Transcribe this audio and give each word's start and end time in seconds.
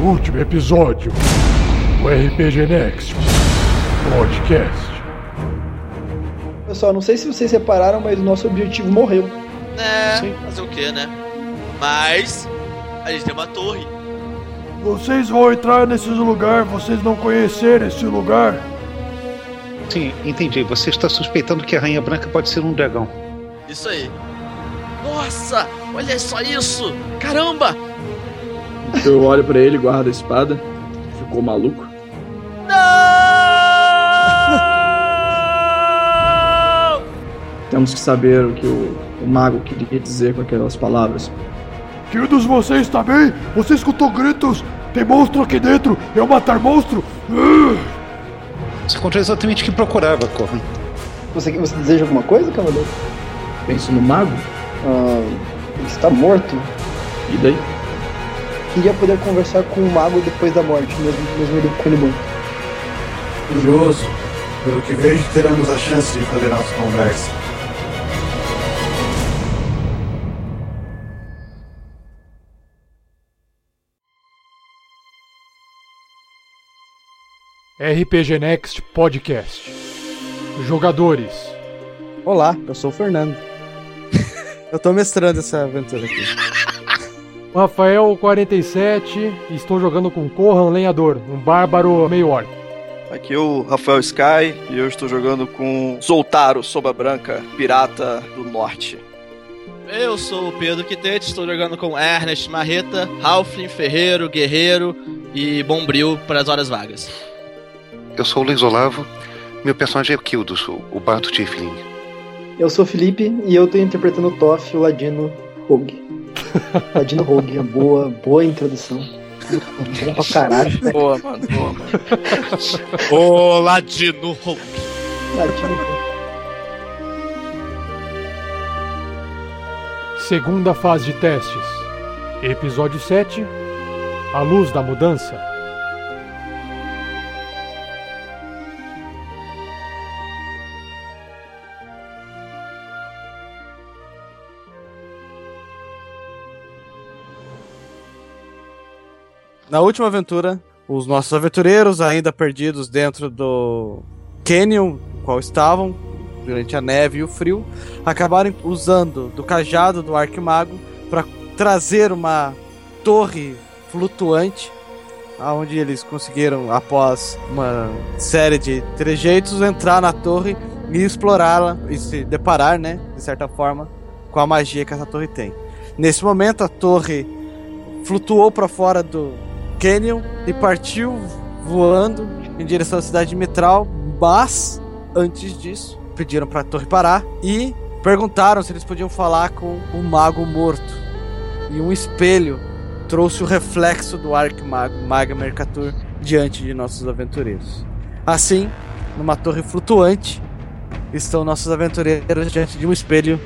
último 0.00 0.40
episódio 0.40 1.12
do 2.00 2.08
RPG 2.08 2.66
Next 2.66 3.14
Podcast. 4.16 4.90
Pessoal, 6.66 6.92
não 6.92 7.02
sei 7.02 7.16
se 7.16 7.26
vocês 7.26 7.52
repararam, 7.52 8.00
mas 8.00 8.18
o 8.18 8.22
nosso 8.22 8.46
objetivo 8.46 8.90
morreu. 8.90 9.28
É, 9.78 10.16
Sim. 10.16 10.34
fazer 10.44 10.62
o 10.62 10.68
que, 10.68 10.90
né? 10.92 11.08
Mas 11.78 12.48
a 13.04 13.12
gente 13.12 13.24
tem 13.24 13.34
uma 13.34 13.46
torre. 13.46 13.86
Vocês 14.82 15.28
vão 15.28 15.52
entrar 15.52 15.86
nesse 15.86 16.08
lugar, 16.08 16.64
vocês 16.64 17.02
não 17.02 17.14
conhecerem 17.14 17.88
esse 17.88 18.04
lugar. 18.06 18.58
Sim, 19.90 20.12
entendi. 20.24 20.62
Você 20.62 20.90
está 20.90 21.08
suspeitando 21.08 21.64
que 21.64 21.76
a 21.76 21.80
Rainha 21.80 22.00
Branca 22.00 22.28
pode 22.28 22.48
ser 22.48 22.60
um 22.60 22.72
dragão. 22.72 23.08
Isso 23.68 23.88
aí. 23.88 24.10
Nossa, 25.04 25.66
olha 25.94 26.18
só 26.18 26.40
isso! 26.40 26.94
Caramba! 27.18 27.76
Eu 29.04 29.24
olho 29.24 29.42
pra 29.44 29.58
ele, 29.58 29.78
guardo 29.78 30.08
a 30.08 30.10
espada. 30.10 30.60
Ficou 31.18 31.42
maluco? 31.42 31.86
Não! 32.68 32.80
Temos 37.70 37.94
que 37.94 38.00
saber 38.00 38.44
o 38.44 38.52
que 38.52 38.66
o, 38.66 38.96
o 39.22 39.26
mago 39.26 39.60
queria 39.60 40.00
dizer 40.00 40.34
com 40.34 40.42
aquelas 40.42 40.76
palavras. 40.76 41.30
Todos 42.12 42.44
vocês 42.44 42.88
também? 42.88 43.32
Você 43.54 43.74
escutou 43.74 44.10
gritos? 44.10 44.64
Tem 44.92 45.04
monstro 45.04 45.42
aqui 45.42 45.60
dentro! 45.60 45.96
Eu 46.14 46.26
matar 46.26 46.58
monstro! 46.58 47.04
Uh! 47.28 47.78
Você 48.86 48.98
encontrou 48.98 49.20
exatamente 49.20 49.62
o 49.62 49.66
que 49.66 49.70
procurava, 49.70 50.26
Corrin. 50.28 50.60
Você, 51.32 51.52
você 51.52 51.76
deseja 51.76 52.02
alguma 52.04 52.24
coisa, 52.24 52.50
cavaleiro? 52.50 52.88
Penso 53.66 53.92
no 53.92 54.02
mago? 54.02 54.32
Ah, 54.84 55.22
ele 55.78 55.86
está 55.86 56.10
morto. 56.10 56.56
E 57.32 57.36
daí? 57.36 57.56
Queria 58.74 58.94
poder 58.94 59.18
conversar 59.18 59.64
com 59.64 59.80
o 59.80 59.90
mago 59.90 60.20
depois 60.20 60.54
da 60.54 60.62
morte, 60.62 60.94
mesmo, 61.00 61.20
mesmo 61.38 61.58
ele 61.58 61.70
com 61.82 61.88
ele 61.88 61.96
morto. 61.96 62.18
Curioso. 63.48 64.04
Pelo 64.64 64.80
que 64.82 64.94
vejo, 64.94 65.24
teremos 65.32 65.68
a 65.68 65.76
chance 65.76 66.18
de 66.18 66.24
fazer 66.26 66.48
nossa 66.48 66.74
conversa. 66.74 67.30
RPG 77.80 78.38
Next 78.38 78.82
Podcast. 78.94 79.72
Jogadores. 80.66 81.32
Olá, 82.24 82.54
eu 82.68 82.74
sou 82.74 82.90
o 82.90 82.92
Fernando. 82.92 83.34
eu 84.70 84.78
tô 84.78 84.92
mestrando 84.92 85.40
essa 85.40 85.64
aventura 85.64 86.04
aqui. 86.04 86.69
Rafael 87.54 88.16
47 88.20 89.32
e 89.50 89.54
estou 89.54 89.80
jogando 89.80 90.10
com 90.10 90.28
Corran 90.28 90.70
Lenhador, 90.70 91.18
um 91.28 91.36
bárbaro 91.36 92.08
meio 92.08 92.28
orc. 92.28 92.48
Aqui 93.10 93.34
é 93.34 93.38
o 93.38 93.62
Rafael 93.62 93.98
Sky 93.98 94.54
e 94.70 94.78
eu 94.78 94.86
estou 94.86 95.08
jogando 95.08 95.46
com 95.46 95.98
Zoltaro 96.00 96.62
Soba 96.62 96.92
Branca, 96.92 97.42
pirata 97.56 98.22
do 98.36 98.44
norte. 98.44 98.98
Eu 99.88 100.16
sou 100.16 100.50
o 100.50 100.52
Pedro 100.52 100.84
Quitete, 100.84 101.26
estou 101.26 101.44
jogando 101.44 101.76
com 101.76 101.98
Ernest 101.98 102.48
Marreta, 102.48 103.08
Halfling, 103.20 103.66
Ferreiro, 103.66 104.28
Guerreiro 104.28 104.94
e 105.34 105.64
Bombril 105.64 106.16
para 106.28 106.40
as 106.40 106.48
horas 106.48 106.68
vagas. 106.68 107.10
Eu 108.16 108.24
sou 108.24 108.44
o 108.44 108.46
Luiz 108.46 108.62
Olavo. 108.62 109.04
Meu 109.64 109.74
personagem 109.74 110.14
é 110.14 110.16
o 110.16 110.22
Kildos, 110.22 110.68
o 110.68 110.80
o 110.92 111.00
bardo 111.00 111.32
Tiflin. 111.32 111.72
Eu 112.60 112.70
sou 112.70 112.84
o 112.84 112.88
Felipe 112.88 113.34
e 113.44 113.56
eu 113.56 113.66
tô 113.66 113.76
interpretando 113.76 114.28
o 114.28 114.36
Toff, 114.36 114.76
o 114.76 114.80
Ladino 114.80 115.32
Rogue. 115.66 116.00
Ladino 116.94 117.22
Rogue, 117.22 117.58
é 117.58 117.62
boa, 117.62 118.12
boa 118.24 118.44
introdução. 118.44 118.98
Bom 120.04 120.14
pra 120.14 120.24
caralho. 120.24 120.92
Boa, 120.92 121.18
mano, 121.18 121.46
boa, 121.48 121.72
mano. 121.72 121.90
Ô, 123.10 123.58
Ladino 123.60 124.32
Hulk. 124.32 124.60
Ladino 125.36 125.74
Rogue. 125.74 126.00
Segunda 130.28 130.74
fase 130.74 131.06
de 131.06 131.12
testes. 131.14 131.66
Episódio 132.42 133.00
7. 133.00 133.44
A 134.34 134.40
luz 134.42 134.70
da 134.70 134.82
mudança. 134.82 135.49
Na 149.70 149.80
última 149.80 150.08
aventura, 150.08 150.60
os 150.88 151.06
nossos 151.06 151.32
aventureiros, 151.32 152.00
ainda 152.00 152.32
perdidos 152.32 152.88
dentro 152.88 153.30
do 153.30 154.02
canyon 154.44 154.98
qual 155.24 155.38
estavam, 155.38 155.94
durante 156.44 156.74
a 156.74 156.80
neve 156.80 157.18
e 157.18 157.22
o 157.22 157.28
frio, 157.28 157.64
acabaram 158.04 158.52
usando 158.64 159.28
do 159.28 159.44
cajado 159.44 160.02
do 160.02 160.16
Arquimago 160.16 160.76
para 161.08 161.24
trazer 161.56 162.10
uma 162.10 162.52
torre 163.04 163.54
flutuante, 163.92 164.72
aonde 165.38 165.78
eles 165.78 166.02
conseguiram, 166.02 166.72
após 166.72 167.38
uma 167.48 167.88
série 168.18 168.58
de 168.58 168.82
trejeitos, 168.96 169.62
entrar 169.62 170.02
na 170.02 170.12
torre 170.12 170.56
e 170.90 170.98
explorá-la 170.98 171.78
e 171.88 171.96
se 171.96 172.24
deparar, 172.24 172.76
né, 172.76 172.98
de 173.14 173.22
certa 173.22 173.46
forma, 173.46 173.88
com 174.32 174.40
a 174.40 174.46
magia 174.48 174.84
que 174.84 174.92
essa 174.92 175.06
torre 175.06 175.28
tem. 175.28 175.54
Nesse 175.96 176.24
momento, 176.24 176.64
a 176.64 176.68
torre 176.68 177.24
flutuou 178.04 178.50
para 178.50 178.66
fora 178.66 179.00
do 179.00 179.32
Canyon 179.80 180.20
e 180.46 180.52
partiu 180.52 181.18
voando 181.64 182.28
em 182.58 182.66
direção 182.66 182.98
à 182.98 183.02
cidade 183.02 183.30
de 183.30 183.36
Mitral, 183.36 183.88
mas 184.20 184.80
antes 185.14 185.58
disso 185.58 185.98
pediram 186.14 186.46
para 186.46 186.60
a 186.60 186.64
torre 186.64 186.84
parar 186.84 187.24
e 187.42 187.74
perguntaram 188.02 188.62
se 188.62 188.72
eles 188.72 188.84
podiam 188.84 189.08
falar 189.08 189.50
com 189.50 189.78
o 189.94 190.02
mago 190.02 190.44
morto. 190.44 190.94
E 191.70 191.80
um 191.80 191.90
espelho 191.90 192.60
trouxe 193.08 193.42
o 193.42 193.46
reflexo 193.46 194.18
do 194.18 194.34
Arquimago 194.34 194.94
Maga 195.06 195.34
Mercatur 195.34 195.94
diante 196.20 196.62
de 196.62 196.74
nossos 196.74 197.08
aventureiros. 197.08 197.84
Assim, 198.26 198.70
numa 199.16 199.34
torre 199.34 199.62
flutuante, 199.62 200.42
estão 201.12 201.44
nossos 201.44 201.72
aventureiros 201.72 202.52
diante 202.52 202.76
de 202.76 202.86
um 202.86 202.92
espelho 202.92 203.40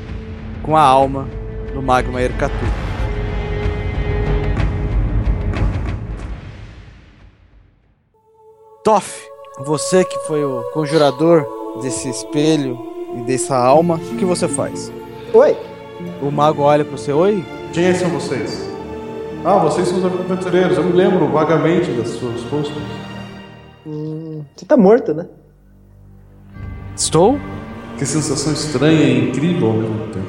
com 0.63 0.77
a 0.77 0.83
alma 0.83 1.29
do 1.73 1.81
Magma 1.81 2.19
Mercatur. 2.19 2.94
Toff, 8.85 9.27
você 9.65 10.05
que 10.05 10.19
foi 10.27 10.45
o 10.45 10.63
conjurador 10.75 11.47
desse 11.81 12.07
espelho 12.09 12.79
e 13.17 13.23
dessa 13.23 13.57
alma, 13.57 13.95
o 13.97 14.17
que 14.17 14.27
você 14.27 14.47
faz? 14.47 14.93
Oi, 15.33 15.57
O 16.21 16.31
mago 16.31 16.63
olha 16.63 16.85
para 16.85 16.95
você, 16.97 17.11
oi? 17.11 17.43
Quem 17.73 17.95
são 17.95 18.11
vocês? 18.11 18.69
Ah, 19.43 19.57
vocês 19.59 19.89
são 19.89 19.99
os 19.99 20.05
aventureiros. 20.05 20.77
Eu 20.77 20.85
me 20.85 20.93
lembro 20.93 21.27
vagamente 21.29 21.91
das 21.93 22.09
suas 22.11 22.43
rostos. 22.45 22.83
hum, 23.87 24.43
você 24.55 24.67
tá 24.67 24.77
morto, 24.77 25.15
né? 25.15 25.27
Estou? 26.95 27.39
Que 27.99 28.05
sensação 28.05 28.53
estranha 28.53 29.03
e 29.03 29.31
incrível 29.31 29.69
ao 29.69 29.73
mesmo 29.75 30.07
tempo. 30.09 30.27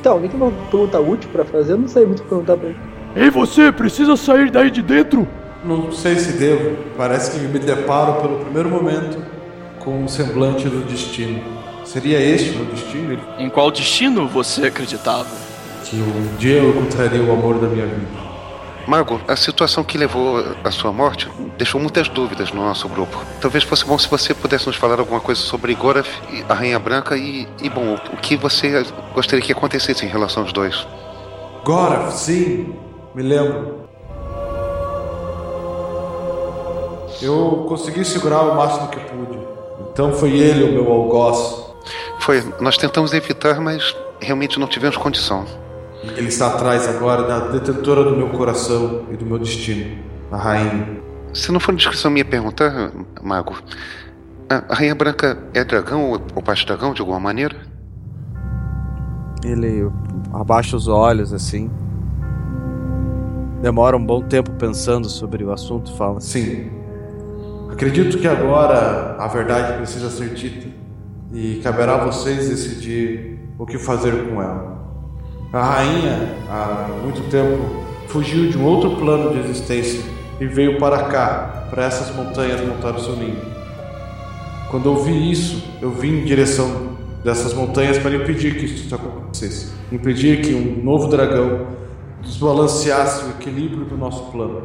Então, 0.00 0.12
alguém 0.14 0.28
tem 0.30 0.40
uma 0.40 0.50
pergunta 0.50 0.98
útil 1.00 1.30
pra 1.30 1.44
fazer? 1.44 1.74
Eu 1.74 1.78
não 1.78 1.88
sei 1.88 2.04
muito 2.04 2.20
o 2.20 2.22
que 2.24 2.28
perguntar 2.28 2.56
pra 2.56 2.68
ele. 2.68 2.78
Ei 3.14 3.30
você, 3.30 3.70
precisa 3.70 4.16
sair 4.16 4.50
daí 4.50 4.70
de 4.72 4.82
dentro! 4.82 5.26
Não 5.64 5.90
sei 5.92 6.16
se 6.16 6.32
devo. 6.32 6.76
Parece 6.96 7.32
que 7.32 7.46
me 7.46 7.58
deparo 7.58 8.20
pelo 8.20 8.38
primeiro 8.40 8.68
momento 8.68 9.22
com 9.80 10.02
um 10.02 10.08
semblante 10.08 10.68
do 10.68 10.84
destino. 10.84 11.42
Seria 11.84 12.20
este 12.20 12.50
o 12.50 12.56
meu 12.56 12.64
destino? 12.66 13.18
Em 13.38 13.48
qual 13.48 13.70
destino 13.70 14.26
você 14.26 14.66
acreditava? 14.66 15.28
Que 15.84 15.96
um 15.96 16.36
dia 16.36 16.58
eu 16.58 16.70
encontraria 16.70 17.22
o 17.22 17.32
amor 17.32 17.60
da 17.60 17.68
minha 17.68 17.86
vida. 17.86 18.26
Mago, 18.86 19.20
a 19.26 19.34
situação 19.34 19.82
que 19.82 19.98
levou 19.98 20.44
à 20.62 20.70
sua 20.70 20.92
morte 20.92 21.28
deixou 21.58 21.80
muitas 21.80 22.08
dúvidas 22.08 22.52
no 22.52 22.62
nosso 22.62 22.88
grupo. 22.88 23.20
Talvez 23.40 23.64
fosse 23.64 23.84
bom 23.84 23.98
se 23.98 24.08
você 24.08 24.32
pudesse 24.32 24.66
nos 24.66 24.76
falar 24.76 25.00
alguma 25.00 25.20
coisa 25.20 25.40
sobre 25.40 25.74
Gorath, 25.74 26.06
e 26.32 26.44
a 26.48 26.54
Rainha 26.54 26.78
Branca 26.78 27.16
e, 27.16 27.48
e 27.60 27.68
bom, 27.68 27.94
o 27.94 28.14
o 28.14 28.16
que 28.16 28.36
você 28.36 28.84
gostaria 29.12 29.44
que 29.44 29.52
acontecesse 29.52 30.04
em 30.04 30.08
relação 30.08 30.44
aos 30.44 30.52
dois. 30.52 30.86
Gorath, 31.64 32.12
sim, 32.12 32.74
me 33.14 33.22
lembro. 33.22 33.85
Eu 37.22 37.64
consegui 37.68 38.04
segurar 38.04 38.42
o 38.42 38.56
máximo 38.56 38.88
que 38.88 39.00
pude. 39.00 39.38
Então 39.92 40.12
foi 40.12 40.38
ele 40.38 40.64
o 40.64 40.72
meu 40.72 40.92
algoz. 40.92 41.64
Foi, 42.20 42.42
nós 42.60 42.76
tentamos 42.76 43.12
evitar, 43.12 43.60
mas 43.60 43.96
realmente 44.20 44.58
não 44.58 44.66
tivemos 44.66 44.96
condição. 44.96 45.44
Ele 46.02 46.28
está 46.28 46.48
atrás 46.48 46.88
agora 46.88 47.22
da 47.22 47.38
detentora 47.48 48.04
do 48.04 48.16
meu 48.16 48.28
coração 48.30 49.06
e 49.10 49.16
do 49.16 49.24
meu 49.24 49.38
destino, 49.38 49.98
a 50.30 50.36
rainha. 50.36 51.00
Se 51.32 51.50
não 51.50 51.58
for 51.58 51.72
indiscrição 51.72 52.10
minha 52.10 52.24
perguntar, 52.24 52.92
Mago, 53.22 53.56
a 54.48 54.74
Rainha 54.74 54.94
Branca 54.94 55.38
é 55.52 55.64
dragão 55.64 56.12
ou, 56.34 56.42
parte 56.42 56.64
dragão 56.66 56.94
de 56.94 57.00
alguma 57.00 57.18
maneira? 57.18 57.56
Ele 59.44 59.90
abaixa 60.32 60.76
os 60.76 60.88
olhos 60.88 61.32
assim. 61.32 61.70
demora 63.60 63.96
um 63.96 64.04
bom 64.04 64.22
tempo 64.22 64.50
pensando 64.52 65.08
sobre 65.08 65.44
o 65.44 65.52
assunto 65.52 65.92
e 65.92 65.96
fala: 65.96 66.20
Sim. 66.20 66.70
Acredito 67.76 68.16
que 68.16 68.26
agora 68.26 69.16
a 69.18 69.28
verdade 69.28 69.76
precisa 69.76 70.08
ser 70.08 70.30
dita 70.30 70.66
e 71.30 71.60
caberá 71.62 71.96
a 71.96 72.04
vocês 72.06 72.48
decidir 72.48 73.38
o 73.58 73.66
que 73.66 73.76
fazer 73.76 74.30
com 74.30 74.40
ela. 74.40 74.82
A 75.52 75.62
rainha, 75.62 76.36
há 76.48 76.88
muito 77.02 77.28
tempo, 77.28 77.84
fugiu 78.08 78.48
de 78.48 78.56
um 78.56 78.64
outro 78.64 78.96
plano 78.96 79.34
de 79.34 79.40
existência 79.40 80.02
e 80.40 80.46
veio 80.46 80.78
para 80.78 81.04
cá, 81.04 81.66
para 81.68 81.84
essas 81.84 82.16
montanhas 82.16 82.62
montar 82.62 82.94
o 82.94 82.98
seu 82.98 83.14
ninho. 83.14 83.42
Quando 84.70 84.86
eu 84.86 85.04
vi 85.04 85.30
isso, 85.30 85.62
eu 85.82 85.90
vim 85.90 86.22
em 86.22 86.24
direção 86.24 86.96
dessas 87.22 87.52
montanhas 87.52 87.98
para 87.98 88.16
impedir 88.16 88.56
que 88.56 88.64
isso 88.64 88.94
acontecesse. 88.94 89.70
Impedir 89.92 90.40
que 90.40 90.54
um 90.54 90.82
novo 90.82 91.08
dragão 91.08 91.66
desbalanceasse 92.22 93.26
o 93.26 93.30
equilíbrio 93.32 93.84
do 93.84 93.98
nosso 93.98 94.32
plano. 94.32 94.62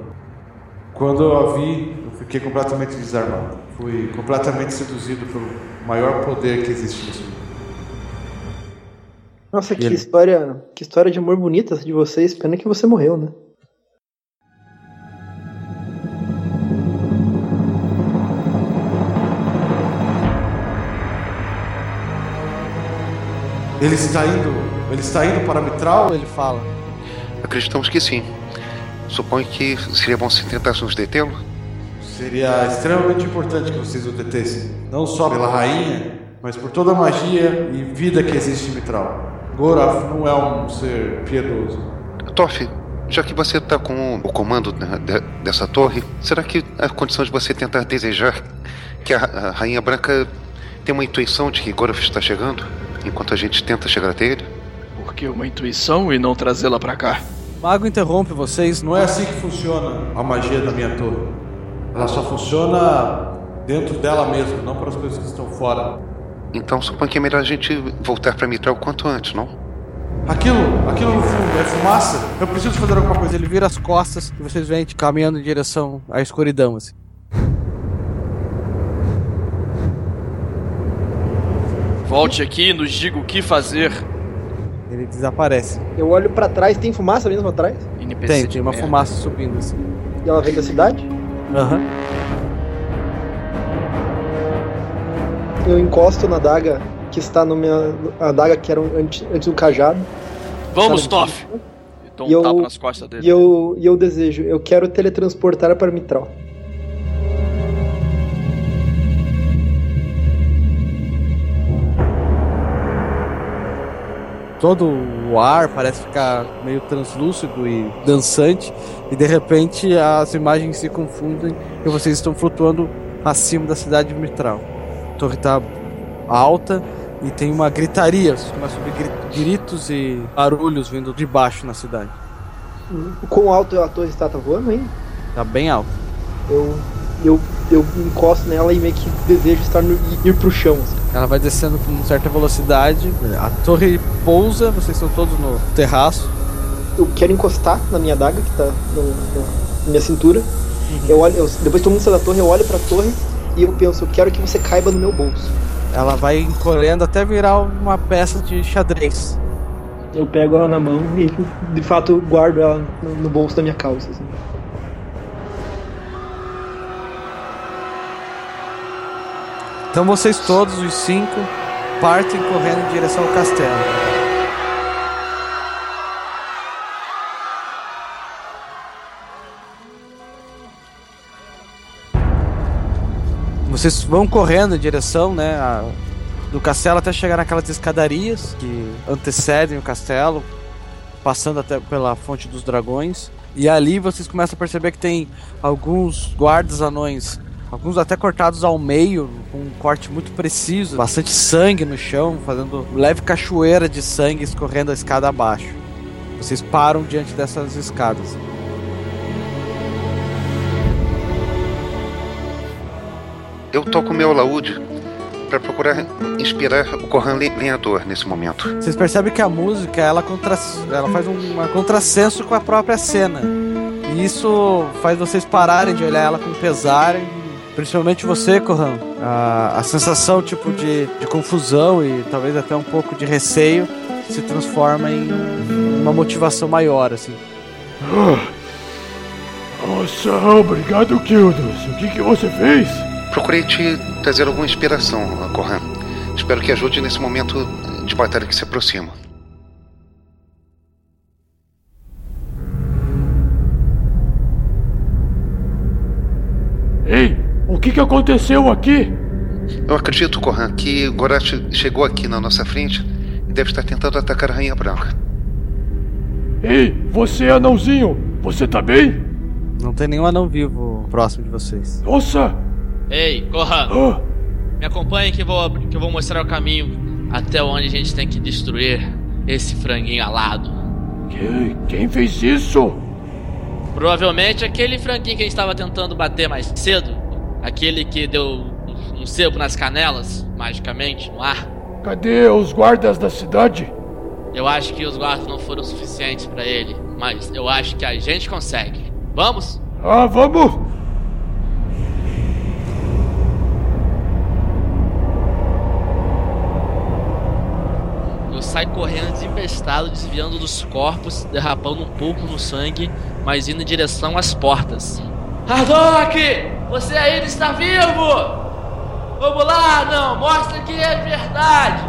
Quando 1.02 1.24
eu 1.24 1.36
a 1.36 1.54
vi, 1.54 1.96
eu 2.06 2.12
fiquei 2.12 2.40
completamente 2.40 2.96
desarmado. 2.96 3.58
Fui 3.76 4.10
completamente 4.16 4.72
seduzido 4.72 5.26
pelo 5.26 5.48
maior 5.88 6.24
poder 6.24 6.64
que 6.64 6.70
existe 6.70 7.08
nesse 7.08 7.24
mundo. 7.24 7.34
Nossa, 9.52 9.76
que 9.76 9.88
história, 9.88 10.64
que 10.76 10.84
história 10.84 11.10
de 11.10 11.18
amor 11.18 11.38
bonita 11.38 11.74
essa 11.74 11.84
de 11.84 11.92
vocês. 11.92 12.36
Pena 12.36 12.56
que 12.56 12.68
você 12.68 12.86
morreu, 12.86 13.18
né? 13.18 13.30
Ele 23.82 23.96
está 23.96 24.24
indo, 24.28 24.50
ele 24.92 25.02
está 25.02 25.26
indo 25.26 25.44
para 25.48 25.62
Mitral? 25.62 26.14
Ele 26.14 26.28
fala: 26.28 26.62
Acreditamos 27.44 27.90
que 27.90 28.00
sim. 28.00 28.22
Suponho 29.12 29.46
que 29.46 29.78
seria 29.96 30.18
bom 30.18 30.30
se 30.30 30.46
tentássemos 30.46 30.96
detê-lo. 30.96 31.32
Seria 32.02 32.66
extremamente 32.68 33.26
importante 33.26 33.72
que 33.72 33.78
vocês 33.78 34.06
o 34.08 34.12
detessem, 34.12 34.72
não 34.92 35.06
só 35.06 35.30
pela 35.30 35.50
rainha, 35.52 36.20
mas 36.42 36.56
por 36.56 36.72
toda 36.72 36.92
a 36.92 36.96
magia 36.96 37.70
e 37.74 37.84
vida 37.84 38.24
que 38.24 38.36
existe 38.36 38.70
em 38.72 38.76
Mitral. 38.76 39.30
Goraf 39.58 40.06
não 40.06 40.28
é 40.28 40.34
um 40.34 40.70
ser 40.70 41.24
piedoso. 41.26 41.78
Toff, 42.36 42.70
já 43.10 43.22
que 43.22 43.34
você 43.34 43.58
está 43.58 43.78
com 43.78 44.22
o 44.24 44.32
comando 44.32 44.72
né, 44.74 44.98
de- 45.06 45.20
dessa 45.44 45.68
torre, 45.68 46.04
será 46.22 46.42
que 46.42 46.64
há 46.80 46.88
condição 46.88 47.26
de 47.26 47.32
você 47.32 47.54
tentar 47.54 47.84
desejar 47.84 48.42
que 49.04 49.14
a, 49.14 49.18
a 49.24 49.52
Rainha 49.52 49.82
Branca 49.82 50.26
tenha 50.86 50.94
uma 50.94 51.04
intuição 51.04 51.52
de 51.52 51.62
que 51.62 51.74
Goraf 51.74 52.00
está 52.02 52.22
chegando, 52.22 52.64
enquanto 53.06 53.34
a 53.34 53.38
gente 53.38 53.62
tenta 53.64 53.88
chegar 53.90 54.12
até 54.12 54.26
ele? 54.26 54.46
Por 54.96 55.14
que 55.14 55.28
uma 55.28 55.46
intuição 55.46 56.14
e 56.14 56.18
não 56.18 56.34
trazê-la 56.34 56.80
pra 56.80 56.96
cá? 56.96 57.20
Mago 57.62 57.86
interrompe 57.86 58.34
vocês. 58.34 58.82
Não 58.82 58.98
é 58.98 59.04
assim 59.04 59.24
que 59.24 59.34
funciona 59.34 60.12
a 60.16 60.24
magia 60.24 60.62
da 60.62 60.72
minha 60.72 60.96
torre. 60.98 61.18
Ela 61.94 62.08
só 62.08 62.24
funciona 62.24 63.38
dentro 63.68 64.00
dela 64.00 64.28
mesma, 64.30 64.64
não 64.64 64.76
para 64.76 64.90
as 64.90 64.96
coisas 64.96 65.20
que 65.20 65.26
estão 65.26 65.48
fora. 65.52 66.00
Então 66.54 66.82
suponho 66.82 67.10
que 67.10 67.20
é 67.20 67.22
melhor 67.22 67.40
a 67.40 67.44
gente 67.44 67.76
voltar 68.02 68.36
para 68.36 68.48
Mitral 68.48 68.74
o 68.76 68.80
quanto 68.80 69.08
antes, 69.08 69.36
não? 69.36 69.48
Aquilo, 70.28 70.58
aquilo 70.90 71.14
no 71.14 71.22
fundo 71.22 71.60
é 71.60 71.64
fumaça. 71.64 72.28
Eu 72.40 72.48
preciso 72.48 72.74
fazer 72.80 72.96
alguma 72.96 73.16
coisa. 73.16 73.36
Ele 73.36 73.46
vira 73.46 73.68
as 73.68 73.78
costas 73.78 74.34
e 74.40 74.42
vocês 74.42 74.68
veem 74.68 74.86
caminhando 74.86 75.38
em 75.38 75.44
direção 75.44 76.02
à 76.10 76.20
escuridão. 76.20 76.76
Assim. 76.76 76.94
Volte 82.08 82.42
aqui 82.42 82.70
e 82.70 82.74
nos 82.74 82.92
diga 82.92 83.20
o 83.20 83.24
que 83.24 83.42
fazer. 83.42 83.92
Desaparece. 85.12 85.80
Eu 85.98 86.10
olho 86.10 86.30
pra 86.30 86.48
trás, 86.50 86.78
tem 86.78 86.92
fumaça 86.92 87.30
mesmo 87.30 87.48
atrás? 87.48 87.76
NPC 88.00 88.34
Tem, 88.34 88.48
tem 88.48 88.62
uma 88.62 88.72
merda. 88.72 88.86
fumaça 88.88 89.14
subindo 89.14 89.58
assim. 89.60 89.76
E 90.26 90.30
ela 90.30 90.42
vem 90.42 90.54
da 90.54 90.64
cidade? 90.64 91.06
Aham. 91.56 91.82
Eu 95.68 95.78
encosto 95.80 96.28
na 96.28 96.40
daga 96.40 96.82
que 97.12 97.20
está 97.20 97.46
no 97.46 97.56
minha. 97.56 97.94
A 98.20 98.30
adaga 98.30 98.56
que 98.58 98.72
era 98.72 98.82
um- 98.82 98.98
antes, 98.98 99.26
antes 99.34 99.48
do 99.48 99.54
cajado. 99.54 100.00
Vamos? 100.74 101.06
Toff! 101.08 101.46
E 102.06 102.10
dou 102.16 102.28
um 102.28 102.30
E 102.30 102.34
eu- 102.34 102.42
tapa 102.42 102.62
nas 102.62 102.78
costas 102.78 103.08
dele. 103.10 103.26
E 103.26 103.30
eu, 103.30 103.76
e 103.78 103.86
eu 103.86 103.96
desejo, 103.98 104.42
eu 104.44 104.60
quero 104.60 104.88
teletransportar 104.88 105.76
para 105.76 105.92
Mitral. 105.92 106.28
Todo 114.62 114.86
o 115.32 115.40
ar 115.40 115.70
parece 115.70 116.04
ficar 116.04 116.46
meio 116.64 116.80
translúcido 116.82 117.68
e 117.68 117.92
dançante. 118.06 118.72
E 119.12 119.16
de 119.16 119.26
repente 119.26 119.98
as 119.98 120.34
imagens 120.36 120.78
se 120.78 120.88
confundem 120.88 121.56
e 121.84 121.90
vocês 121.90 122.16
estão 122.16 122.34
flutuando 122.36 122.88
acima 123.26 123.66
da 123.66 123.76
cidade 123.76 124.10
de 124.10 124.16
Mitral. 124.16 124.62
A 125.16 125.18
torre 125.18 125.34
está 125.34 125.60
alta 126.28 126.82
e 127.24 127.32
tem 127.32 127.52
uma 127.52 127.70
gritaria. 127.70 128.38
Vocês 128.38 128.52
começam 128.52 128.78
a 128.78 128.86
ouvir 128.86 128.94
gri- 129.04 129.44
gritos 129.44 129.90
e 129.90 130.22
barulhos 130.36 130.88
vindo 130.88 131.12
de 131.12 131.26
baixo 131.26 131.66
na 131.66 131.74
cidade. 131.74 132.10
Quão 133.30 133.52
alto 133.52 133.80
a 133.82 133.88
torre 133.88 134.10
está? 134.10 134.30
Tá 134.30 134.38
voando 134.38 134.70
ainda? 134.70 134.88
Tá 135.34 135.44
bem 135.44 135.70
alto. 135.72 135.90
Eu, 136.50 136.78
eu, 137.26 137.40
eu 137.72 137.86
encosto 137.98 138.48
nela 138.48 138.74
e 138.74 138.80
meio 138.80 138.94
que 138.94 139.10
desejo 139.28 139.62
estar 139.62 139.82
no, 139.82 139.98
ir 140.26 140.34
pro 140.36 140.52
chão. 140.52 140.74
assim. 140.76 140.96
Ela 141.14 141.26
vai 141.28 141.40
descendo 141.40 141.78
com 141.80 142.04
certa 142.04 142.30
velocidade. 142.30 143.12
A 143.40 143.50
torre 143.66 144.00
pousa, 144.24 144.72
vocês 144.72 144.96
estão 144.96 145.10
todos 145.10 145.38
no 145.40 145.60
terraço. 145.76 146.30
Eu 146.98 147.08
quero 147.16 147.32
encostar 147.34 147.80
na 147.92 147.98
minha 148.00 148.16
daga 148.16 148.40
que 148.42 148.52
tá 148.52 148.66
no- 148.96 149.02
no- 149.04 149.42
na 149.86 149.88
minha 149.90 150.02
cintura. 150.02 150.42
Eu 151.08 151.20
olho, 151.20 151.36
eu- 151.38 151.50
depois 151.64 151.76
que 151.82 151.84
todo 151.84 151.94
mundo 151.94 152.02
sai 152.02 152.14
da 152.14 152.20
torre, 152.20 152.40
eu 152.40 152.48
olho 152.48 152.64
pra 152.66 152.78
torre 152.90 153.12
e 153.56 153.64
eu 153.64 153.72
penso, 153.74 154.04
eu 154.04 154.10
quero 154.12 154.30
que 154.32 154.42
você 154.42 154.60
caiba 154.60 154.92
no 154.92 155.00
meu 155.00 155.12
bolso. 155.12 155.50
Ela 155.94 156.16
vai 156.16 156.40
encolhendo 156.40 157.04
até 157.04 157.24
virar 157.26 157.60
uma 157.60 157.98
peça 157.98 158.40
de 158.40 158.64
xadrez. 158.64 159.38
Eu 160.14 160.26
pego 160.26 160.58
ela 160.58 160.68
na 160.68 160.80
mão 160.80 161.02
e 161.18 161.30
de 161.74 161.82
fato 161.82 162.22
guardo 162.30 162.60
ela 162.60 162.82
no, 163.02 163.16
no 163.16 163.30
bolso 163.30 163.56
da 163.56 163.62
minha 163.62 163.74
calça. 163.74 164.10
assim. 164.12 164.24
Então 169.92 170.06
vocês 170.06 170.40
todos, 170.48 170.80
os 170.80 170.94
cinco, 170.94 171.36
partem 172.00 172.42
correndo 172.44 172.80
em 172.90 172.94
direção 172.94 173.24
ao 173.28 173.34
castelo. 173.34 173.76
Vocês 183.70 184.04
vão 184.04 184.28
correndo 184.28 184.76
em 184.76 184.80
direção, 184.80 185.34
né, 185.34 185.56
a- 185.56 185.90
do 186.52 186.60
castelo 186.60 187.00
até 187.00 187.12
chegar 187.14 187.38
naquelas 187.38 187.68
escadarias 187.70 188.56
que 188.60 188.92
antecedem 189.10 189.78
o 189.78 189.82
castelo, 189.82 190.44
passando 191.24 191.60
até 191.60 191.80
pela 191.80 192.16
fonte 192.16 192.48
dos 192.48 192.64
dragões. 192.64 193.32
E 193.56 193.70
ali 193.70 194.00
vocês 194.00 194.28
começam 194.28 194.56
a 194.56 194.60
perceber 194.60 194.92
que 194.92 194.98
tem 194.98 195.28
alguns 195.62 196.34
guardas 196.38 196.82
anões, 196.82 197.40
alguns 197.72 197.98
até 197.98 198.16
cortados 198.18 198.64
ao 198.64 198.78
meio, 198.78 199.30
com 199.52 199.60
um 199.60 199.72
corte 199.80 200.12
muito 200.12 200.32
preciso, 200.34 200.98
bastante 200.98 201.32
sangue 201.32 201.86
no 201.86 201.98
chão, 201.98 202.38
fazendo 202.46 202.86
leve 202.94 203.22
cachoeira 203.22 203.88
de 203.88 204.02
sangue 204.02 204.44
escorrendo 204.44 204.92
a 204.92 204.94
escada 204.94 205.28
abaixo. 205.28 205.74
Vocês 206.38 206.62
param 206.62 207.04
diante 207.04 207.34
dessas 207.34 207.76
escadas. 207.76 208.36
Eu 213.72 213.84
toco 213.86 214.14
meu 214.14 214.32
alaúde 214.32 214.82
para 215.50 215.60
procurar 215.60 216.06
inspirar 216.40 216.86
o 216.96 217.08
Corran 217.08 217.36
le- 217.36 217.50
lenhador 217.50 218.06
nesse 218.06 218.28
momento. 218.28 218.74
Vocês 218.76 218.96
percebem 218.96 219.32
que 219.32 219.42
a 219.42 219.48
música 219.48 220.02
ela, 220.02 220.22
contra... 220.22 220.58
ela 220.92 221.10
faz 221.10 221.28
um 221.28 221.38
contrassenso 221.74 222.44
com 222.44 222.56
a 222.56 222.60
própria 222.60 222.98
cena. 222.98 223.42
E 224.14 224.26
isso 224.26 224.86
faz 225.02 225.18
vocês 225.18 225.46
pararem 225.46 225.96
de 225.96 226.04
olhar 226.04 226.22
ela 226.22 226.40
com 226.40 226.52
pesar. 226.54 227.16
Principalmente 227.76 228.26
você, 228.26 228.60
Corran. 228.60 228.98
A, 229.22 229.80
a 229.80 229.84
sensação 229.84 230.42
tipo 230.42 230.72
de, 230.72 231.08
de 231.08 231.28
confusão 231.28 232.04
e 232.04 232.24
talvez 232.30 232.56
até 232.56 232.76
um 232.76 232.84
pouco 232.84 233.16
de 233.16 233.26
receio 233.26 233.88
se 234.30 234.42
transforma 234.42 235.10
em 235.10 235.30
uma 236.02 236.14
motivação 236.14 236.68
maior, 236.68 237.14
assim. 237.14 237.34
Nossa, 239.88 240.32
obrigado, 240.48 241.20
Kildos. 241.22 241.86
O 241.88 241.98
que, 241.98 242.10
que 242.10 242.22
você 242.22 242.50
fez? 242.50 242.88
Procurei 243.32 243.64
te 243.64 243.98
trazer 244.22 244.48
alguma 244.48 244.66
inspiração, 244.66 245.26
Corran. 245.54 245.80
Espero 246.36 246.62
que 246.62 246.72
ajude 246.72 247.02
nesse 247.02 247.20
momento 247.20 247.66
de 248.06 248.16
batalha 248.16 248.46
que 248.46 248.56
se 248.56 248.64
aproxima. 248.64 249.10
Que, 257.82 257.92
que 257.92 258.00
aconteceu 258.00 258.70
aqui? 258.70 259.12
Eu 259.88 259.96
acredito, 259.96 260.40
Corran, 260.40 260.72
que 260.74 261.10
Gorat 261.10 261.54
chegou 261.72 262.04
aqui 262.04 262.28
na 262.28 262.40
nossa 262.40 262.64
frente 262.64 263.06
e 263.48 263.54
deve 263.54 263.70
estar 263.72 263.84
tentando 263.84 264.18
atacar 264.18 264.52
a 264.52 264.56
Rainha 264.56 264.76
Branca. 264.76 265.16
Ei, 266.64 266.92
você 267.10 267.50
anãozinho, 267.50 268.18
Você 268.42 268.68
tá 268.68 268.82
bem? 268.82 269.24
Não 269.82 269.94
tem 269.94 270.08
nenhum 270.08 270.26
anão 270.26 270.48
vivo 270.48 271.08
próximo 271.10 271.44
de 271.46 271.50
vocês. 271.50 272.02
Nossa! 272.04 272.56
Ei, 273.10 273.42
Gohan, 273.52 273.88
Ah, 273.90 274.22
me 274.80 274.86
acompanhe 274.86 275.32
que 275.32 275.42
eu, 275.42 275.46
vou, 275.46 275.70
que 275.72 275.96
eu 275.96 276.00
vou 276.00 276.12
mostrar 276.12 276.42
o 276.42 276.46
caminho 276.46 277.28
até 277.32 277.62
onde 277.64 277.88
a 277.88 277.90
gente 277.90 278.14
tem 278.14 278.28
que 278.28 278.40
destruir 278.40 279.02
esse 279.48 279.76
franguinho 279.76 280.24
alado. 280.24 280.70
quem, 281.30 281.76
quem 281.88 282.08
fez 282.08 282.42
isso? 282.44 282.94
Provavelmente 283.96 284.64
aquele 284.64 284.98
franguinho 285.00 285.36
que 285.38 285.44
a 285.44 285.46
gente 285.46 285.54
estava 285.54 285.74
tentando 285.76 286.16
bater 286.16 286.48
mais 286.48 286.72
cedo, 286.76 287.12
aquele 287.62 288.04
que 288.04 288.28
deu 288.28 288.66
um, 289.18 289.26
sebo 289.26 289.58
nas 289.58 289.76
canelas, 289.76 290.46
magicamente, 290.58 291.32
no 291.32 291.42
ar. 291.42 291.68
Cadê 292.04 292.48
os 292.48 292.74
guardas 292.74 293.18
da 293.18 293.30
cidade? 293.30 293.92
Eu 294.54 294.68
acho 294.68 294.94
que 294.94 295.06
os 295.06 295.16
guardas 295.16 295.48
não 295.48 295.60
foram 295.60 295.84
suficientes 295.84 296.46
pra 296.46 296.66
ele, 296.66 296.96
mas 297.18 297.52
eu 297.54 297.70
acho 297.70 297.96
que 297.96 298.04
a 298.04 298.20
gente 298.20 298.50
consegue. 298.50 299.12
Vamos? 299.34 299.82
Ah, 300.04 300.26
vamos! 300.26 300.78
Eu 308.52 308.62
saio 308.62 308.90
correndo 308.90 309.32
desembestado, 309.32 310.10
desviando 310.10 310.60
dos 310.60 310.84
corpos, 310.86 311.46
derrapando 311.46 312.04
um 312.04 312.10
pouco 312.10 312.42
no 312.42 312.60
sangue, 312.60 313.10
mas 313.46 313.70
indo 313.70 313.82
em 313.82 313.86
direção 313.86 314.38
às 314.38 314.54
portas. 314.54 315.22
Hardock! 315.68 316.71
Você 316.92 317.16
ainda 317.16 317.46
está 317.46 317.72
vivo! 317.72 318.60
Vamos 319.40 319.64
lá, 319.64 320.04
não! 320.12 320.40
Mostra 320.40 320.82
que 320.82 320.92
é 320.92 321.16
verdade! 321.24 322.04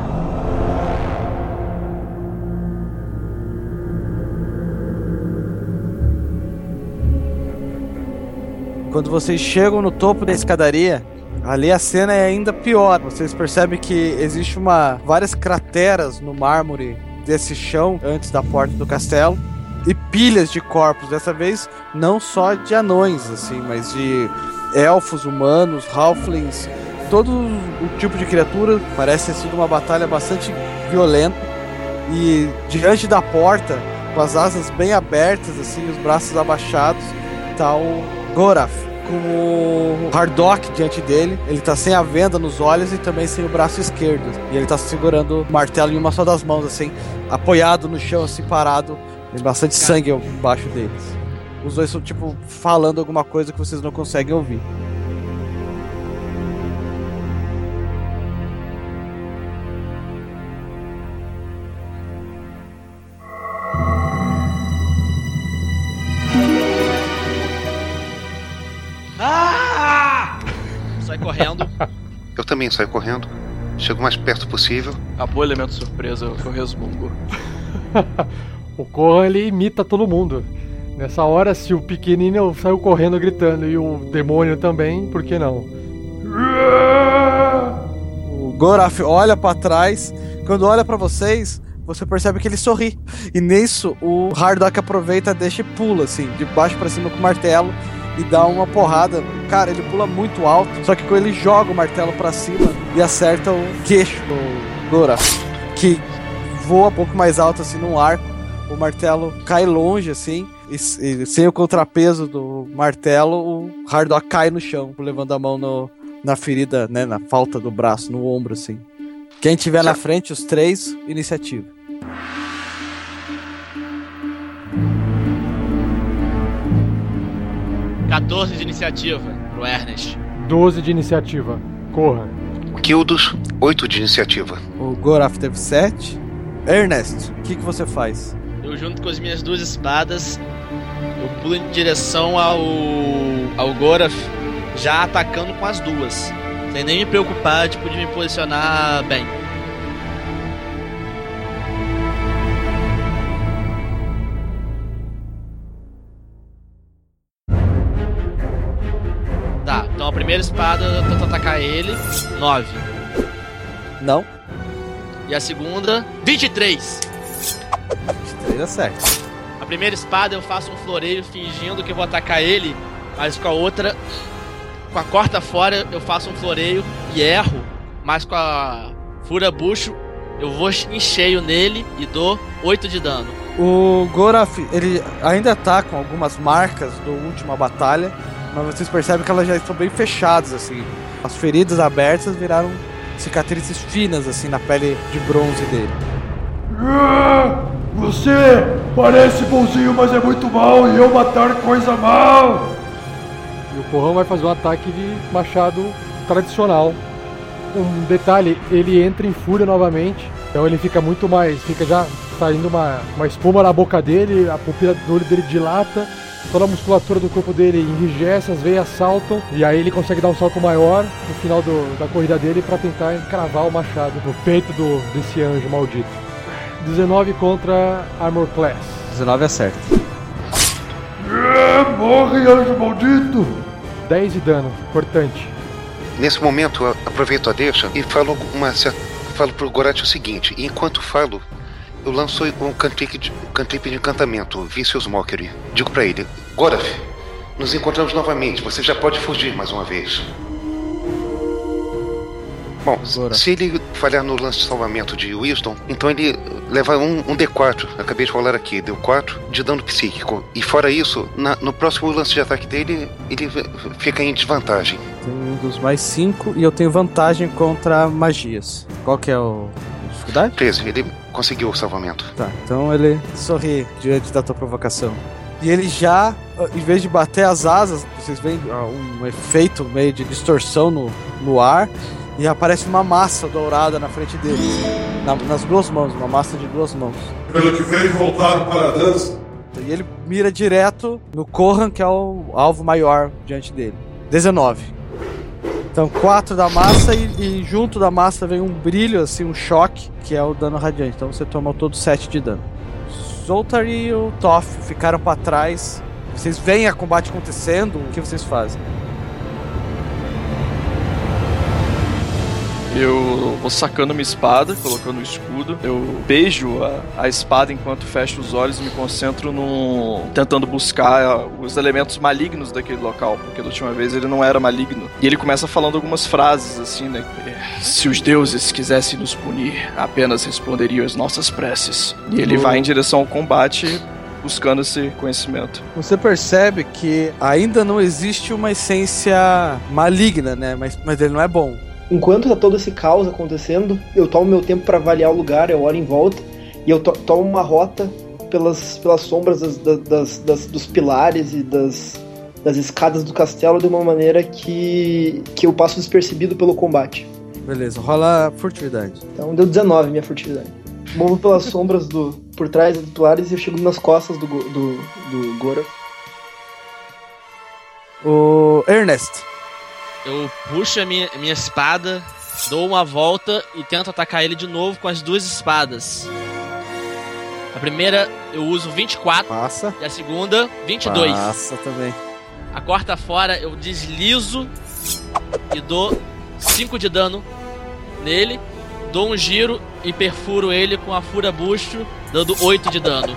Quando 8.90 9.08
vocês 9.08 9.40
chegam 9.40 9.80
no 9.80 9.92
topo 9.92 10.26
da 10.26 10.32
escadaria, 10.32 11.06
ali 11.44 11.70
a 11.70 11.78
cena 11.78 12.12
é 12.12 12.26
ainda 12.26 12.52
pior. 12.52 13.00
Vocês 13.02 13.32
percebem 13.32 13.78
que 13.78 13.94
existe 13.94 14.58
uma 14.58 15.00
várias 15.06 15.32
crateras 15.32 16.18
no 16.18 16.34
mármore 16.34 16.98
desse 17.24 17.54
chão 17.54 18.00
antes 18.02 18.32
da 18.32 18.42
porta 18.42 18.74
do 18.74 18.84
castelo 18.84 19.38
e 19.86 19.94
pilhas 19.94 20.50
de 20.50 20.60
corpos. 20.60 21.08
Dessa 21.08 21.32
vez 21.32 21.70
não 21.94 22.18
só 22.18 22.54
de 22.54 22.74
anões, 22.74 23.30
assim, 23.30 23.60
mas 23.60 23.92
de 23.94 24.28
elfos, 24.74 25.24
humanos, 25.24 25.86
halflings, 25.94 26.68
todo 27.10 27.30
o 27.30 27.98
tipo 27.98 28.16
de 28.16 28.24
criatura. 28.24 28.80
Parece 28.96 29.26
ter 29.26 29.34
sido 29.34 29.54
uma 29.54 29.68
batalha 29.68 30.06
bastante 30.06 30.52
violenta. 30.90 31.36
E 32.10 32.48
diante 32.68 33.06
da 33.06 33.22
porta, 33.22 33.78
com 34.14 34.20
as 34.20 34.36
asas 34.36 34.70
bem 34.70 34.92
abertas, 34.92 35.58
assim, 35.58 35.88
os 35.88 35.96
braços 35.98 36.36
abaixados, 36.36 37.02
tá 37.56 37.74
o 37.74 38.02
Goraf, 38.34 38.72
com 39.08 39.16
o 39.16 40.10
Hardock 40.12 40.70
diante 40.72 41.00
dele. 41.00 41.38
Ele 41.46 41.60
tá 41.60 41.76
sem 41.76 41.94
a 41.94 42.02
venda 42.02 42.38
nos 42.38 42.60
olhos 42.60 42.92
e 42.92 42.98
também 42.98 43.26
sem 43.26 43.44
o 43.44 43.48
braço 43.48 43.80
esquerdo. 43.80 44.24
E 44.52 44.56
ele 44.56 44.66
tá 44.66 44.76
segurando 44.76 45.42
o 45.42 45.52
martelo 45.52 45.92
em 45.92 45.96
uma 45.96 46.10
só 46.10 46.24
das 46.24 46.42
mãos, 46.42 46.64
assim, 46.64 46.90
apoiado 47.30 47.88
no 47.88 47.98
chão, 47.98 48.24
assim, 48.24 48.42
parado. 48.42 48.98
Tem 49.32 49.42
bastante 49.42 49.74
sangue 49.74 50.10
embaixo 50.10 50.68
deles. 50.68 51.21
Os 51.64 51.76
dois 51.76 51.88
estão, 51.88 52.00
tipo, 52.00 52.36
falando 52.48 52.98
alguma 52.98 53.22
coisa 53.22 53.52
que 53.52 53.58
vocês 53.58 53.80
não 53.80 53.92
conseguem 53.92 54.34
ouvir. 54.34 54.60
Ah! 69.20 70.40
Sai 71.00 71.16
correndo. 71.18 71.68
Eu 72.36 72.44
também 72.44 72.68
saio 72.70 72.88
correndo. 72.88 73.28
Chego 73.78 74.00
o 74.00 74.02
mais 74.02 74.16
perto 74.16 74.48
possível. 74.48 74.92
Acabou 75.14 75.42
o 75.42 75.44
elemento 75.44 75.72
surpresa, 75.72 76.26
eu 76.26 76.50
resmungo. 76.50 77.10
O 78.76 78.86
Corran 78.86 79.26
ele 79.26 79.46
imita 79.46 79.84
todo 79.84 80.08
mundo. 80.08 80.42
Nessa 80.96 81.24
hora, 81.24 81.54
se 81.54 81.74
o 81.74 81.80
pequenino 81.80 82.54
saiu 82.54 82.78
correndo 82.78 83.18
gritando 83.18 83.66
e 83.66 83.76
o 83.76 83.96
demônio 84.12 84.56
também, 84.56 85.06
por 85.06 85.22
que 85.22 85.38
não? 85.38 85.64
O 88.30 88.54
Goraf 88.56 89.00
olha 89.00 89.36
pra 89.36 89.54
trás. 89.54 90.14
Quando 90.46 90.66
olha 90.66 90.84
pra 90.84 90.96
vocês, 90.96 91.60
você 91.86 92.04
percebe 92.06 92.38
que 92.38 92.48
ele 92.48 92.56
sorri. 92.56 92.98
E 93.34 93.40
nisso, 93.40 93.96
o 94.00 94.30
Hardock 94.36 94.78
aproveita, 94.78 95.34
deixa 95.34 95.62
e 95.62 95.64
pula, 95.64 96.04
assim, 96.04 96.30
de 96.36 96.44
baixo 96.44 96.76
pra 96.76 96.88
cima 96.88 97.10
com 97.10 97.16
o 97.16 97.22
martelo 97.22 97.72
e 98.18 98.24
dá 98.24 98.44
uma 98.46 98.66
porrada. 98.66 99.22
Cara, 99.48 99.70
ele 99.70 99.82
pula 99.90 100.06
muito 100.06 100.46
alto, 100.46 100.70
só 100.84 100.94
que 100.94 101.02
quando 101.04 101.26
ele 101.26 101.32
joga 101.32 101.70
o 101.70 101.74
martelo 101.74 102.12
pra 102.12 102.32
cima 102.32 102.70
e 102.94 103.02
acerta 103.02 103.50
o 103.50 103.66
queixo 103.84 104.20
do 104.26 104.90
Goraf, 104.90 105.38
que 105.74 106.00
voa 106.66 106.88
um 106.88 106.92
pouco 106.92 107.16
mais 107.16 107.38
alto, 107.38 107.62
assim, 107.62 107.78
num 107.78 107.98
arco. 107.98 108.24
O 108.70 108.76
martelo 108.76 109.34
cai 109.44 109.66
longe, 109.66 110.10
assim, 110.10 110.46
e, 110.72 111.22
e 111.22 111.26
sem 111.26 111.46
o 111.46 111.52
contrapeso 111.52 112.26
do 112.26 112.66
martelo, 112.74 113.36
o 113.36 113.70
Hardock 113.88 114.26
cai 114.26 114.50
no 114.50 114.60
chão, 114.60 114.94
levando 114.98 115.32
a 115.32 115.38
mão 115.38 115.58
no, 115.58 115.90
na 116.24 116.36
ferida, 116.36 116.88
né, 116.88 117.04
na 117.04 117.20
falta 117.20 117.60
do 117.60 117.70
braço, 117.70 118.10
no 118.10 118.26
ombro, 118.26 118.54
assim. 118.54 118.78
Quem 119.40 119.56
tiver 119.56 119.82
na 119.82 119.94
frente, 119.94 120.32
os 120.32 120.44
três, 120.44 120.96
iniciativa. 121.06 121.66
14 128.08 128.54
de 128.56 128.62
iniciativa 128.62 129.34
pro 129.54 129.66
Ernest. 129.66 130.18
12 130.46 130.82
de 130.82 130.90
iniciativa. 130.90 131.58
Corra. 131.92 132.28
Kildos, 132.82 133.34
8 133.60 133.88
de 133.88 133.98
iniciativa. 134.00 134.58
O 134.78 134.94
Goraf 134.94 135.38
teve 135.38 135.58
7. 135.58 136.20
Ernest, 136.66 137.30
o 137.30 137.42
que, 137.42 137.56
que 137.56 137.62
você 137.62 137.86
faz? 137.86 138.36
Eu 138.62 138.76
junto 138.76 139.02
com 139.02 139.08
as 139.08 139.18
minhas 139.18 139.42
duas 139.42 139.60
espadas, 139.60 140.38
eu 141.22 141.28
pulo 141.40 141.54
em 141.54 141.70
direção 141.70 142.38
ao 142.38 142.60
ao 143.56 143.72
Goraf, 143.74 144.14
já 144.76 145.04
atacando 145.04 145.54
com 145.54 145.66
as 145.66 145.80
duas. 145.80 146.32
Sem 146.72 146.84
nem 146.84 146.98
me 147.00 147.06
preocupar 147.06 147.68
tipo, 147.68 147.88
de 147.88 147.96
me 147.96 148.06
posicionar 148.08 149.04
bem. 149.04 149.26
Tá, 159.64 159.86
então 159.94 160.08
a 160.08 160.12
primeira 160.12 160.40
espada 160.40 160.84
eu 160.84 161.02
tento 161.02 161.24
atacar 161.24 161.60
ele, 161.60 161.92
9. 162.38 162.66
Não. 164.00 164.24
E 165.28 165.34
a 165.34 165.40
segunda, 165.40 166.04
23. 166.24 167.00
3 168.46 168.60
é 168.60 168.66
certo. 168.66 169.22
A 169.28 169.31
primeira 169.72 169.94
espada 169.94 170.34
eu 170.34 170.42
faço 170.42 170.70
um 170.70 170.76
floreio 170.76 171.24
fingindo 171.24 171.82
que 171.82 171.92
eu 171.92 171.96
vou 171.96 172.04
atacar 172.04 172.42
ele, 172.42 172.76
mas 173.16 173.38
com 173.38 173.48
a 173.48 173.52
outra, 173.52 173.96
com 174.92 174.98
a 174.98 175.02
corta 175.02 175.40
fora, 175.40 175.86
eu 175.90 175.98
faço 175.98 176.28
um 176.28 176.34
floreio 176.34 176.84
e 177.14 177.22
erro, 177.22 177.58
mas 178.04 178.22
com 178.26 178.34
a 178.34 178.90
fura 179.24 179.50
bucho, 179.50 179.96
eu 180.38 180.52
vou 180.52 180.68
em 180.68 181.00
cheio 181.00 181.40
nele 181.40 181.86
e 181.98 182.04
dou 182.04 182.38
8 182.62 182.86
de 182.86 183.00
dano. 183.00 183.26
O 183.58 184.06
Goraf, 184.12 184.58
ele 184.70 185.02
ainda 185.22 185.56
tá 185.56 185.82
com 185.82 185.96
algumas 185.96 186.36
marcas 186.36 186.92
do 186.98 187.10
última 187.28 187.56
batalha, 187.56 188.12
mas 188.54 188.66
vocês 188.66 188.90
percebem 188.90 189.24
que 189.24 189.30
elas 189.30 189.48
já 189.48 189.56
estão 189.56 189.74
bem 189.74 189.88
fechadas, 189.88 190.52
assim. 190.52 190.84
As 191.24 191.34
feridas 191.34 191.80
abertas 191.80 192.36
viraram 192.36 192.70
cicatrizes 193.16 193.78
finas, 193.78 194.28
assim, 194.28 194.48
na 194.48 194.58
pele 194.58 194.98
de 195.10 195.20
bronze 195.20 195.64
dele. 195.64 195.88
Você 198.12 198.30
parece 198.94 199.42
bonzinho, 199.46 199.94
mas 199.94 200.12
é 200.12 200.20
muito 200.20 200.46
mal 200.46 200.86
e 200.86 200.98
eu 200.98 201.08
matar 201.12 201.54
coisa 201.56 201.92
mal. 201.96 202.68
E 203.74 203.80
o 203.80 203.82
Corrão 203.84 204.12
vai 204.12 204.24
fazer 204.24 204.44
um 204.44 204.50
ataque 204.50 204.92
de 204.92 205.16
machado 205.32 205.82
tradicional. 206.28 206.92
Um 207.74 208.04
detalhe, 208.04 208.58
ele 208.70 209.02
entra 209.02 209.26
em 209.26 209.32
fúria 209.32 209.64
novamente. 209.64 210.30
Então 210.50 210.66
ele 210.66 210.76
fica 210.76 211.00
muito 211.00 211.26
mais. 211.26 211.58
Fica 211.62 211.86
já 211.86 212.04
saindo 212.38 212.68
uma, 212.68 213.00
uma 213.16 213.26
espuma 213.26 213.62
na 213.62 213.72
boca 213.72 214.02
dele, 214.02 214.48
a 214.50 214.58
pupila 214.58 214.92
do 215.06 215.14
olho 215.14 215.24
dele 215.24 215.42
dilata, 215.48 216.06
toda 216.52 216.66
a 216.66 216.68
musculatura 216.68 217.18
do 217.18 217.30
corpo 217.30 217.52
dele 217.54 217.78
enrijece, 217.80 218.52
as 218.52 218.58
veias 218.60 218.88
saltam, 218.88 219.40
e 219.52 219.64
aí 219.64 219.80
ele 219.80 219.90
consegue 219.90 220.20
dar 220.20 220.28
um 220.28 220.34
salto 220.34 220.60
maior 220.60 221.02
no 221.04 221.34
final 221.36 221.62
do- 221.62 221.98
da 221.98 222.06
corrida 222.08 222.36
dele 222.38 222.60
para 222.60 222.76
tentar 222.76 223.14
encravar 223.14 223.66
o 223.66 223.70
machado 223.72 224.12
no 224.26 224.34
peito 224.44 224.70
do, 224.74 225.00
desse 225.14 225.40
anjo 225.40 225.68
maldito. 225.70 226.31
19 226.86 227.32
contra 227.34 228.06
Armor 228.20 228.46
Class. 228.48 228.76
19 229.10 229.44
é 229.44 229.48
certo. 229.48 229.78
Ah, 231.28 231.96
morre, 231.96 232.40
anjo 232.40 232.76
maldito. 232.78 233.46
10 234.08 234.32
de 234.32 234.40
dano, 234.40 234.72
importante. 234.90 235.48
Nesse 236.18 236.42
momento, 236.42 236.84
eu 236.84 236.90
aproveito 237.06 237.48
a 237.48 237.52
deixa 237.52 237.90
e 237.94 238.02
falo 238.02 238.36
uma. 238.54 238.72
Falo 239.34 239.52
pro 239.52 239.70
Gorat 239.70 240.02
o 240.02 240.06
seguinte: 240.06 240.54
enquanto 240.58 241.00
falo, 241.00 241.40
eu 242.04 242.12
lanço 242.12 242.44
um 242.60 242.72
cantrip 242.72 243.16
de, 243.16 243.32
um 243.48 243.52
cantrip 243.52 243.88
de 243.88 243.96
encantamento, 243.96 244.62
Vicious 244.64 245.06
Mockery. 245.06 245.50
Digo 245.72 245.90
pra 245.90 246.04
ele: 246.04 246.26
Goraf, 246.54 246.84
nos 247.58 247.74
encontramos 247.74 248.12
novamente. 248.12 248.62
Você 248.62 248.82
já 248.82 248.94
pode 248.94 249.18
fugir 249.20 249.54
mais 249.56 249.72
uma 249.72 249.84
vez. 249.84 250.22
Bom, 252.84 252.98
se 253.32 253.50
ele 253.52 253.80
falhar 253.94 254.24
no 254.24 254.34
lance 254.40 254.58
de 254.58 254.64
salvamento 254.64 255.16
de 255.16 255.32
Wisdom, 255.34 255.76
então 255.88 256.10
ele 256.10 256.36
leva 256.68 256.98
um, 256.98 257.20
um 257.20 257.36
D4. 257.36 257.86
Acabei 257.98 258.26
de 258.26 258.32
rolar 258.32 258.54
aqui, 258.56 258.80
deu 258.82 258.96
4 258.96 259.40
de 259.52 259.62
dano 259.62 259.82
psíquico. 259.82 260.42
E 260.54 260.60
fora 260.62 260.90
isso, 260.90 261.28
na- 261.36 261.56
no 261.60 261.72
próximo 261.72 262.10
lance 262.10 262.32
de 262.32 262.40
ataque 262.40 262.66
dele, 262.66 263.08
ele 263.30 263.48
fica 263.98 264.22
em 264.22 264.34
desvantagem. 264.34 264.98
Tem 265.24 265.32
um 265.32 265.56
dos 265.62 265.78
mais 265.78 266.00
5 266.00 266.54
e 266.56 266.62
eu 266.62 266.72
tenho 266.72 266.90
vantagem 266.90 267.48
contra 267.50 268.08
magias. 268.08 268.86
Qual 269.04 269.16
que 269.16 269.30
é 269.30 269.38
o 269.38 269.68
a 270.04 270.12
dificuldade? 270.12 270.54
13, 270.56 270.88
ele 270.88 271.06
conseguiu 271.32 271.68
o 271.70 271.74
salvamento. 271.76 272.24
Tá, 272.36 272.48
então 272.64 272.92
ele 272.92 273.20
sorri 273.36 273.86
diante 274.00 274.32
da 274.32 274.42
tua 274.42 274.54
provocação. 274.56 275.12
E 275.62 275.70
ele 275.70 275.88
já, 275.88 276.34
em 276.74 276.80
vez 276.80 277.00
de 277.00 277.08
bater 277.08 277.44
as 277.44 277.64
asas, 277.64 278.04
vocês 278.18 278.40
veem 278.40 278.58
ah, 278.70 278.84
um 278.84 279.24
efeito 279.24 279.84
meio 279.84 280.12
de 280.12 280.24
distorção 280.24 280.90
no, 280.90 281.08
no 281.42 281.60
ar 281.60 281.88
e 282.38 282.46
aparece 282.48 282.86
uma 282.86 283.02
massa 283.04 283.46
dourada 283.48 283.98
na 283.98 284.08
frente 284.08 284.36
dele. 284.38 284.58
na- 285.24 285.36
nas 285.36 285.62
duas 285.64 285.88
mãos, 285.88 286.12
uma 286.14 286.26
massa 286.26 286.56
de 286.56 286.66
duas 286.66 286.92
mãos. 286.94 287.14
Pelo 287.52 287.72
que 287.76 287.82
vejo, 287.84 288.18
voltaram 288.18 288.64
para 288.66 288.88
a 288.88 288.90
dança. 288.90 289.38
E 289.78 289.90
ele 289.90 290.04
mira 290.26 290.50
direto 290.50 291.20
no 291.32 291.46
Corran, 291.46 291.90
que 291.90 292.02
é 292.02 292.06
o 292.08 292.42
alvo 292.54 292.82
maior 292.82 293.30
diante 293.46 293.72
dele. 293.72 293.94
19. 294.30 294.82
Então, 295.92 296.08
4 296.08 296.56
da 296.56 296.68
massa 296.68 297.14
e, 297.14 297.60
e 297.60 297.62
junto 297.62 297.98
da 298.00 298.10
massa 298.10 298.46
vem 298.48 298.60
um 298.60 298.68
brilho, 298.68 299.20
assim, 299.22 299.44
um 299.44 299.54
choque, 299.54 300.10
que 300.24 300.34
é 300.34 300.42
o 300.42 300.54
dano 300.54 300.76
radiante. 300.76 301.14
Então 301.16 301.32
você 301.32 301.44
toma 301.44 301.72
todo 301.72 301.96
7 301.96 302.28
de 302.28 302.40
dano. 302.40 302.60
Zoltar 303.46 303.86
e 303.86 304.12
o 304.12 304.32
Toff 304.40 304.66
ficaram 304.82 305.18
pra 305.20 305.36
trás. 305.36 306.02
Vocês 306.34 306.58
veem 306.58 306.88
a 306.88 306.92
combate 306.92 307.30
acontecendo, 307.30 307.96
o 307.96 308.10
que 308.12 308.20
vocês 308.20 308.42
fazem? 308.42 308.80
Eu 312.94 313.56
vou 313.60 313.70
sacando 313.70 314.12
minha 314.12 314.22
espada, 314.22 314.74
colocando 314.76 315.18
o 315.18 315.22
escudo. 315.22 315.78
Eu 315.82 316.22
beijo 316.26 316.82
a, 316.82 317.00
a 317.16 317.28
espada 317.28 317.72
enquanto 317.72 318.04
fecho 318.04 318.40
os 318.40 318.52
olhos 318.52 318.78
e 318.78 318.82
me 318.82 318.90
concentro 318.90 319.50
no. 319.50 320.26
tentando 320.34 320.66
buscar 320.66 321.22
ah, 321.22 321.46
os 321.46 321.76
elementos 321.76 322.18
malignos 322.18 322.70
daquele 322.70 323.00
local, 323.00 323.38
porque 323.38 323.62
da 323.62 323.68
última 323.68 323.92
vez 323.92 324.14
ele 324.14 324.26
não 324.26 324.44
era 324.44 324.60
maligno. 324.60 325.10
E 325.20 325.26
ele 325.26 325.36
começa 325.36 325.66
falando 325.66 325.94
algumas 325.94 326.26
frases 326.26 326.78
assim, 326.78 327.08
né? 327.08 327.24
Se 327.80 328.08
os 328.08 328.20
deuses 328.20 328.70
quisessem 328.70 329.18
nos 329.18 329.34
punir, 329.34 329.90
apenas 329.96 330.44
responderiam 330.44 331.04
as 331.06 331.16
nossas 331.16 331.50
preces. 331.50 332.14
E 332.30 332.40
ele 332.40 332.56
vai 332.58 332.78
em 332.78 332.82
direção 332.82 333.20
ao 333.20 333.26
combate 333.26 334.00
buscando 334.42 334.82
esse 334.82 335.10
conhecimento. 335.18 335.82
Você 335.96 336.16
percebe 336.16 336.84
que 336.84 337.32
ainda 337.40 337.84
não 337.84 338.00
existe 338.00 338.52
uma 338.52 338.72
essência 338.72 339.80
maligna, 339.90 340.56
né? 340.56 340.74
Mas, 340.74 340.98
mas 341.04 341.20
ele 341.20 341.32
não 341.32 341.40
é 341.40 341.48
bom. 341.48 341.76
Enquanto 342.12 342.48
tá 342.48 342.54
todo 342.56 342.76
esse 342.76 342.90
caos 342.90 343.26
acontecendo, 343.26 343.98
eu 344.14 344.28
tomo 344.28 344.44
meu 344.50 344.60
tempo 344.60 344.84
pra 344.84 344.98
avaliar 344.98 345.30
o 345.30 345.36
lugar, 345.36 345.70
eu 345.70 345.82
olho 345.82 345.96
em 345.96 346.04
volta 346.04 346.36
e 346.86 346.90
eu 346.90 347.00
to 347.00 347.12
tomo 347.12 347.42
uma 347.42 347.62
rota 347.62 348.10
pelas, 348.50 348.98
pelas 348.98 349.22
sombras 349.22 349.60
das, 349.60 349.78
das- 349.78 350.38
das- 350.38 350.66
dos 350.66 350.84
pilares 350.86 351.54
e 351.54 351.62
das, 351.62 352.20
das 352.62 352.76
escadas 352.76 353.24
do 353.24 353.32
castelo 353.32 353.78
de 353.78 353.86
uma 353.86 354.04
maneira 354.04 354.42
que, 354.42 355.42
que 355.56 355.66
eu 355.66 355.72
passo 355.72 355.96
despercebido 355.96 356.54
pelo 356.54 356.74
combate. 356.74 357.26
Beleza, 357.66 357.98
rola 358.00 358.52
furtividade. 358.58 359.20
Então 359.32 359.54
deu 359.54 359.64
19 359.64 360.10
minha 360.10 360.22
furtividade. 360.22 360.66
Movo 361.14 361.36
pelas 361.38 361.64
sombras 361.64 362.06
do. 362.08 362.32
por 362.56 362.68
trás 362.68 362.96
dos 362.98 363.08
pilares 363.10 363.50
e 363.50 363.54
eu 363.54 363.58
chego 363.58 363.80
nas 363.80 363.98
costas 363.98 364.36
do, 364.38 364.46
do, 364.46 364.96
do 365.30 365.58
Gora. 365.58 365.82
O 368.24 368.84
Ernest. 368.88 369.30
Eu 370.24 370.50
puxo 370.68 371.00
a 371.00 371.06
minha, 371.06 371.28
minha 371.36 371.52
espada, 371.52 372.22
dou 372.68 372.86
uma 372.86 373.04
volta 373.04 373.64
e 373.74 373.82
tento 373.82 374.10
atacar 374.10 374.44
ele 374.44 374.54
de 374.54 374.66
novo 374.66 374.98
com 374.98 375.08
as 375.08 375.20
duas 375.20 375.44
espadas. 375.44 376.28
A 377.74 377.78
primeira 377.80 378.30
eu 378.52 378.64
uso 378.64 378.90
24 378.90 379.46
Passa. 379.46 379.94
e 380.00 380.04
a 380.04 380.10
segunda 380.10 380.68
22. 380.86 381.32
Passa 381.32 381.76
também. 381.78 382.14
A 382.72 382.80
quarta 382.80 383.16
fora 383.16 383.58
eu 383.58 383.74
deslizo 383.74 384.68
e 385.74 385.80
dou 385.80 386.20
5 386.58 386.98
de 386.98 387.08
dano 387.08 387.42
nele. 388.22 388.60
Dou 389.12 389.30
um 389.30 389.36
giro 389.36 389.80
e 390.04 390.12
perfuro 390.12 390.72
ele 390.72 390.96
com 390.96 391.12
a 391.12 391.20
fura 391.20 391.52
bucho, 391.52 392.06
dando 392.32 392.56
8 392.64 392.90
de 392.90 393.00
dano. 393.00 393.36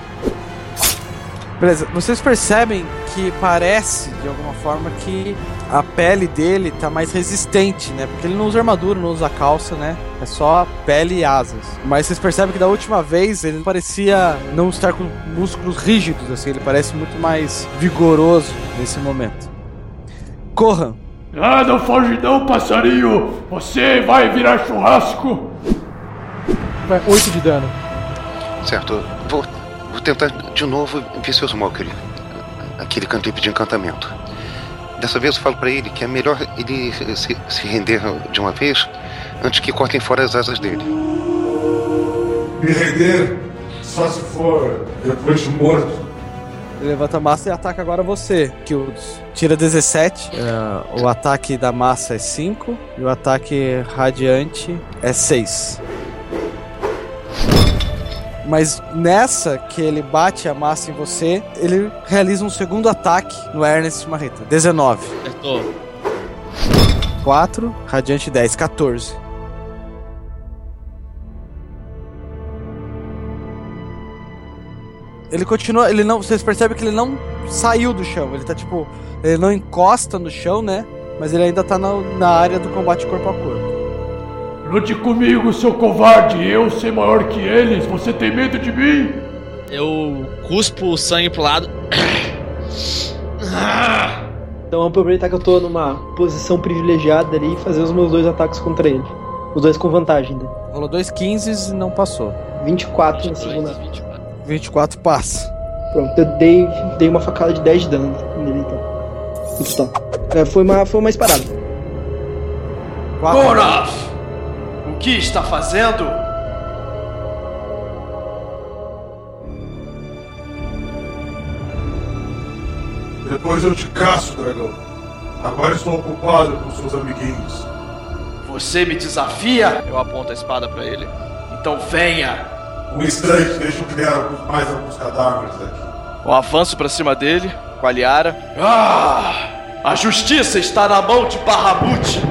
Beleza, 1.59 1.85
vocês 1.93 2.21
percebem 2.21 2.85
que 3.13 3.31
parece, 3.41 4.09
de 4.09 4.27
alguma 4.27 4.53
forma, 4.55 4.89
que 5.03 5.35
a 5.75 5.83
pele 5.83 6.25
dele 6.25 6.71
tá 6.71 6.89
mais 6.89 7.11
resistente, 7.11 7.91
né? 7.91 8.07
Porque 8.07 8.27
ele 8.27 8.35
não 8.35 8.45
usa 8.45 8.59
armadura, 8.59 8.97
não 8.97 9.09
usa 9.09 9.27
calça, 9.27 9.75
né? 9.75 9.97
É 10.21 10.25
só 10.25 10.65
pele 10.85 11.15
e 11.15 11.25
asas. 11.25 11.77
Mas 11.83 12.05
vocês 12.05 12.17
percebem 12.17 12.53
que 12.53 12.59
da 12.59 12.67
última 12.67 13.03
vez 13.03 13.43
ele 13.43 13.61
parecia 13.61 14.37
não 14.53 14.69
estar 14.69 14.93
com 14.93 15.03
músculos 15.35 15.75
rígidos, 15.75 16.31
assim. 16.31 16.51
Ele 16.51 16.61
parece 16.63 16.95
muito 16.95 17.19
mais 17.19 17.67
vigoroso 17.77 18.53
nesse 18.79 18.99
momento. 18.99 19.49
Corram. 20.53 20.95
Ah, 21.35 21.61
não 21.65 21.77
foge 21.77 22.17
não, 22.23 22.45
passarinho! 22.45 23.43
Você 23.49 23.99
vai 23.99 24.29
virar 24.29 24.65
churrasco! 24.65 25.51
Vai, 26.87 27.01
8 27.05 27.31
de 27.31 27.41
dano. 27.41 27.69
Certo, 28.63 29.03
vou, 29.27 29.43
vou 29.91 29.99
tentar 29.99 30.27
de 30.27 30.65
novo 30.65 31.03
Vicious 31.21 31.51
Mockery. 31.51 31.91
Aquele 32.79 33.05
cantrip 33.05 33.41
de 33.41 33.49
encantamento. 33.49 34.24
Dessa 35.05 35.19
vez 35.19 35.35
eu 35.35 35.41
falo 35.43 35.55
pra 35.57 35.69
ele 35.69 35.87
que 35.91 36.03
é 36.03 36.07
melhor 36.07 36.35
ele 36.57 36.91
se, 37.15 37.37
se 37.47 37.67
render 37.67 38.01
de 38.31 38.39
uma 38.39 38.51
vez 38.51 38.89
antes 39.43 39.59
que 39.59 39.71
cortem 39.71 39.99
fora 39.99 40.23
as 40.23 40.35
asas 40.35 40.57
dele. 40.57 40.83
Me 40.83 42.71
render 42.71 43.37
só 43.83 44.09
se 44.09 44.19
for 44.21 44.87
depois 45.05 45.41
de 45.41 45.49
morto. 45.49 45.93
Ele 46.81 46.89
levanta 46.89 47.17
a 47.17 47.19
massa 47.19 47.49
e 47.49 47.51
ataca 47.51 47.83
agora 47.83 48.01
você, 48.01 48.51
que 48.65 48.73
o- 48.73 48.91
tira 49.35 49.55
17. 49.55 50.31
É, 50.35 50.99
o 50.99 51.07
ataque 51.07 51.55
da 51.55 51.71
massa 51.71 52.15
é 52.15 52.17
5 52.17 52.75
e 52.97 53.01
o 53.03 53.07
ataque 53.07 53.83
radiante 53.95 54.75
é 55.03 55.13
6. 55.13 55.79
Mas 58.47 58.81
nessa 58.93 59.57
que 59.57 59.81
ele 59.81 60.01
bate 60.01 60.47
a 60.47 60.53
massa 60.53 60.91
em 60.91 60.93
você, 60.93 61.43
ele 61.57 61.91
realiza 62.05 62.45
um 62.45 62.49
segundo 62.49 62.87
ataque 62.87 63.35
no 63.53 63.65
Ernest 63.65 64.07
Marreta. 64.07 64.43
19. 64.45 65.05
Acertou. 65.21 65.73
4, 67.23 67.75
radiante 67.87 68.29
10, 68.29 68.55
14. 68.55 69.15
Ele 75.31 75.43
continua, 75.43 75.89
ele 75.89 76.03
não, 76.03 76.21
vocês 76.21 76.43
percebem 76.43 76.77
que 76.77 76.83
ele 76.83 76.95
não 76.95 77.17
saiu 77.49 77.93
do 77.93 78.03
chão, 78.03 78.33
ele 78.35 78.43
tá 78.43 78.53
tipo, 78.53 78.87
ele 79.23 79.37
não 79.37 79.51
encosta 79.51 80.19
no 80.19 80.29
chão, 80.29 80.61
né? 80.61 80.85
Mas 81.19 81.33
ele 81.33 81.43
ainda 81.43 81.63
tá 81.63 81.79
na, 81.79 81.99
na 82.17 82.29
área 82.29 82.59
do 82.59 82.69
combate 82.69 83.07
corpo 83.07 83.27
a 83.27 83.33
corpo. 83.33 83.74
Lute 84.75 84.93
comigo, 84.93 85.53
seu 85.53 85.73
covarde! 85.73 86.45
Eu 86.45 86.69
ser 86.69 86.91
maior 86.91 87.29
que 87.29 87.39
eles! 87.39 87.85
Você 87.85 88.11
tem 88.11 88.35
medo 88.35 88.59
de 88.59 88.73
mim? 88.73 89.09
Eu 89.71 90.25
cuspo 90.49 90.87
o 90.87 90.97
sangue 90.97 91.29
pro 91.29 91.41
lado. 91.41 91.69
Então 94.67 94.79
vou 94.79 94.89
aproveitar 94.89 95.29
que 95.29 95.35
eu 95.35 95.39
tô 95.39 95.61
numa 95.61 95.95
posição 96.17 96.59
privilegiada 96.59 97.37
ali 97.37 97.53
e 97.53 97.57
fazer 97.59 97.83
os 97.83 97.93
meus 97.93 98.11
dois 98.11 98.27
ataques 98.27 98.59
contra 98.59 98.89
ele. 98.89 99.01
Os 99.55 99.61
dois 99.61 99.77
com 99.77 99.89
vantagem, 99.89 100.35
né? 100.35 100.45
Rolou 100.73 100.89
dois 100.89 101.09
15 101.09 101.71
e 101.71 101.73
não 101.73 101.89
passou. 101.89 102.33
24 102.65 103.29
na 103.29 103.33
22, 103.33 103.39
segunda. 103.39 103.73
24. 103.81 104.21
24 104.45 104.99
passa. 104.99 105.49
Pronto, 105.93 106.19
eu 106.19 106.25
dei, 106.37 106.67
dei 106.99 107.07
uma 107.07 107.21
facada 107.21 107.53
de 107.53 107.61
10 107.61 107.83
de 107.83 107.89
dano 107.91 108.13
nele 108.39 108.59
então. 108.59 109.87
Total. 109.87 110.03
É, 110.35 110.43
foi, 110.43 110.63
uma, 110.63 110.85
foi 110.85 110.99
uma 110.99 111.09
espadada. 111.09 111.45
Quatro. 113.21 114.14
Que 114.99 115.17
está 115.17 115.43
fazendo? 115.43 116.05
Depois 123.29 123.63
eu 123.63 123.73
te 123.75 123.87
caço, 123.87 124.33
dragão. 124.35 124.69
Agora 125.43 125.73
estou 125.75 125.95
ocupado 125.95 126.53
com 126.57 126.71
seus 126.71 126.93
amiguinhos. 126.93 127.65
Você 128.47 128.85
me 128.85 128.95
desafia? 128.95 129.83
Eu 129.87 129.97
aponto 129.97 130.31
a 130.31 130.33
espada 130.33 130.67
pra 130.67 130.83
ele. 130.83 131.07
Então 131.59 131.79
venha! 131.89 132.45
Um 132.95 133.01
instante, 133.03 133.59
deixa 133.59 133.79
eu 133.79 133.85
criar 133.85 134.15
alguns- 134.15 134.47
mais 134.47 134.67
alguns 134.69 134.95
cadáveres 134.95 135.55
aqui. 135.55 135.81
Eu 136.25 136.31
avanço 136.31 136.77
pra 136.77 136.87
cima 136.87 137.15
dele, 137.15 137.51
com 137.81 137.87
a 137.87 137.91
Liara. 137.91 138.35
Ah! 138.59 139.33
A 139.83 139.95
justiça 139.95 140.57
está 140.57 140.87
na 140.87 141.01
mão 141.01 141.27
de 141.27 141.37
Barramute! 141.39 142.21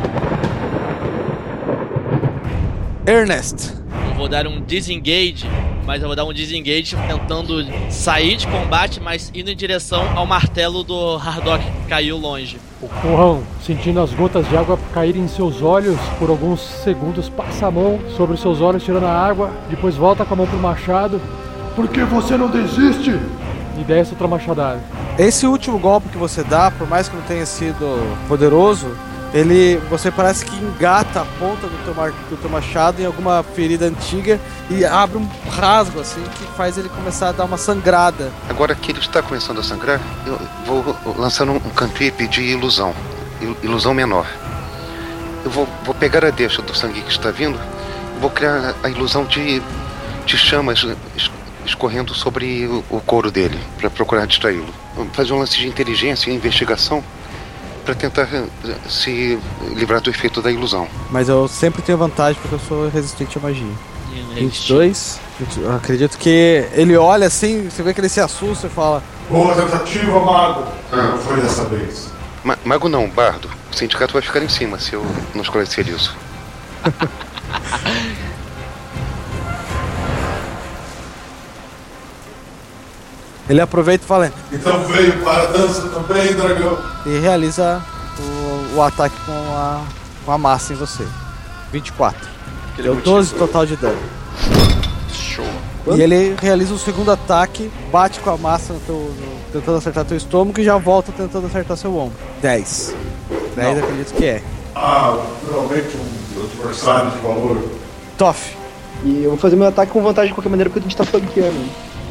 Ernest. 3.06 3.72
Eu 4.08 4.14
vou 4.14 4.28
dar 4.28 4.46
um 4.46 4.60
disengage 4.62 5.46
mas 5.86 6.00
eu 6.00 6.08
vou 6.08 6.16
dar 6.16 6.24
um 6.24 6.32
disengage 6.32 6.96
tentando 7.06 7.64
sair 7.90 8.36
de 8.36 8.46
combate, 8.46 9.00
mas 9.00 9.30
indo 9.34 9.50
em 9.50 9.56
direção 9.56 10.02
ao 10.16 10.26
martelo 10.26 10.82
do 10.82 11.16
Hardock 11.16 11.62
que 11.62 11.88
caiu 11.88 12.16
longe. 12.16 12.58
O 12.80 12.88
Corrão, 12.88 13.42
sentindo 13.64 14.00
as 14.00 14.12
gotas 14.12 14.48
de 14.48 14.56
água 14.56 14.78
caírem 14.92 15.22
em 15.22 15.28
seus 15.28 15.62
olhos, 15.62 15.98
por 16.18 16.30
alguns 16.30 16.60
segundos 16.60 17.28
passa 17.28 17.66
a 17.66 17.70
mão 17.70 18.00
sobre 18.16 18.34
os 18.34 18.40
seus 18.40 18.60
olhos, 18.60 18.82
tirando 18.82 19.04
a 19.04 19.12
água, 19.12 19.50
depois 19.68 19.94
volta 19.94 20.24
com 20.24 20.34
a 20.34 20.36
mão 20.38 20.46
pro 20.46 20.58
machado 20.58 21.20
Por 21.76 21.88
que 21.88 22.02
você 22.02 22.36
não 22.36 22.48
desiste? 22.48 23.18
e 23.76 23.82
desce 23.82 24.12
outra 24.12 24.28
machadada. 24.28 24.80
Esse 25.18 25.48
último 25.48 25.80
golpe 25.80 26.08
que 26.08 26.16
você 26.16 26.44
dá, 26.44 26.70
por 26.70 26.88
mais 26.88 27.08
que 27.08 27.16
não 27.16 27.24
tenha 27.24 27.44
sido 27.44 27.98
poderoso, 28.28 28.96
ele, 29.34 29.76
você 29.90 30.10
parece 30.12 30.44
que 30.44 30.54
engata 30.56 31.20
a 31.20 31.24
ponta 31.40 31.66
do 31.66 31.84
teu, 31.84 31.92
mar- 31.94 32.12
do 32.30 32.36
teu 32.36 32.48
machado 32.48 33.02
em 33.02 33.04
alguma 33.04 33.42
ferida 33.42 33.84
antiga 33.86 34.40
e 34.70 34.84
abre 34.84 35.18
um 35.18 35.28
rasgo 35.50 36.00
assim 36.00 36.22
que 36.38 36.44
faz 36.56 36.78
ele 36.78 36.88
começar 36.88 37.30
a 37.30 37.32
dar 37.32 37.44
uma 37.44 37.58
sangrada. 37.58 38.30
Agora 38.48 38.74
que 38.76 38.92
ele 38.92 39.00
está 39.00 39.20
começando 39.22 39.58
a 39.58 39.62
sangrar, 39.64 40.00
eu 40.24 40.38
vou 40.64 40.96
lançando 41.18 41.50
um 41.52 41.58
cantrip 41.70 42.28
de 42.28 42.42
ilusão. 42.42 42.94
il- 43.40 43.56
Ilusão 43.64 43.92
menor. 43.92 44.26
Eu 45.44 45.50
vou, 45.50 45.68
vou 45.84 45.94
pegar 45.94 46.24
a 46.24 46.30
deixa 46.30 46.62
do 46.62 46.74
sangue 46.74 47.02
que 47.02 47.10
está 47.10 47.30
vindo, 47.32 47.58
vou 48.20 48.30
criar 48.30 48.74
a 48.82 48.88
ilusão 48.88 49.24
de, 49.24 49.60
de 50.24 50.38
chamas 50.38 50.86
es- 51.16 51.30
escorrendo 51.66 52.14
sobre 52.14 52.66
o, 52.66 52.84
o 52.88 53.00
couro 53.00 53.30
dele, 53.32 53.58
para 53.78 53.90
procurar 53.90 54.26
distraí-lo. 54.26 54.72
Fazer 55.12 55.32
um 55.32 55.38
lance 55.40 55.58
de 55.58 55.66
inteligência 55.66 56.30
e 56.30 56.34
investigação 56.34 57.02
para 57.84 57.94
tentar 57.94 58.28
eh, 58.32 58.46
se 58.88 59.38
livrar 59.74 60.00
do 60.00 60.10
efeito 60.10 60.40
da 60.42 60.50
ilusão. 60.50 60.88
Mas 61.10 61.28
eu 61.28 61.46
sempre 61.48 61.82
tenho 61.82 61.98
vantagem 61.98 62.40
porque 62.40 62.54
eu 62.54 62.60
sou 62.60 62.88
resistente 62.88 63.36
à 63.38 63.40
magia. 63.40 63.66
22. 64.34 65.20
Eu 65.58 65.74
acredito 65.76 66.16
que 66.18 66.64
ele 66.72 66.96
olha 66.96 67.26
assim, 67.26 67.68
você 67.68 67.82
vê 67.82 67.92
que 67.92 68.00
ele 68.00 68.08
se 68.08 68.20
assusta 68.20 68.66
e 68.68 68.70
fala: 68.70 69.02
Boa 69.28 69.54
tentativa, 69.54 70.20
mago. 70.20 70.64
Não 70.92 71.18
foi 71.18 71.40
dessa 71.40 71.64
vez. 71.64 72.08
Ma- 72.44 72.58
Mago 72.64 72.88
não, 72.88 73.08
bardo. 73.08 73.50
O 73.72 73.74
sindicato 73.76 74.12
vai 74.12 74.22
ficar 74.22 74.40
em 74.42 74.48
cima 74.48 74.78
se 74.78 74.92
eu 74.92 75.04
não 75.34 75.42
esclarecer 75.42 75.88
isso. 75.88 76.16
Ele 83.48 83.60
aproveita 83.60 84.04
e 84.04 84.08
fala 84.08 84.32
Então 84.52 84.84
veio 84.84 85.12
para 85.22 85.42
a 85.42 85.46
dança 85.46 85.88
também, 85.88 86.32
dragão. 86.34 86.78
e 87.04 87.18
realiza 87.18 87.82
o, 88.18 88.76
o 88.76 88.82
ataque 88.82 89.14
com 89.26 89.32
a, 89.56 89.82
com 90.24 90.32
a 90.32 90.38
massa 90.38 90.72
em 90.72 90.76
você. 90.76 91.04
24. 91.72 92.18
Aquele 92.72 92.88
Deu 92.88 92.94
motivo. 92.94 93.14
12 93.16 93.34
total 93.34 93.66
de 93.66 93.76
dano. 93.76 93.98
Show. 95.12 95.44
E 95.94 96.00
ele 96.00 96.34
realiza 96.40 96.72
o 96.72 96.78
segundo 96.78 97.10
ataque, 97.12 97.70
bate 97.92 98.18
com 98.20 98.30
a 98.30 98.36
massa 98.38 98.72
no 98.72 98.80
teu, 98.80 98.94
no- 98.94 99.52
tentando 99.52 99.76
acertar 99.78 100.04
teu 100.04 100.16
estômago 100.16 100.58
e 100.58 100.64
já 100.64 100.78
volta 100.78 101.12
tentando 101.12 101.46
acertar 101.46 101.76
seu 101.76 101.94
ombro. 101.96 102.16
10. 102.40 102.94
10 103.54 103.78
acredito 103.78 104.14
que 104.14 104.24
é. 104.24 104.42
Ah, 104.74 105.16
naturalmente 105.42 105.96
um 105.96 106.42
adversário 106.44 107.10
de 107.10 107.18
valor. 107.18 107.62
Toff. 108.16 108.56
E 109.04 109.22
eu 109.24 109.30
vou 109.30 109.38
fazer 109.38 109.56
meu 109.56 109.68
ataque 109.68 109.92
com 109.92 110.02
vantagem 110.02 110.30
de 110.30 110.34
qualquer 110.34 110.48
maneira 110.48 110.70
porque 110.70 110.80
a 110.80 110.82
gente 110.88 110.96
tá 110.96 111.04
flanqueando. 111.04 111.58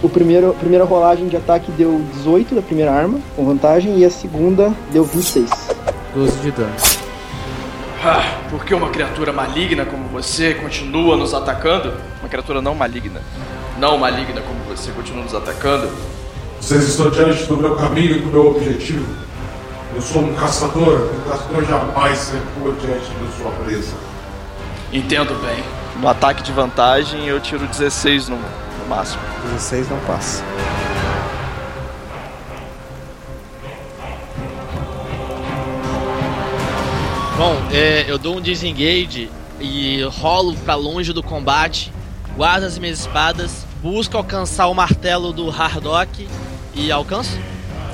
O 0.03 0.09
primeiro, 0.09 0.49
a 0.49 0.53
primeira 0.53 0.83
rolagem 0.83 1.29
de 1.29 1.37
ataque 1.37 1.71
deu 1.71 2.03
18 2.15 2.55
da 2.55 2.61
primeira 2.61 2.91
arma, 2.91 3.19
com 3.37 3.45
vantagem, 3.45 3.97
e 3.97 4.03
a 4.03 4.09
segunda 4.09 4.73
deu 4.91 5.05
26. 5.05 5.49
12 6.13 6.37
de 6.39 6.51
dano. 6.51 6.75
Ah, 8.03 8.37
por 8.49 8.65
que 8.65 8.75
uma 8.75 8.89
criatura 8.89 9.31
maligna 9.31 9.85
como 9.85 10.03
você 10.09 10.55
continua 10.55 11.15
nos 11.15 11.33
atacando? 11.33 11.93
Uma 12.19 12.27
criatura 12.27 12.61
não 12.61 12.75
maligna. 12.75 13.21
Não 13.79 13.97
maligna 13.97 14.41
como 14.41 14.59
você 14.65 14.91
continua 14.91 15.23
nos 15.23 15.33
atacando? 15.33 15.89
Vocês 16.59 16.83
estão 16.83 17.09
diante 17.09 17.45
do 17.45 17.55
meu 17.55 17.77
caminho 17.77 18.17
e 18.17 18.19
do 18.19 18.27
meu 18.27 18.47
objetivo. 18.47 19.05
Eu 19.95 20.01
sou 20.01 20.21
um 20.21 20.33
caçador. 20.33 21.11
Um 21.15 21.29
caçador 21.29 21.63
jamais 21.63 22.29
recua 22.29 22.73
diante 22.73 23.05
da 23.05 23.37
sua 23.37 23.51
presa. 23.63 23.93
Entendo 24.91 25.33
bem. 25.41 25.63
No 26.01 26.09
ataque 26.09 26.43
de 26.43 26.51
vantagem 26.51 27.25
eu 27.25 27.39
tiro 27.39 27.65
16 27.65 28.27
no, 28.27 28.37
no 28.83 28.89
máximo. 28.89 29.21
16 29.45 29.89
não 29.89 29.99
passa. 30.01 30.43
Bom, 37.37 37.57
é, 37.71 38.05
eu 38.07 38.17
dou 38.17 38.37
um 38.37 38.41
disengage 38.41 39.29
e 39.59 40.03
rolo 40.03 40.55
pra 40.57 40.75
longe 40.75 41.11
do 41.11 41.23
combate, 41.23 41.91
guardo 42.35 42.63
as 42.63 42.77
minhas 42.77 42.99
espadas, 42.99 43.65
busco 43.81 44.15
alcançar 44.17 44.67
o 44.67 44.73
martelo 44.73 45.33
do 45.33 45.49
Hardock 45.49 46.27
e 46.75 46.91
alcanço. 46.91 47.37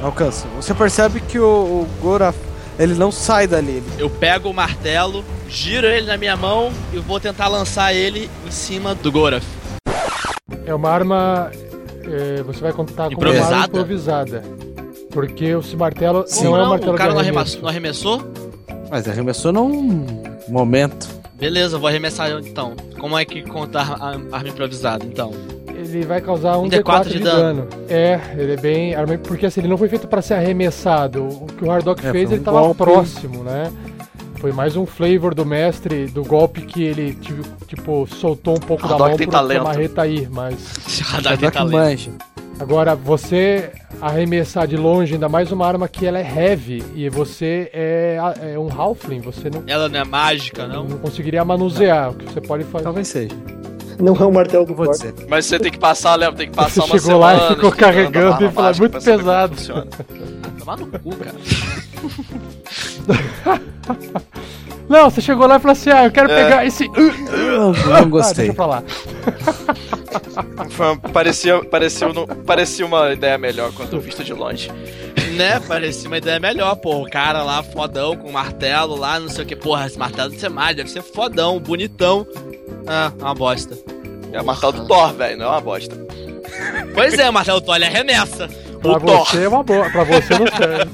Alcança. 0.01 0.47
Você 0.55 0.73
percebe 0.73 1.19
que 1.21 1.39
o, 1.39 1.45
o 1.45 1.89
Gora 2.01 2.33
ele 2.77 2.93
não 2.93 3.11
sai 3.11 3.47
dali. 3.47 3.83
Eu 3.97 4.09
pego 4.09 4.49
o 4.49 4.53
martelo, 4.53 5.23
giro 5.49 5.87
ele 5.87 6.05
na 6.05 6.17
minha 6.17 6.35
mão 6.37 6.71
e 6.93 6.97
vou 6.97 7.19
tentar 7.19 7.47
lançar 7.47 7.93
ele 7.93 8.29
em 8.45 8.51
cima 8.51 8.95
do 8.95 9.11
Goraf. 9.11 9.58
É 10.69 10.73
uma 10.75 10.89
arma. 10.89 11.51
é, 12.05 12.43
você 12.43 12.61
vai 12.61 12.71
contar 12.73 13.09
com 13.09 13.15
uma 13.15 13.29
Improvisada? 13.29 13.55
arma 13.55 13.65
improvisada. 13.65 14.43
Porque 15.11 15.55
o 15.55 15.61
martelo 15.77 16.23
Sim, 16.27 16.43
não, 16.45 16.57
é 16.57 16.63
um 16.65 16.69
martelo 16.69 16.93
o 16.93 16.97
cara 16.97 17.13
não 17.13 17.19
arremesso. 17.19 17.57
arremessou, 17.57 17.61
não 17.61 17.69
arremessou? 17.69 18.89
Mas 18.91 19.07
arremessou 19.07 19.51
num 19.51 20.05
momento. 20.47 21.07
Beleza, 21.33 21.77
vou 21.79 21.87
arremessar 21.87 22.29
então. 22.45 22.73
Como 22.99 23.17
é 23.17 23.25
que 23.25 23.41
conta 23.41 23.79
a 23.79 24.09
arma 24.31 24.47
improvisada 24.49 25.03
então? 25.05 25.31
Ele 25.75 26.05
vai 26.05 26.21
causar 26.21 26.57
um, 26.57 26.65
Um 26.65 26.69
D4, 26.69 26.83
D4 26.83 27.03
de, 27.05 27.09
de 27.13 27.19
dano. 27.19 27.67
É, 27.87 28.19
ele 28.37 28.53
é 28.53 28.57
bem. 28.57 28.93
Porque 29.23 29.45
assim, 29.45 29.61
ele 29.61 29.67
não 29.69 29.77
foi 29.77 29.87
feito 29.89 30.07
pra 30.07 30.21
ser 30.21 30.33
arremessado. 30.35 31.23
O 31.23 31.45
que 31.47 31.63
o 31.65 31.71
Hardock 31.71 32.05
É, 32.05 32.11
fez, 32.11 32.29
um 32.29 32.33
ele 32.33 32.43
tava 32.43 32.59
golpe. 32.59 32.77
próximo, 32.83 33.43
né? 33.43 33.71
Foi 34.39 34.53
mais 34.53 34.77
um 34.77 34.85
flavor 34.85 35.35
do 35.35 35.45
mestre 35.45 36.05
do 36.05 36.23
golpe 36.23 36.61
que 36.61 36.81
ele, 36.81 37.13
tipo, 37.13 37.43
tipo, 37.67 38.07
soltou 38.07 38.55
um 38.55 38.59
pouco 38.59 38.83
da 38.83 38.93
Hardock 38.93 39.09
mão 39.09 39.17
tem 39.17 39.27
pro, 39.27 39.37
talento. 39.37 39.63
marreta 39.63 40.07
ir, 40.07 40.29
mas. 40.29 40.55
Hardock 41.13 41.37
tem 41.37 41.51
talento. 41.51 41.71
manja. 41.73 42.11
Agora, 42.57 42.95
você 42.95 43.71
arremessar 44.01 44.65
de 44.65 44.77
longe, 44.77 45.13
ainda 45.13 45.27
mais 45.27 45.51
uma 45.51 45.65
arma 45.67 45.87
que 45.87 46.05
ela 46.05 46.19
é 46.19 46.21
heavy 46.23 46.83
e 46.95 47.09
você 47.09 47.69
é, 47.73 48.17
é 48.53 48.59
um 48.59 48.69
halfling, 48.69 49.19
você 49.19 49.49
não, 49.49 49.63
Ela 49.67 49.89
não 49.89 49.99
é 49.99 50.03
mágica, 50.05 50.67
não? 50.67 50.83
não 50.85 50.97
conseguiria 50.97 51.43
manusear. 51.43 52.11
O 52.11 52.15
que 52.15 52.25
você 52.25 52.39
pode 52.39 52.63
fazer? 52.65 52.83
Talvez 52.85 53.07
seja. 53.07 53.35
Não 53.99 54.15
é 54.15 54.25
um 54.25 54.31
martelo 54.31 54.65
do 54.65 54.73
vou 54.73 54.89
dizer. 54.89 55.13
Mas 55.27 55.45
você 55.45 55.59
tem 55.59 55.71
que 55.71 55.79
passar, 55.79 56.15
Léo, 56.15 56.33
tem 56.33 56.49
que 56.49 56.55
passar 56.55 56.69
Você 56.69 56.79
uma 56.79 56.99
chegou 56.99 57.19
lá 57.19 57.33
e 57.33 57.37
semana 57.37 57.55
ficou 57.55 57.71
carregando 57.71 58.45
e 58.45 58.51
falou, 58.51 58.75
muito 58.77 58.97
é 58.97 58.99
que 58.99 59.05
pesado. 59.05 59.55
Tomar 60.59 60.77
no 60.77 60.87
cu, 60.87 61.15
cara. 61.17 61.35
Não, 64.87 65.09
você 65.09 65.21
chegou 65.21 65.45
lá 65.47 65.57
e 65.57 65.59
falou 65.59 65.73
assim: 65.73 65.89
ah, 65.91 66.05
eu 66.05 66.11
quero 66.11 66.31
É. 66.31 66.43
pegar 66.43 66.65
esse. 66.65 66.87
Não, 66.89 67.71
não 67.73 67.95
Ah, 67.95 68.01
gostei. 68.03 68.47
deixa. 68.51 68.83
Foi 70.71 70.85
uma- 70.87 70.97
parecia, 70.97 71.63
parecia, 71.65 72.07
parecia 72.45 72.85
uma 72.85 73.11
ideia 73.13 73.37
melhor 73.37 73.71
quando 73.73 73.99
vista 73.99 74.23
de 74.23 74.33
longe. 74.33 74.71
né? 75.35 75.59
Parecia 75.59 76.09
uma 76.09 76.17
ideia 76.17 76.39
melhor, 76.39 76.75
pô. 76.75 77.03
O 77.03 77.09
cara 77.09 77.43
lá 77.43 77.61
fodão 77.61 78.15
com 78.15 78.31
martelo 78.31 78.95
lá, 78.95 79.19
não 79.19 79.29
sei 79.29 79.43
o 79.43 79.47
que. 79.47 79.55
Porra, 79.55 79.85
esse 79.85 79.97
martelo 79.97 80.29
deve 80.29 80.41
ser 80.41 80.49
mais, 80.49 80.75
deve 80.75 80.89
ser 80.89 81.01
fodão, 81.03 81.59
bonitão. 81.59 82.25
Ah, 82.87 83.11
uma 83.19 83.35
bosta. 83.35 83.77
É 84.31 84.41
o 84.41 84.45
martelo 84.45 84.73
do 84.73 84.87
Thor, 84.87 85.13
velho, 85.13 85.37
não 85.37 85.45
é 85.45 85.49
uma 85.49 85.61
bosta. 85.61 85.95
Pois 86.93 87.17
é, 87.17 87.29
o 87.29 87.33
martelo 87.33 87.61
Thor, 87.61 87.75
ele 87.75 87.85
arremessa. 87.85 88.49
Pra 88.81 88.91
O 88.91 88.99
Thor. 88.99 89.25
você 89.25 89.43
é 89.43 89.49
uma 89.49 89.63
boa, 89.63 89.89
pra 89.89 90.03
você 90.03 90.39
não 90.39 90.47
serve. 90.47 90.91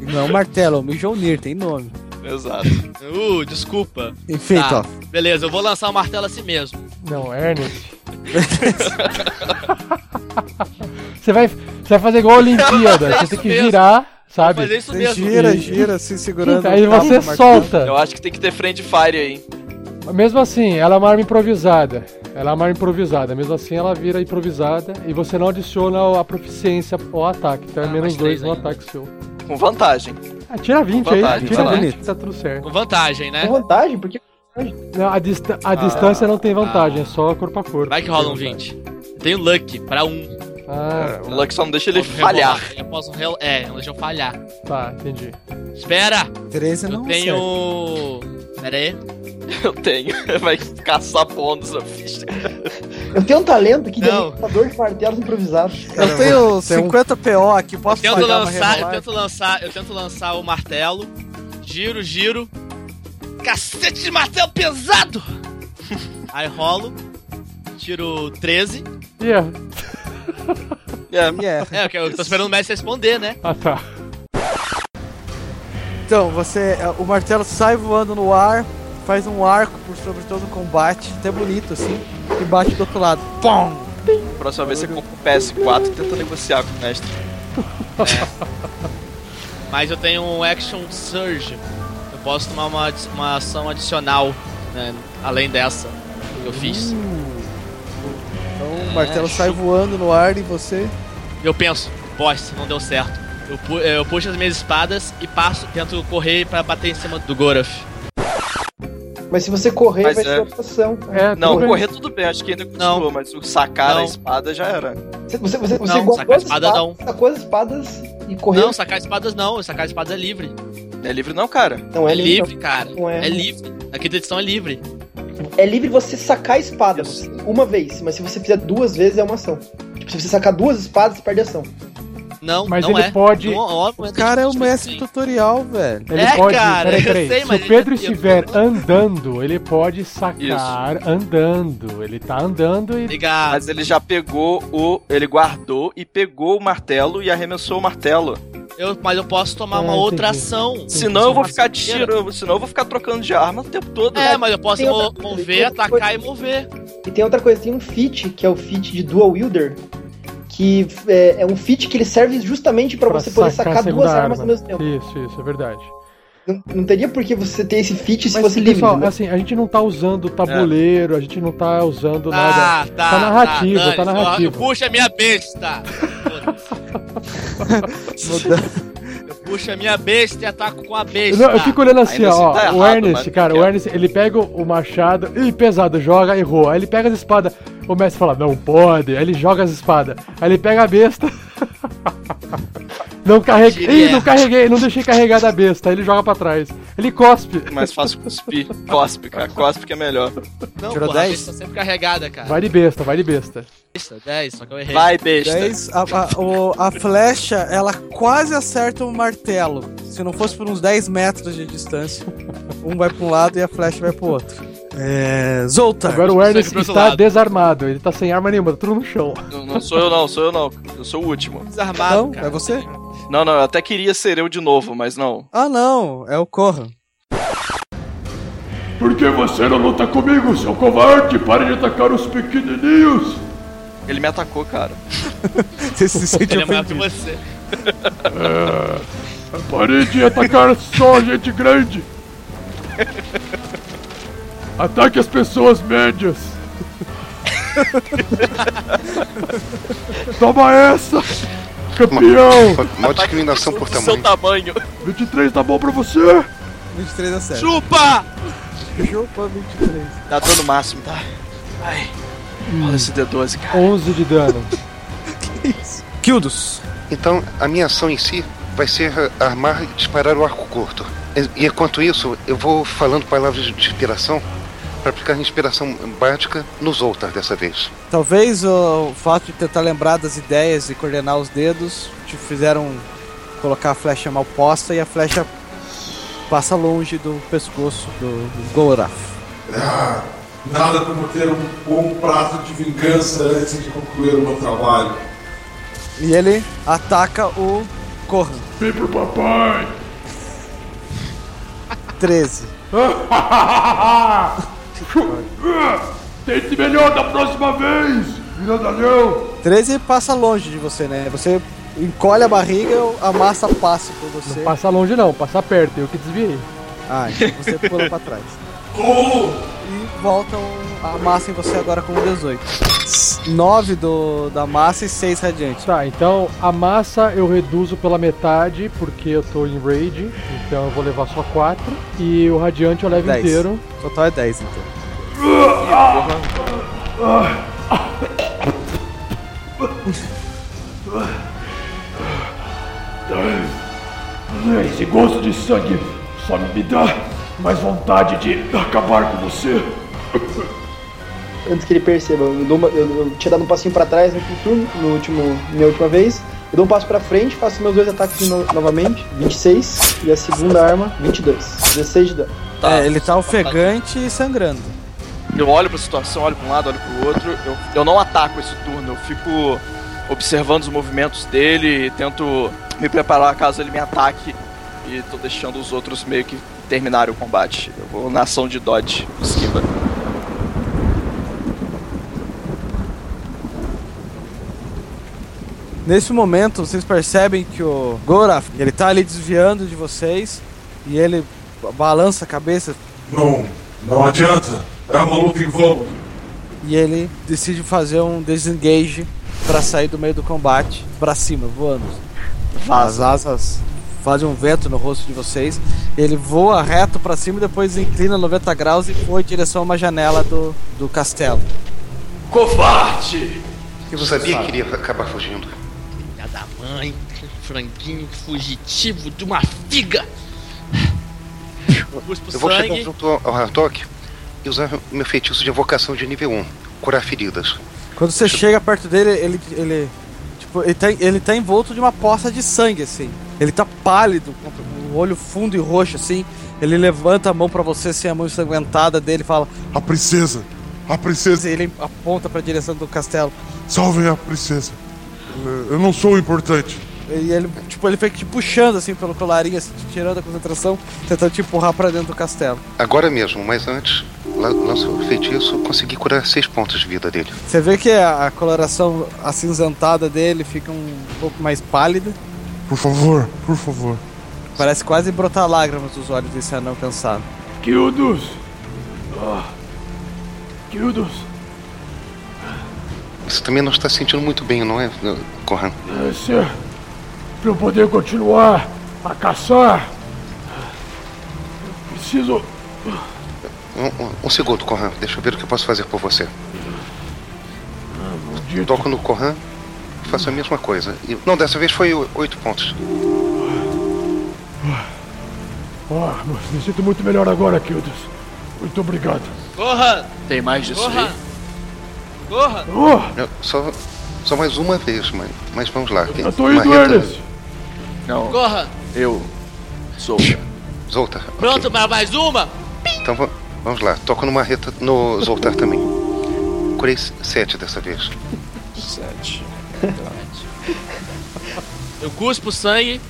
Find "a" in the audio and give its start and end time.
12.36-12.38, 26.18-26.24, 35.08-35.18, 35.64-35.74, 37.58-37.64, 114.02-114.04, 126.56-126.58, 163.48-163.50, 169.28-169.36, 171.16-171.20, 174.86-174.90, 179.70-179.76, 180.94-181.04, 190.82-190.86, 201.20-201.22, 205.94-206.00, 206.02-206.28, 206.76-206.90, 213.62-213.68, 257.34-257.40, 267.60-267.68, 283.90-283.94, 285.00-285.04, 312.42-312.48, 313.20-313.32, 321.06-321.18, 326.62-326.72, 360.32-360.36, 392.44-392.48, 409.80-409.84, 437.50-437.54, 438.30-438.34, 439.92-440.00, 441.08-441.18, 444.28-444.36, 450.38-450.42, 458.10-458.46, 458.48-458.50, 479.24-479.34, 490.48-490.52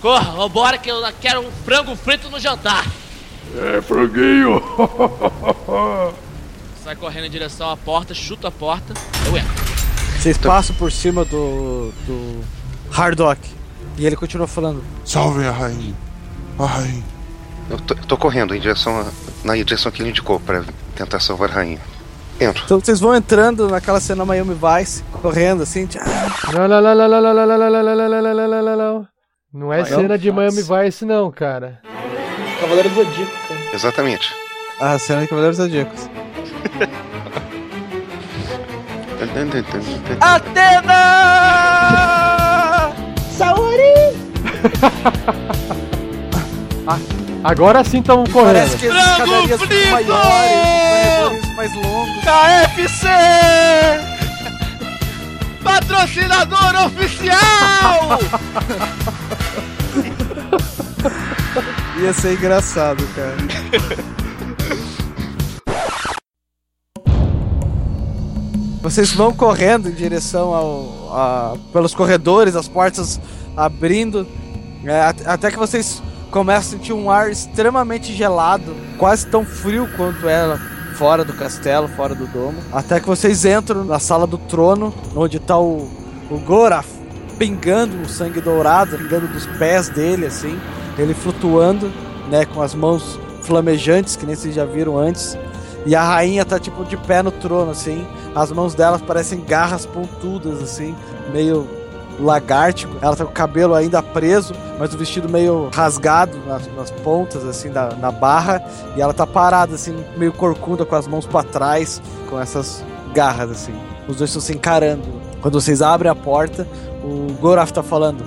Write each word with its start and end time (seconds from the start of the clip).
Corra, 0.00 0.32
vambora 0.32 0.78
que 0.78 0.90
eu 0.90 1.02
quero 1.20 1.40
um 1.40 1.50
frango 1.64 1.96
frito 1.96 2.30
no 2.30 2.38
jantar. 2.38 2.86
É, 3.56 3.80
franguinho. 3.82 4.62
sai 6.84 6.94
correndo 6.94 7.24
em 7.24 7.30
direção 7.30 7.70
à 7.70 7.76
porta, 7.78 8.12
chuta 8.12 8.48
a 8.48 8.50
porta, 8.50 8.92
eu 9.26 9.36
entro. 9.38 9.64
Vocês 10.18 10.36
passam 10.36 10.76
por 10.76 10.92
cima 10.92 11.24
do. 11.24 11.90
do. 12.06 12.44
Hardock. 12.92 13.40
E 13.96 14.04
ele 14.06 14.14
continua 14.16 14.46
falando: 14.46 14.84
Salve 15.02 15.46
a 15.46 15.50
rainha! 15.50 15.94
A 16.58 16.66
rainha! 16.66 17.04
Eu 17.70 17.78
tô, 17.78 17.94
eu 17.94 18.04
tô 18.04 18.16
correndo 18.18 18.54
em 18.54 18.60
direção 18.60 19.00
a, 19.00 19.06
na 19.42 19.54
direção 19.56 19.90
que 19.90 20.02
ele 20.02 20.10
indicou 20.10 20.38
para 20.38 20.62
tentar 20.94 21.20
salvar 21.20 21.50
a 21.50 21.54
rainha. 21.54 21.80
Entro. 22.38 22.62
Então 22.64 22.78
vocês 22.78 23.00
vão 23.00 23.14
entrando 23.14 23.68
naquela 23.68 24.00
cena 24.00 24.24
Miami 24.24 24.54
Vice, 24.54 25.02
correndo 25.22 25.62
assim. 25.62 25.86
Tchau. 25.86 26.02
Não 29.52 29.72
é 29.72 29.84
cena 29.84 30.18
de 30.18 30.30
Miami 30.30 30.62
Vice, 30.62 31.06
não, 31.06 31.30
cara. 31.30 31.80
Cavaleiro 32.60 32.90
do 32.90 32.94
Zodíaco, 32.96 33.32
cara. 33.48 33.60
Exatamente. 33.72 34.34
A 34.80 34.98
cena 34.98 35.22
de 35.22 35.28
Cavaleiros 35.28 35.56
Zodíacos. 35.56 36.10
Atena! 40.20 41.02
Agora 47.44 47.84
sim 47.84 47.98
estamos 47.98 48.30
Parece 48.30 48.78
correndo. 48.78 48.80
que 48.80 48.86
escadarias 48.86 49.60
frito! 49.60 49.84
são 49.84 49.92
maiores, 49.92 51.54
mais 51.56 51.74
longos. 51.74 52.24
KFC! 52.24 53.06
Patrocinador 55.62 56.86
oficial! 56.86 58.18
Ia 62.00 62.12
ser 62.12 62.32
engraçado, 62.32 63.06
cara. 63.14 63.36
Vocês 68.84 69.12
vão 69.14 69.32
correndo 69.32 69.88
em 69.88 69.92
direção 69.92 70.52
ao, 70.54 71.08
a- 71.10 71.54
pelos 71.72 71.94
corredores, 71.94 72.54
as 72.54 72.68
portas 72.68 73.18
abrindo, 73.56 74.26
é, 74.84 75.00
at- 75.00 75.26
até 75.26 75.50
que 75.50 75.56
vocês 75.56 76.02
começam 76.30 76.68
a 76.76 76.78
sentir 76.78 76.92
um 76.92 77.10
ar 77.10 77.30
extremamente 77.30 78.12
gelado, 78.12 78.76
quase 78.98 79.26
tão 79.26 79.42
frio 79.42 79.88
quanto 79.96 80.28
era 80.28 80.58
fora 80.98 81.24
do 81.24 81.32
castelo, 81.32 81.88
fora 81.88 82.14
do 82.14 82.26
domo. 82.26 82.58
Até 82.70 83.00
que 83.00 83.06
vocês 83.06 83.46
entram 83.46 83.84
na 83.84 83.98
sala 83.98 84.26
do 84.26 84.36
trono, 84.36 84.92
onde 85.16 85.38
tá 85.40 85.58
o, 85.58 85.88
o 86.30 86.38
Goraf 86.40 86.86
pingando 87.38 88.02
o 88.02 88.08
sangue 88.08 88.40
dourado, 88.42 88.98
pingando 88.98 89.26
dos 89.28 89.46
pés 89.58 89.88
dele, 89.88 90.26
assim, 90.26 90.60
ele 90.98 91.14
flutuando, 91.14 91.90
né, 92.30 92.44
com 92.44 92.60
as 92.60 92.74
mãos 92.74 93.18
flamejantes, 93.44 94.14
que 94.14 94.26
nem 94.26 94.36
vocês 94.36 94.54
já 94.54 94.66
viram 94.66 94.98
antes. 94.98 95.38
E 95.86 95.94
a 95.94 96.02
rainha 96.02 96.44
tá 96.44 96.58
tipo 96.58 96.84
de 96.84 96.96
pé 96.96 97.22
no 97.22 97.30
trono, 97.30 97.70
assim. 97.70 98.06
As 98.34 98.50
mãos 98.50 98.74
dela 98.74 98.98
parecem 98.98 99.40
garras 99.44 99.84
pontudas, 99.84 100.62
assim, 100.62 100.94
meio 101.32 101.68
lagártico. 102.18 102.96
Ela 103.00 103.14
tá 103.14 103.24
com 103.24 103.30
o 103.30 103.34
cabelo 103.34 103.74
ainda 103.74 104.02
preso, 104.02 104.54
mas 104.78 104.94
o 104.94 104.98
vestido 104.98 105.28
meio 105.28 105.68
rasgado 105.74 106.38
nas, 106.46 106.66
nas 106.74 106.90
pontas, 106.90 107.44
assim, 107.44 107.70
da, 107.70 107.90
na 107.94 108.10
barra. 108.10 108.64
E 108.96 109.02
ela 109.02 109.12
tá 109.12 109.26
parada, 109.26 109.74
assim, 109.74 109.94
meio 110.16 110.32
corcunda, 110.32 110.84
com 110.84 110.94
as 110.94 111.06
mãos 111.06 111.26
pra 111.26 111.42
trás, 111.42 112.00
com 112.30 112.40
essas 112.40 112.82
garras, 113.12 113.50
assim. 113.50 113.74
Os 114.08 114.16
dois 114.16 114.30
estão 114.30 114.42
se 114.42 114.52
encarando. 114.52 115.02
Quando 115.40 115.60
vocês 115.60 115.82
abrem 115.82 116.10
a 116.10 116.14
porta, 116.14 116.66
o 117.02 117.32
Goraf 117.40 117.70
tá 117.70 117.82
falando: 117.82 118.24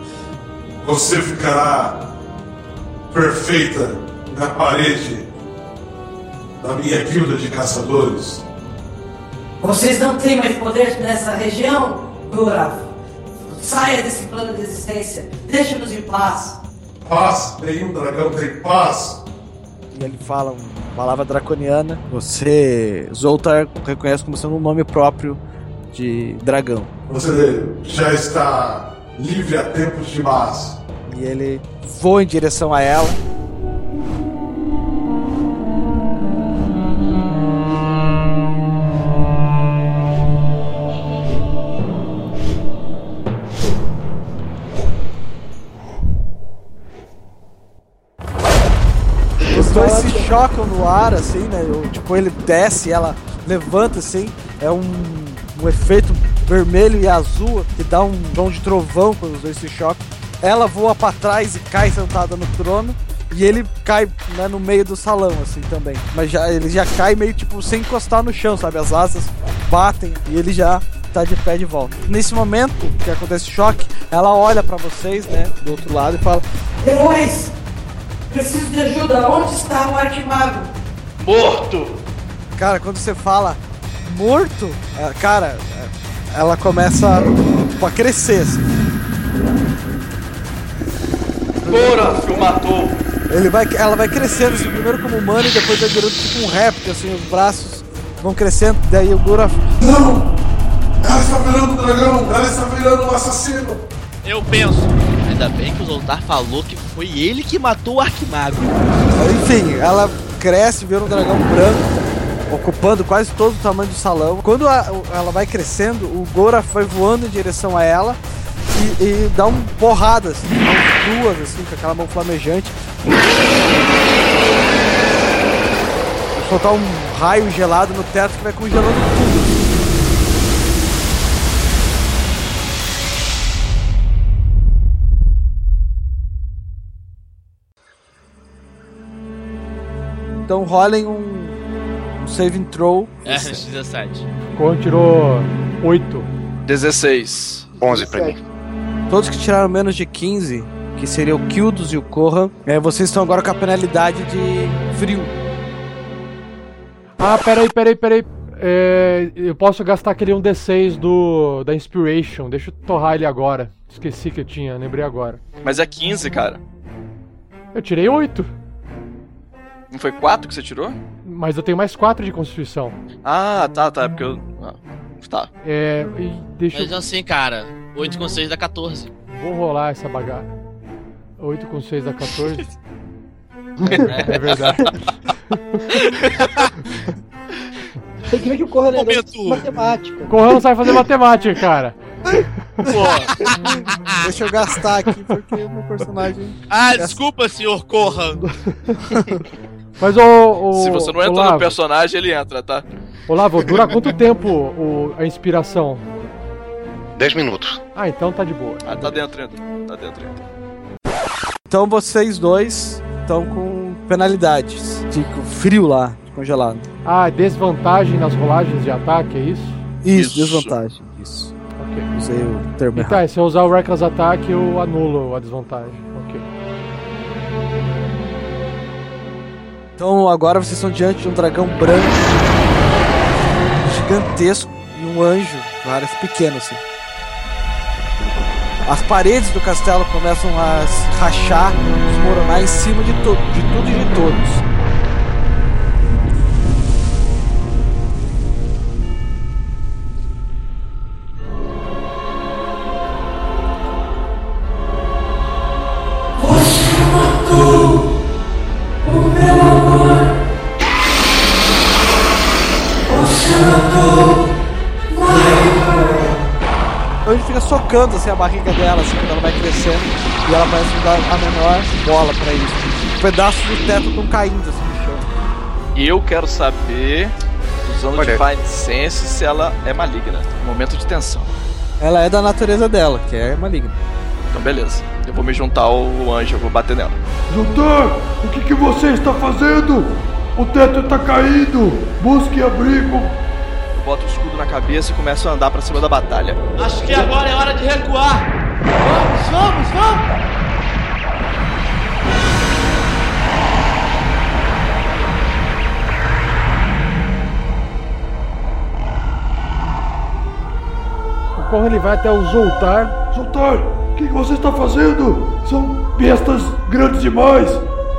Você 0.86 1.20
ficará 1.22 2.14
perfeita 3.14 3.96
na 4.38 4.48
parede 4.48 5.26
da 6.68 6.76
minha 6.76 7.04
guilda 7.04 7.38
de 7.38 7.50
caçadores. 7.50 8.44
Vocês 9.62 10.00
não 10.00 10.18
têm 10.18 10.38
mais 10.38 10.56
poder 10.58 11.00
nessa 11.00 11.32
região, 11.32 12.12
Gurav. 12.32 12.74
Saia 13.62 14.04
desse 14.04 14.26
plano 14.28 14.54
de 14.54 14.62
existência. 14.62 15.30
Deixe-nos 15.50 15.92
em 15.92 16.02
paz. 16.02 16.60
Paz, 17.10 17.58
nenhum 17.62 17.92
dragão 17.94 18.30
tem 18.32 18.60
paz. 18.60 19.24
E 20.00 20.04
ele 20.04 20.18
fala 20.20 20.52
uma 20.52 20.96
palavra 20.96 21.26
draconiana. 21.26 21.98
Você, 22.12 23.10
Zoltar, 23.14 23.68
reconhece 23.86 24.24
como 24.24 24.38
sendo 24.38 24.56
um 24.56 24.60
nome 24.60 24.84
próprio 24.84 25.38
de 25.94 26.36
dragão. 26.44 26.86
Você 27.10 27.66
já 27.84 28.14
está 28.14 28.96
livre 29.18 29.58
há 29.58 29.64
tempos 29.64 30.08
demais. 30.08 30.78
E 31.18 31.24
ele 31.24 31.60
voa 32.00 32.22
em 32.22 32.28
direção 32.28 32.74
a 32.74 32.82
ela. 32.82 33.08
Chocam 50.28 50.66
no 50.66 50.88
ar, 50.88 51.14
assim, 51.14 51.40
né? 51.40 51.66
Eu, 51.68 51.90
tipo, 51.90 52.16
ele 52.16 52.30
desce, 52.46 52.92
ela 52.92 53.16
levanta, 53.48 54.00
assim. 54.00 54.30
É 54.62 54.70
um, 54.70 54.82
um 55.62 55.70
efeito 55.70 56.14
vermelho 56.46 57.00
e 57.00 57.08
azul 57.08 57.66
que 57.76 57.84
dá 57.84 58.04
um 58.04 58.12
dom 58.34 58.50
de 58.50 58.60
trovão 58.60 59.14
quando 59.16 59.36
os 59.36 59.42
dois 59.42 59.58
se 59.58 59.70
chocam. 59.70 60.06
Ela 60.42 60.68
voa 60.68 60.94
pra 60.94 61.12
trás 61.12 61.56
e 61.56 61.60
cai 61.60 61.90
sentada 61.90 62.36
no 62.36 62.46
trono. 62.58 62.94
E 63.36 63.44
ele 63.44 63.66
cai 63.84 64.08
né, 64.36 64.48
no 64.48 64.60
meio 64.60 64.84
do 64.84 64.96
salão, 64.96 65.32
assim, 65.44 65.62
também. 65.70 65.96
Mas 66.16 66.32
já, 66.32 66.52
ele 66.52 66.70
já 66.70 66.86
cai 66.86 67.14
meio, 67.14 67.34
tipo, 67.34 67.62
sem 67.62 67.82
encostar 67.82 68.24
no 68.24 68.34
chão, 68.34 68.58
sabe? 68.58 68.78
As 68.78 68.92
asas 68.92 69.24
batem 69.70 70.14
e 70.30 70.38
ele 70.38 70.54
já 70.54 70.82
tá 71.14 71.24
de 71.24 71.36
pé 71.36 71.58
de 71.58 71.66
volta. 71.66 71.96
Nesse 72.08 72.34
momento 72.34 72.74
que 73.04 73.12
acontece 73.12 73.50
o 73.50 73.52
choque, 73.52 73.86
ela 74.10 74.34
olha 74.34 74.64
pra 74.64 74.78
vocês, 74.78 75.26
né, 75.26 75.52
do 75.64 75.72
outro 75.72 75.94
lado 75.94 76.16
e 76.16 76.20
fala: 76.20 76.42
Depois, 76.86 77.52
preciso 78.38 78.66
de 78.68 78.80
ajuda. 78.80 79.30
Onde 79.30 79.54
está 79.56 79.90
o 79.90 79.98
arquimago? 79.98 80.62
Morto! 81.26 81.88
Cara, 82.58 82.80
quando 82.80 82.98
você 82.98 83.14
fala 83.14 83.56
morto, 84.16 84.70
é, 84.98 85.12
cara, 85.20 85.58
é, 85.78 86.40
ela 86.40 86.56
começa 86.58 87.22
tipo, 87.70 87.86
a 87.86 87.92
crescer, 87.92 88.42
assim. 88.42 88.62
Gurav 91.66 92.32
o 92.32 92.40
matou! 92.40 92.90
Ele 93.30 93.50
vai, 93.50 93.68
ela 93.76 93.96
vai 93.96 94.08
crescendo, 94.08 94.56
assim, 94.56 94.70
primeiro 94.70 95.00
como 95.00 95.18
humano 95.18 95.48
e 95.48 95.52
depois 95.52 95.80
vai 95.80 95.90
virando 95.90 96.12
tipo 96.12 96.46
um 96.46 96.48
réptil, 96.48 96.92
assim, 96.92 97.14
os 97.14 97.22
braços 97.30 97.84
vão 98.24 98.34
crescendo, 98.34 98.78
daí 98.90 99.14
o 99.14 99.20
Gura. 99.20 99.50
Não! 99.82 100.36
Ela 101.04 101.20
está 101.20 101.38
virando 101.40 101.74
um 101.74 101.76
dragão! 101.76 102.34
Ela 102.34 102.48
está 102.48 102.66
virando 102.66 103.04
um 103.04 103.12
assassino! 103.12 103.78
Eu 104.26 104.42
penso, 104.44 104.82
ainda 105.40 105.50
bem 105.50 105.74
que 105.74 105.84
o 105.84 105.86
Zoltar 105.86 106.22
falou 106.24 106.64
que 106.64 106.76
foi 106.76 107.08
ele 107.08 107.44
que 107.44 107.60
matou 107.60 107.96
o 107.96 108.02
Arquimago. 108.02 108.58
Enfim, 109.44 109.76
ela 109.80 110.10
cresce, 110.40 110.84
vira 110.86 111.04
um 111.04 111.08
dragão 111.08 111.38
branco, 111.38 111.80
ocupando 112.56 113.04
quase 113.04 113.30
todo 113.32 113.54
o 113.54 113.58
tamanho 113.62 113.90
do 113.90 113.96
salão. 113.96 114.38
Quando 114.42 114.68
a- 114.68 114.88
ela 115.14 115.32
vai 115.32 115.46
crescendo, 115.46 116.06
o 116.06 116.28
Gora 116.34 116.62
vai 116.62 116.84
voando 116.86 117.28
em 117.28 117.30
direção 117.30 117.78
a 117.78 117.84
ela 117.84 118.16
e, 119.00 119.04
e 119.04 119.32
dá 119.36 119.46
um 119.46 119.62
porrada, 119.80 120.30
assim, 120.30 120.48
duas, 121.22 121.40
assim, 121.42 121.64
com 121.70 121.76
aquela 121.76 121.94
mão 121.94 122.08
flamejante. 122.08 122.72
Soltar 126.50 126.72
um 126.74 126.82
raio 127.20 127.52
gelado 127.52 127.94
no 127.94 128.04
teto 128.06 128.32
que 128.38 128.44
vai 128.44 128.54
congelando 128.54 128.88
tudo. 128.90 129.67
Então 140.48 140.64
rolem 140.64 141.06
um, 141.06 142.24
um 142.24 142.26
saving 142.26 142.64
throw. 142.64 143.06
É, 143.26 143.34
17. 143.34 144.26
Corran 144.58 144.78
tirou 144.78 145.42
8. 145.84 146.24
16. 146.66 147.68
11 147.82 148.08
pra 148.08 148.24
mim. 148.24 148.38
Todos 149.10 149.30
que 149.30 149.38
tiraram 149.38 149.68
menos 149.68 149.94
de 149.94 150.06
15, 150.06 150.64
que 150.96 151.06
seria 151.06 151.36
o 151.36 151.48
Kildos 151.48 151.92
e 151.92 151.98
o 151.98 152.02
Corran, 152.02 152.50
é, 152.66 152.80
vocês 152.80 153.10
estão 153.10 153.24
agora 153.24 153.42
com 153.42 153.52
a 153.52 153.56
penalidade 153.56 154.24
de 154.24 154.96
frio. 154.98 155.20
Ah, 157.20 157.38
peraí, 157.44 157.68
peraí, 157.70 157.96
peraí. 157.98 158.26
É, 158.56 159.30
eu 159.36 159.54
posso 159.54 159.84
gastar 159.84 160.12
aquele 160.12 160.32
1d6 160.32 160.98
do, 160.98 161.66
da 161.66 161.76
Inspiration. 161.76 162.50
Deixa 162.50 162.70
eu 162.70 162.74
torrar 162.86 163.16
ele 163.16 163.26
agora. 163.26 163.70
Esqueci 163.90 164.32
que 164.32 164.40
eu 164.40 164.46
tinha, 164.46 164.78
lembrei 164.78 165.04
agora. 165.04 165.42
Mas 165.62 165.78
é 165.78 165.86
15, 165.86 166.30
cara. 166.30 166.58
Eu 167.76 167.82
tirei 167.82 168.08
8, 168.08 168.46
Não 169.92 170.00
foi 170.00 170.12
4 170.12 170.48
que 170.48 170.54
você 170.54 170.62
tirou? 170.62 170.92
mas 171.26 171.56
eu 171.56 171.64
tenho 171.64 171.78
mais 171.78 171.96
4 171.96 172.26
de 172.26 172.32
Constituição. 172.32 172.92
Ah, 173.24 173.70
tá, 173.72 173.92
tá. 173.92 174.04
É 174.04 174.08
porque 174.08 174.24
eu. 174.24 174.40
Ah, 174.62 174.74
tá. 175.30 175.50
É, 175.66 176.06
deixa 176.58 176.80
Mas 176.80 176.92
eu. 176.92 176.98
assim, 176.98 177.24
cara, 177.24 177.66
8 177.96 178.18
com 178.18 178.28
6 178.28 178.50
dá 178.50 178.58
14. 178.58 179.12
Vou 179.44 179.54
rolar 179.54 179.92
essa 179.92 180.10
bagaça. 180.10 180.48
8 181.40 181.68
com 181.68 181.80
6 181.80 182.06
dá 182.06 182.14
14. 182.14 182.62
É. 182.62 182.68
É 184.36 184.40
verdade. 184.40 184.78
Tem 188.32 188.40
que 188.40 188.50
ver 188.50 188.58
que 188.58 188.64
o 188.64 188.68
Corran 188.68 188.92
é 188.98 189.04
matemática. 189.50 190.26
Corrão 190.26 190.54
não 190.54 190.62
sabe 190.62 190.76
fazer 190.76 190.92
matemática, 190.92 191.60
cara. 191.60 191.96
Deixa 194.24 194.44
eu 194.46 194.52
gastar 194.52 194.98
aqui 194.98 195.24
porque 195.24 195.56
o 195.56 195.70
meu 195.70 195.84
personagem. 195.84 196.54
Ah, 196.70 196.98
desculpa, 196.98 197.48
senhor 197.48 197.86
Corran. 197.86 198.40
Mas 200.00 200.16
o. 200.18 200.22
o 200.70 200.74
Se 200.84 200.92
você 200.92 201.12
não 201.12 201.22
entra 201.22 201.34
Olavo, 201.34 201.54
no 201.54 201.60
personagem, 201.60 202.18
ele 202.20 202.34
entra, 202.34 202.62
tá? 202.62 202.84
Olavo, 203.28 203.64
dura 203.64 203.88
quanto 203.88 204.14
tempo 204.14 204.48
o, 204.48 205.14
a 205.18 205.26
inspiração? 205.26 205.98
10 207.18 207.34
minutos. 207.34 207.82
Ah, 207.96 208.08
então 208.08 208.32
tá 208.32 208.44
de 208.44 208.54
boa. 208.54 208.76
Ah, 208.86 208.96
tá 208.96 209.10
dentro 209.10 209.42
ainda. 209.42 209.54
Tá 209.88 209.96
dentro 209.96 210.24
ainda. 210.26 210.58
Então 211.68 211.88
vocês 211.88 212.38
dois 212.38 213.02
estão 213.22 213.46
com 213.46 213.94
penalidades. 214.08 215.04
De 215.12 215.24
frio 215.46 215.88
lá, 215.88 216.14
congelado. 216.36 216.78
Ah, 217.06 217.30
desvantagem 217.30 218.18
nas 218.20 218.34
rolagens 218.36 218.84
de 218.84 218.92
ataque, 218.92 219.36
é 219.36 219.40
isso? 219.42 219.62
Isso, 220.06 220.40
Isso. 220.40 220.46
desvantagem. 220.54 221.02
Isso. 221.22 221.56
Ok. 221.82 222.04
Usei 222.18 222.36
o 222.38 222.60
termo 222.78 223.00
Então, 223.02 223.18
errado. 223.18 223.28
se 223.30 223.40
eu 223.40 223.44
usar 223.44 223.64
o 223.64 223.72
Reckless 223.72 224.04
Attack, 224.04 224.50
eu 224.50 224.80
anulo 224.80 225.36
a 225.36 225.40
desvantagem. 225.40 225.92
Então 229.98 230.30
agora 230.30 230.60
vocês 230.60 230.74
estão 230.74 230.92
diante 230.92 231.24
de 231.24 231.28
um 231.28 231.34
dragão 231.34 231.66
branco, 231.80 232.06
gigantesco, 233.96 234.70
e 235.02 235.06
um 235.08 235.24
anjo, 235.24 235.58
vários 235.84 236.12
pequeno 236.22 236.58
assim. 236.58 236.76
As 238.88 239.02
paredes 239.02 239.50
do 239.50 239.60
castelo 239.60 240.06
começam 240.12 240.52
a 240.52 240.86
rachar, 241.20 241.72
desmoronar 242.12 242.62
em 242.62 242.68
cima 242.68 243.04
de, 243.04 243.12
de 243.12 243.22
tudo 243.24 243.90
e 243.90 244.06
de 244.06 244.16
todos. 244.16 244.68
O 267.26 267.30
anjo 267.30 267.44
fica 267.44 267.60
socando 267.60 268.16
assim 268.16 268.30
a 268.30 268.36
barriga 268.36 268.72
dela, 268.72 269.02
assim, 269.02 269.18
quando 269.18 269.32
ela 269.32 269.42
vai 269.42 269.52
crescendo, 269.52 270.00
e 270.50 270.54
ela 270.54 270.66
parece 270.72 270.90
dar 271.04 271.16
a 271.16 271.38
menor 271.38 271.82
bola 272.06 272.34
pra 272.34 272.54
isso. 272.54 273.22
Pedaços 273.22 273.62
do 273.64 273.86
teto 273.86 274.10
estão 274.10 274.28
caindo 274.28 274.70
assim 274.70 274.80
no 274.80 275.06
chão. 275.06 275.14
E 275.96 276.08
eu 276.08 276.22
quero 276.22 276.48
saber, 276.48 277.30
usando 277.98 278.20
Olha. 278.20 278.38
Divine 278.38 278.66
Sense, 278.66 279.28
se 279.28 279.44
ela 279.44 279.74
é 279.86 279.94
maligna. 279.94 280.40
Momento 280.66 280.96
de 280.96 281.06
tensão. 281.06 281.42
Ela 282.00 282.22
é 282.22 282.30
da 282.30 282.42
natureza 282.42 282.88
dela, 282.88 283.20
que 283.30 283.36
é 283.36 283.56
maligna. 283.56 283.92
Então, 284.50 284.62
beleza. 284.62 285.04
Eu 285.26 285.34
vou 285.34 285.44
me 285.44 285.54
juntar 285.54 285.82
ao 285.82 286.06
anjo, 286.32 286.56
eu 286.56 286.60
vou 286.60 286.70
bater 286.70 286.96
nela. 286.96 287.12
Zoltar, 287.54 288.08
o 288.44 288.48
que, 288.50 288.62
que 288.62 288.74
você 288.74 289.08
está 289.08 289.34
fazendo? 289.34 290.06
O 290.58 290.66
teto 290.66 291.02
está 291.02 291.20
caindo. 291.20 291.92
Busque 292.22 292.64
abrigo 292.64 293.22
bota 294.08 294.24
o 294.24 294.28
escudo 294.28 294.56
na 294.56 294.66
cabeça 294.66 295.12
e 295.12 295.16
começa 295.16 295.50
a 295.50 295.52
andar 295.52 295.70
para 295.70 295.82
cima 295.82 296.00
da 296.00 296.08
batalha. 296.08 296.56
Acho 296.80 297.04
que 297.04 297.14
agora 297.14 297.50
é 297.50 297.54
hora 297.54 297.74
de 297.74 297.84
recuar! 297.84 298.40
Vamos, 298.82 299.50
vamos, 299.52 299.88
vamos! 299.90 300.48
O 311.58 311.70
Corra 311.70 311.88
ele 311.88 312.00
vai 312.00 312.14
até 312.14 312.32
o 312.32 312.46
Zoltar. 312.46 313.34
Zoltar, 313.36 313.76
o 313.76 314.16
que 314.16 314.24
você 314.30 314.54
está 314.54 314.72
fazendo? 314.72 315.60
São 315.66 315.86
bestas 316.16 316.64
grandes 316.88 317.22
demais! 317.22 317.70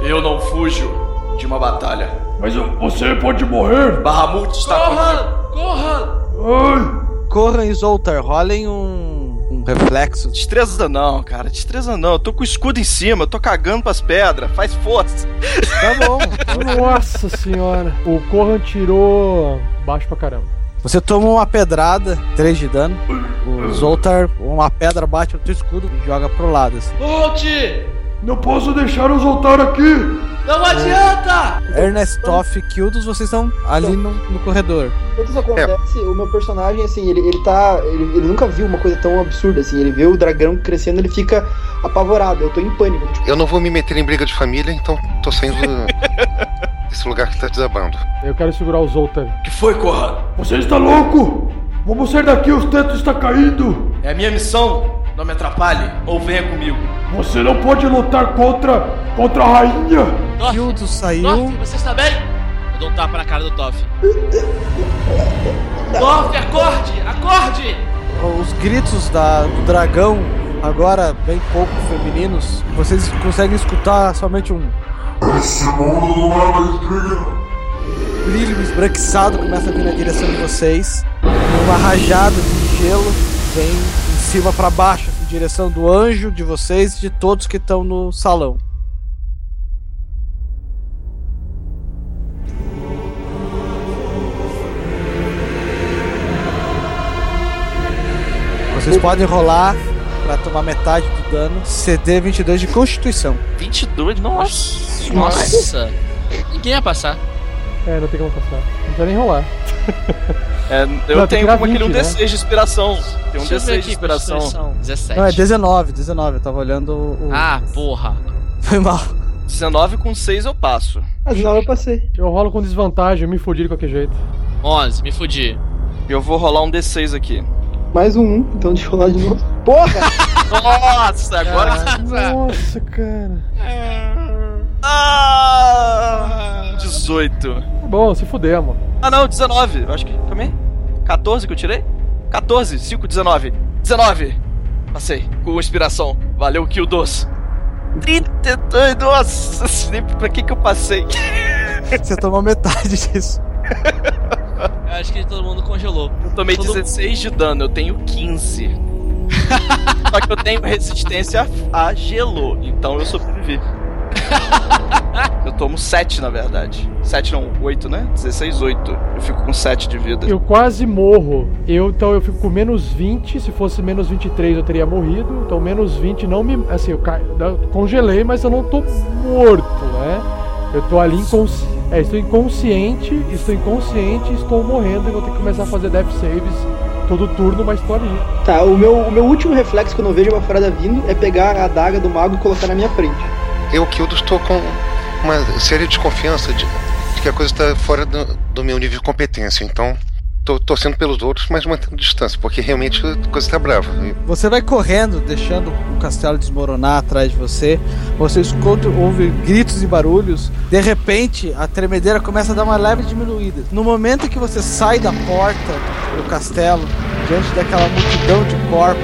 Eu 0.03 0.21
não 0.21 0.39
fujo 0.39 0.95
de 1.39 1.47
uma 1.47 1.59
batalha. 1.59 2.11
Mas 2.39 2.55
você 2.55 3.15
pode 3.15 3.43
morrer! 3.47 4.03
Bahamut 4.03 4.55
está 4.55 4.75
Corra! 4.75 5.38
Corra! 5.53 6.29
Ai, 6.39 7.27
Corran 7.29 7.67
e 7.67 7.75
Zoltar, 7.75 8.23
rolem 8.23 8.67
um, 8.67 9.47
um 9.51 9.65
reflexo. 9.65 10.31
Destreza 10.31 10.89
não, 10.89 11.23
cara. 11.23 11.51
Destreza 11.51 11.97
não. 11.97 12.13
Eu 12.13 12.19
tô 12.19 12.33
com 12.33 12.41
o 12.41 12.45
escudo 12.45 12.81
em 12.81 12.85
cima, 12.85 13.25
eu 13.25 13.27
tô 13.27 13.39
cagando 13.39 13.83
pras 13.83 14.01
pedras. 14.01 14.51
Faz 14.53 14.75
força. 14.77 15.27
Tá 15.81 16.07
bom. 16.07 16.19
Nossa 16.81 17.29
senhora. 17.29 17.95
O 18.07 18.21
Corran 18.31 18.59
tirou 18.61 19.61
baixo 19.85 20.09
pra 20.09 20.17
caramba. 20.17 20.59
Você 20.83 21.01
toma 21.01 21.29
uma 21.29 21.47
pedrada, 21.47 22.17
3 22.37 22.57
de 22.57 22.69
dano. 22.69 22.97
O 23.47 23.73
Zoltar, 23.73 24.31
uma 24.39 24.71
pedra 24.71 25.07
bate 25.07 25.35
no 25.35 25.41
teu 25.41 25.53
escudo 25.53 25.91
e 25.93 26.07
joga 26.07 26.29
pro 26.29 26.51
lado, 26.51 26.79
assim. 26.79 26.97
Volte! 26.97 27.85
Não 28.23 28.37
posso 28.37 28.73
deixar 28.73 29.11
o 29.11 29.19
Zoltar 29.19 29.61
aqui. 29.61 29.95
Não 30.47 30.65
adianta! 30.65 31.63
Ernestoff 31.77 32.59
e 32.59 32.63
Kildos, 32.63 33.05
vocês 33.05 33.29
estão 33.29 33.53
ali 33.67 33.95
no, 33.95 34.11
no 34.11 34.39
corredor. 34.41 34.91
Enquanto 35.13 35.29
isso 35.29 35.39
acontece, 35.39 35.99
o 35.99 36.15
meu 36.15 36.27
personagem, 36.33 36.83
assim, 36.83 37.11
ele, 37.11 37.21
ele 37.21 37.43
tá. 37.45 37.79
Ele, 37.85 38.05
ele 38.17 38.29
nunca 38.29 38.47
viu 38.47 38.65
uma 38.65 38.79
coisa 38.79 38.97
tão 38.97 39.21
absurda, 39.21 39.61
assim. 39.61 39.79
Ele 39.79 39.93
vê 39.93 40.07
o 40.07 40.17
dragão 40.17 40.57
crescendo, 40.57 41.01
ele 41.01 41.11
fica 41.11 41.47
apavorado. 41.85 42.43
Eu 42.43 42.51
tô 42.51 42.61
em 42.61 42.71
pânico. 42.77 43.07
Tipo, 43.13 43.29
Eu 43.29 43.37
não 43.37 43.45
vou 43.45 43.61
me 43.61 43.69
meter 43.69 43.97
em 43.99 44.05
briga 44.05 44.25
de 44.25 44.35
família, 44.35 44.73
então 44.73 44.97
tô 45.23 45.31
saindo 45.31 45.57
desse 46.89 47.07
lugar 47.07 47.29
que 47.29 47.39
tá 47.39 47.49
desabando. 47.49 47.99
Eu 48.25 48.35
quero 48.35 48.51
segurar 48.53 48.79
o 48.81 48.89
Zoltar. 48.89 49.27
que 49.45 49.51
foi, 49.51 49.75
Corran? 49.75 50.17
Você 50.39 50.57
está 50.57 50.79
louco? 50.79 51.53
Vamos 51.85 52.11
sair 52.11 52.25
daqui, 52.25 52.51
os 52.51 52.65
tetos 52.67 52.97
estão 52.97 53.15
caindo. 53.15 53.93
É 54.03 54.13
a 54.13 54.15
minha 54.15 54.31
missão. 54.31 55.03
Não 55.15 55.27
me 55.27 55.33
atrapalhe 55.33 55.91
ou 56.07 56.19
venha 56.21 56.43
comigo. 56.45 56.79
Você 57.17 57.43
não 57.43 57.57
pode 57.61 57.87
lutar 57.87 58.35
contra 58.35 58.81
contra 59.17 59.43
a 59.43 59.47
rainha. 59.47 60.07
Toff! 60.39 60.89
Saiu. 60.89 61.23
Toff, 61.23 61.57
você 61.57 61.77
está 61.77 61.95
bem? 61.95 62.13
Eu 62.75 62.79
dou 62.81 62.91
um 62.91 62.95
tapa 62.95 63.19
na 63.19 63.25
cara 63.25 63.43
do 63.45 63.51
Toff. 63.53 63.85
Toff, 65.99 66.37
acorde! 66.37 66.93
Acorde! 67.07 67.77
Os 68.41 68.53
gritos 68.55 69.09
da, 69.11 69.43
do 69.43 69.65
dragão, 69.65 70.19
agora 70.63 71.15
bem 71.27 71.41
pouco 71.53 71.73
femininos, 71.89 72.63
vocês 72.77 73.09
conseguem 73.23 73.55
escutar 73.57 74.15
somente 74.15 74.53
um 74.53 74.61
Esse 75.39 75.65
mundo 75.67 76.17
não 76.17 76.33
é 76.33 76.53
mais 76.53 76.81
digno. 76.81 77.39
brilho 78.27 78.61
esbranquiçado 78.61 79.39
começa 79.39 79.71
a 79.71 79.73
vir 79.73 79.85
na 79.85 79.93
direção 79.93 80.29
de 80.29 80.37
vocês. 80.37 81.05
E 81.23 81.65
uma 81.65 81.77
rajada 81.79 82.35
de 82.37 82.77
gelo 82.77 83.11
vem 83.55 83.71
em 83.71 84.19
cima 84.19 84.53
para 84.53 84.69
baixo, 84.71 85.11
direção 85.29 85.71
do 85.71 85.91
anjo, 85.93 86.33
de 86.33 86.43
vocês 86.43 86.97
e 86.97 87.01
de 87.03 87.11
todos 87.11 87.47
que 87.47 87.59
estão 87.59 87.85
no 87.85 88.11
salão. 88.11 88.57
Vocês 98.75 98.97
podem 98.97 99.27
rolar 99.27 99.77
para 100.25 100.39
tomar 100.39 100.63
metade 100.63 101.07
do 101.07 101.31
dano. 101.31 101.61
CD 101.67 102.21
22 102.23 102.61
de 102.61 102.67
Constituição. 102.69 103.37
22? 103.59 104.21
Nossa. 104.21 105.13
Nossa! 105.13 105.93
Ninguém 106.53 106.73
ia 106.73 106.81
passar. 106.81 107.19
É, 107.87 108.01
não 108.01 108.09
tem 108.09 108.19
como 108.19 108.31
passar. 108.31 108.57
Não 108.57 108.83
precisa 108.85 109.07
nem 109.07 109.17
rolar. 109.17 109.45
É, 110.71 110.83
eu 111.09 111.17
Não, 111.17 111.27
tenho 111.27 111.47
como 111.47 111.65
aquele 111.65 111.85
um 111.85 111.87
20, 111.87 111.97
né? 111.97 112.03
D6 112.03 112.27
de 112.27 112.35
inspiração. 112.35 112.95
Tem 113.33 113.41
um 113.41 113.47
Deixa 113.47 113.55
eu 113.55 113.61
ver 113.61 113.79
D6 113.79 113.83
de 113.83 113.91
inspiração. 113.91 114.39
Constituição. 114.39 114.73
17. 114.81 115.19
Não, 115.19 115.27
é 115.27 115.33
19, 115.33 115.93
19. 115.93 116.37
Eu 116.37 116.41
tava 116.41 116.59
olhando 116.59 116.93
o. 116.93 117.31
Ah, 117.33 117.63
porra. 117.73 118.17
Foi 118.61 118.79
mal. 118.79 119.01
19 119.47 119.97
com 119.97 120.15
6 120.15 120.45
eu 120.45 120.55
passo. 120.55 121.03
Mas 121.25 121.41
não, 121.41 121.57
eu 121.57 121.65
passei. 121.65 122.11
Eu 122.17 122.29
rolo 122.29 122.53
com 122.53 122.61
desvantagem, 122.61 123.25
eu 123.25 123.31
me 123.31 123.39
fodi 123.39 123.63
de 123.63 123.69
qualquer 123.69 123.89
jeito. 123.89 124.13
11, 124.63 125.03
me 125.03 125.11
fudi. 125.11 125.59
Eu 126.09 126.21
vou 126.21 126.37
rolar 126.37 126.63
um 126.63 126.71
D6 126.71 127.15
aqui. 127.15 127.43
Mais 127.95 128.15
um 128.17 128.23
1, 128.23 128.37
então 128.57 128.75
deixa 128.75 128.89
eu 128.89 128.93
rolar 128.93 129.11
de 129.11 129.19
novo. 129.19 129.43
Porra! 129.65 130.01
Nossa, 131.09 131.41
agora 131.41 131.85
que 131.97 132.03
Nossa, 132.03 132.81
cara. 132.81 133.43
Ah! 134.83 136.75
18. 136.79 137.55
Tá 137.55 137.61
bom, 137.87 138.15
se 138.15 138.25
fudemos. 138.27 138.77
Ah 139.03 139.11
não, 139.11 139.27
19. 139.27 139.83
Eu 139.83 139.93
acho 139.95 140.05
que. 140.07 140.13
Calma 140.13 140.43
aí. 140.43 140.55
14 141.05 141.47
que 141.47 141.53
eu 141.53 141.57
tirei? 141.57 141.85
14, 142.31 142.79
5, 142.79 143.09
19. 143.09 143.53
19! 143.83 144.39
Passei. 144.93 145.29
Com 145.45 145.59
inspiração. 145.59 146.17
Valeu, 146.37 146.67
kill 146.67 146.87
doce. 146.87 147.27
32, 148.01 149.61
nossa, 149.61 149.91
nem 149.91 150.03
pra 150.03 150.29
que 150.29 150.43
que 150.43 150.53
eu 150.53 150.57
passei? 150.57 151.07
Você 152.03 152.17
tomou 152.17 152.43
metade 152.43 152.89
disso. 152.89 153.41
Eu 154.87 154.93
acho 154.95 155.13
que 155.13 155.25
todo 155.27 155.43
mundo 155.43 155.63
congelou. 155.63 156.11
Eu 156.25 156.31
tomei 156.33 156.57
Todo- 156.57 156.67
16 156.75 157.19
de 157.19 157.31
dano, 157.31 157.65
eu 157.65 157.69
tenho 157.69 157.95
15. 158.05 158.69
Só 160.11 160.21
que 160.21 160.31
eu 160.33 160.37
tenho 160.37 160.61
resistência 160.63 161.49
a 161.73 161.95
gelo, 161.95 162.59
então 162.63 162.99
eu 162.99 163.07
sobrevivi. 163.07 163.61
eu 165.45 165.53
tomo 165.53 165.79
7, 165.79 166.21
na 166.21 166.29
verdade. 166.29 166.91
7 167.03 167.33
não, 167.33 167.51
8, 167.61 167.89
né? 167.89 168.07
16, 168.15 168.63
8. 168.63 168.99
Eu 169.17 169.21
fico 169.21 169.45
com 169.45 169.53
7 169.53 169.89
de 169.89 169.99
vida. 169.99 170.27
Eu 170.27 170.41
quase 170.41 170.87
morro. 170.87 171.49
Eu, 171.67 171.91
então 171.91 172.13
eu 172.13 172.21
fico 172.21 172.39
com 172.39 172.49
menos 172.49 172.93
20. 172.93 173.41
Se 173.41 173.51
fosse 173.51 173.83
menos 173.83 174.09
23 174.09 174.57
eu 174.57 174.63
teria 174.63 174.87
morrido. 174.87 175.43
Então 175.47 175.61
menos 175.61 175.97
20 175.97 176.27
não 176.27 176.43
me. 176.43 176.65
Assim, 176.69 176.93
eu, 176.93 176.99
ca... 176.99 177.21
eu 177.21 177.59
congelei, 177.73 178.25
mas 178.25 178.45
eu 178.45 178.51
não 178.51 178.65
tô 178.65 178.83
morto, 179.23 179.85
né? 179.85 180.21
Eu 180.75 180.83
tô 180.83 180.99
ali 180.99 181.17
inconsciente. 181.17 181.79
É, 181.91 182.01
estou 182.01 182.19
inconsciente, 182.19 183.15
estou 183.33 183.55
inconsciente, 183.55 184.31
estou 184.35 184.63
morrendo 184.63 185.09
e 185.09 185.13
vou 185.13 185.23
ter 185.23 185.31
que 185.31 185.39
começar 185.39 185.63
a 185.63 185.67
fazer 185.67 185.89
death 185.89 186.11
saves 186.21 186.53
todo 187.09 187.27
turno, 187.29 187.65
mas 187.65 187.81
tô 187.81 187.95
ali. 187.95 188.09
Tá, 188.45 188.63
o 188.63 188.77
meu, 188.77 188.99
o 188.99 189.11
meu 189.11 189.25
último 189.25 189.55
reflexo 189.55 189.97
quando 189.97 190.09
eu 190.09 190.13
vejo 190.13 190.31
uma 190.31 190.43
furada 190.43 190.71
vindo 190.71 191.03
é 191.11 191.15
pegar 191.15 191.57
a 191.57 191.65
adaga 191.65 191.99
do 191.99 192.09
mago 192.09 192.35
e 192.35 192.39
colocar 192.39 192.67
na 192.67 192.75
minha 192.75 192.89
frente. 192.91 193.17
Eu, 193.73 193.87
Kildo, 193.87 194.15
estou 194.15 194.41
com 194.41 194.59
uma 195.23 195.61
séria 195.61 195.87
desconfiança 195.87 196.55
de, 196.55 196.65
de 197.15 197.21
que 197.23 197.29
a 197.29 197.33
coisa 197.33 197.53
está 197.53 197.77
fora 197.77 198.07
do, 198.07 198.25
do 198.55 198.65
meu 198.65 198.79
nível 198.79 198.99
de 198.99 199.05
competência. 199.05 199.63
Então, 199.63 199.95
tô 200.43 200.59
torcendo 200.59 200.97
pelos 200.97 201.21
outros, 201.21 201.49
mas 201.51 201.67
mantendo 201.67 201.95
distância, 201.95 202.39
porque 202.41 202.63
realmente 202.63 203.05
a 203.07 203.29
coisa 203.29 203.47
está 203.47 203.59
brava. 203.59 203.87
Você 204.27 204.49
vai 204.49 204.63
correndo, 204.63 205.21
deixando 205.21 205.71
o 205.71 205.99
castelo 206.01 206.39
desmoronar 206.39 206.97
atrás 206.97 207.31
de 207.31 207.37
você. 207.37 207.79
Você 208.17 208.41
escuta, 208.41 208.89
ouve 208.89 209.29
gritos 209.47 209.83
e 209.83 209.87
barulhos. 209.87 210.51
De 210.71 210.81
repente, 210.81 211.55
a 211.59 211.67
tremedeira 211.67 212.21
começa 212.21 212.53
a 212.53 212.55
dar 212.55 212.65
uma 212.65 212.79
leve 212.79 213.03
diminuída. 213.03 213.65
No 213.71 213.85
momento 213.85 214.25
em 214.25 214.29
que 214.31 214.39
você 214.39 214.63
sai 214.63 214.99
da 214.99 215.13
porta 215.13 215.73
do 216.17 216.23
castelo, 216.27 216.89
diante 217.29 217.51
daquela 217.51 217.87
multidão 217.87 218.43
de 218.45 218.71
corpos 218.71 219.03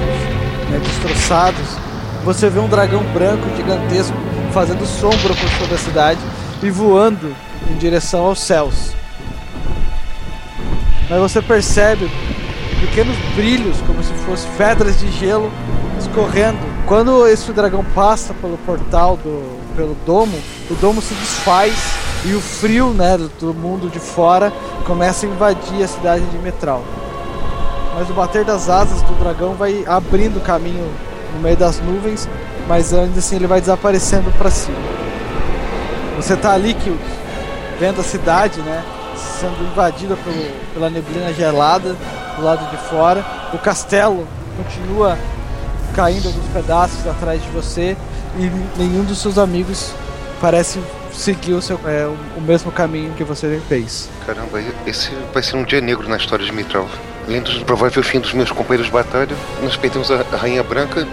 né, 0.71 0.81
destroçados, 0.83 1.77
você 2.23 2.49
vê 2.49 2.59
um 2.59 2.67
dragão 2.67 3.03
branco 3.13 3.43
gigantesco 3.55 4.17
fazendo 4.55 4.85
sombra 4.85 5.35
por 5.35 5.49
sobre 5.59 5.75
a 5.75 5.77
cidade 5.77 6.19
e 6.63 6.69
voando 6.69 7.35
em 7.69 7.75
direção 7.75 8.25
aos 8.25 8.39
céus. 8.39 8.93
Mas 11.09 11.19
você 11.19 11.41
percebe 11.41 12.09
pequenos 12.79 13.17
brilhos, 13.35 13.75
como 13.81 14.01
se 14.01 14.13
fossem 14.13 14.49
pedras 14.57 14.97
de 14.97 15.11
gelo 15.11 15.51
escorrendo. 15.99 16.57
Quando 16.87 17.27
esse 17.27 17.51
dragão 17.51 17.83
passa 17.93 18.33
pelo 18.35 18.57
portal 18.59 19.17
do 19.17 19.59
pelo 19.75 19.93
domo, 20.05 20.39
o 20.71 20.75
domo 20.75 21.01
se 21.01 21.13
desfaz 21.15 21.75
e 22.23 22.33
o 22.33 22.39
frio, 22.39 22.91
né, 22.91 23.17
do, 23.17 23.27
do 23.27 23.53
mundo 23.53 23.89
de 23.89 23.99
fora 23.99 24.53
começa 24.85 25.25
a 25.25 25.29
invadir 25.29 25.83
a 25.83 25.87
cidade 25.87 26.23
de 26.27 26.37
Metral. 26.37 26.81
Mas 27.93 28.09
o 28.09 28.13
bater 28.13 28.45
das 28.45 28.69
asas 28.69 29.01
do 29.01 29.19
dragão 29.19 29.53
vai 29.53 29.83
abrindo 29.85 30.41
caminho 30.41 30.89
no 31.35 31.41
meio 31.41 31.57
das 31.57 31.79
nuvens, 31.79 32.27
mas 32.67 32.93
ainda 32.93 33.19
assim 33.19 33.35
ele 33.35 33.47
vai 33.47 33.59
desaparecendo 33.59 34.31
para 34.31 34.49
cima. 34.49 34.77
Você 36.15 36.35
tá 36.35 36.53
ali, 36.53 36.73
Kills, 36.73 37.03
vendo 37.79 37.99
a 37.99 38.03
cidade, 38.03 38.61
né, 38.61 38.83
sendo 39.39 39.61
invadida 39.69 40.15
pelo, 40.15 40.51
pela 40.73 40.89
neblina 40.89 41.33
gelada 41.33 41.95
do 42.37 42.43
lado 42.43 42.69
de 42.71 42.77
fora. 42.89 43.23
O 43.53 43.57
castelo 43.57 44.27
continua 44.57 45.17
caindo 45.93 46.27
alguns 46.27 46.47
pedaços 46.51 47.05
atrás 47.07 47.41
de 47.41 47.49
você 47.49 47.95
e 48.37 48.51
nenhum 48.77 49.03
dos 49.03 49.19
seus 49.19 49.37
amigos 49.37 49.93
parece 50.41 50.79
seguir 51.13 51.53
o, 51.53 51.61
seu, 51.61 51.79
é, 51.85 52.07
o 52.37 52.41
mesmo 52.41 52.71
caminho 52.71 53.13
que 53.13 53.23
você 53.23 53.61
fez. 53.67 54.09
Caramba, 54.25 54.61
esse 54.85 55.11
vai 55.33 55.41
ser 55.41 55.55
um 55.55 55.63
dia 55.63 55.79
negro 55.79 56.07
na 56.07 56.17
história 56.17 56.45
de 56.45 56.51
Mitral 56.51 56.87
além 57.27 57.41
do 57.41 57.65
provável 57.65 58.03
fim 58.03 58.19
dos 58.19 58.33
meus 58.33 58.51
companheiros 58.51 58.87
de 58.87 58.93
batalha, 58.93 59.35
nós 59.61 59.75
perdemos 59.75 60.11
a 60.11 60.23
Rainha 60.35 60.63
Branca 60.63 61.07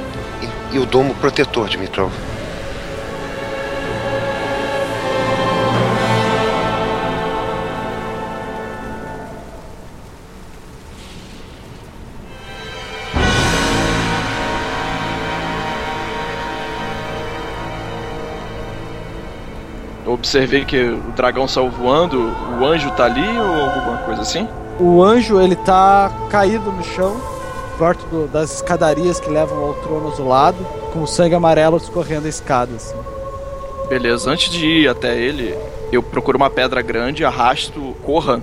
e, 0.72 0.76
e 0.76 0.78
o 0.78 0.86
domo 0.86 1.14
protetor 1.14 1.68
de 1.68 1.78
Mitrov. 1.78 2.12
observei 20.32 20.64
que 20.64 20.80
o 20.80 21.12
dragão 21.16 21.48
saiu 21.48 21.68
voando, 21.68 22.32
o 22.58 22.64
anjo 22.64 22.90
tá 22.92 23.04
ali 23.04 23.26
ou 23.38 23.64
alguma 23.64 23.98
coisa 23.98 24.22
assim? 24.22 24.48
O 24.84 25.00
anjo, 25.02 25.40
ele 25.40 25.54
tá 25.54 26.10
caído 26.28 26.72
no 26.72 26.82
chão, 26.82 27.16
perto 27.78 28.04
do- 28.06 28.26
das 28.26 28.56
escadarias 28.56 29.20
que 29.20 29.30
levam 29.30 29.58
ao 29.62 29.74
trono 29.74 30.08
azulado, 30.10 30.58
com 30.92 31.02
o 31.02 31.06
sangue 31.06 31.36
amarelo 31.36 31.76
escorrendo 31.76 32.26
a 32.26 32.28
escada, 32.28 32.74
assim. 32.74 32.96
Beleza, 33.88 34.28
antes 34.28 34.50
de 34.50 34.66
ir 34.66 34.88
até 34.88 35.16
ele, 35.16 35.56
eu 35.92 36.02
procuro 36.02 36.36
uma 36.36 36.50
pedra 36.50 36.82
grande, 36.82 37.24
arrasto, 37.24 37.94
corra 38.04 38.40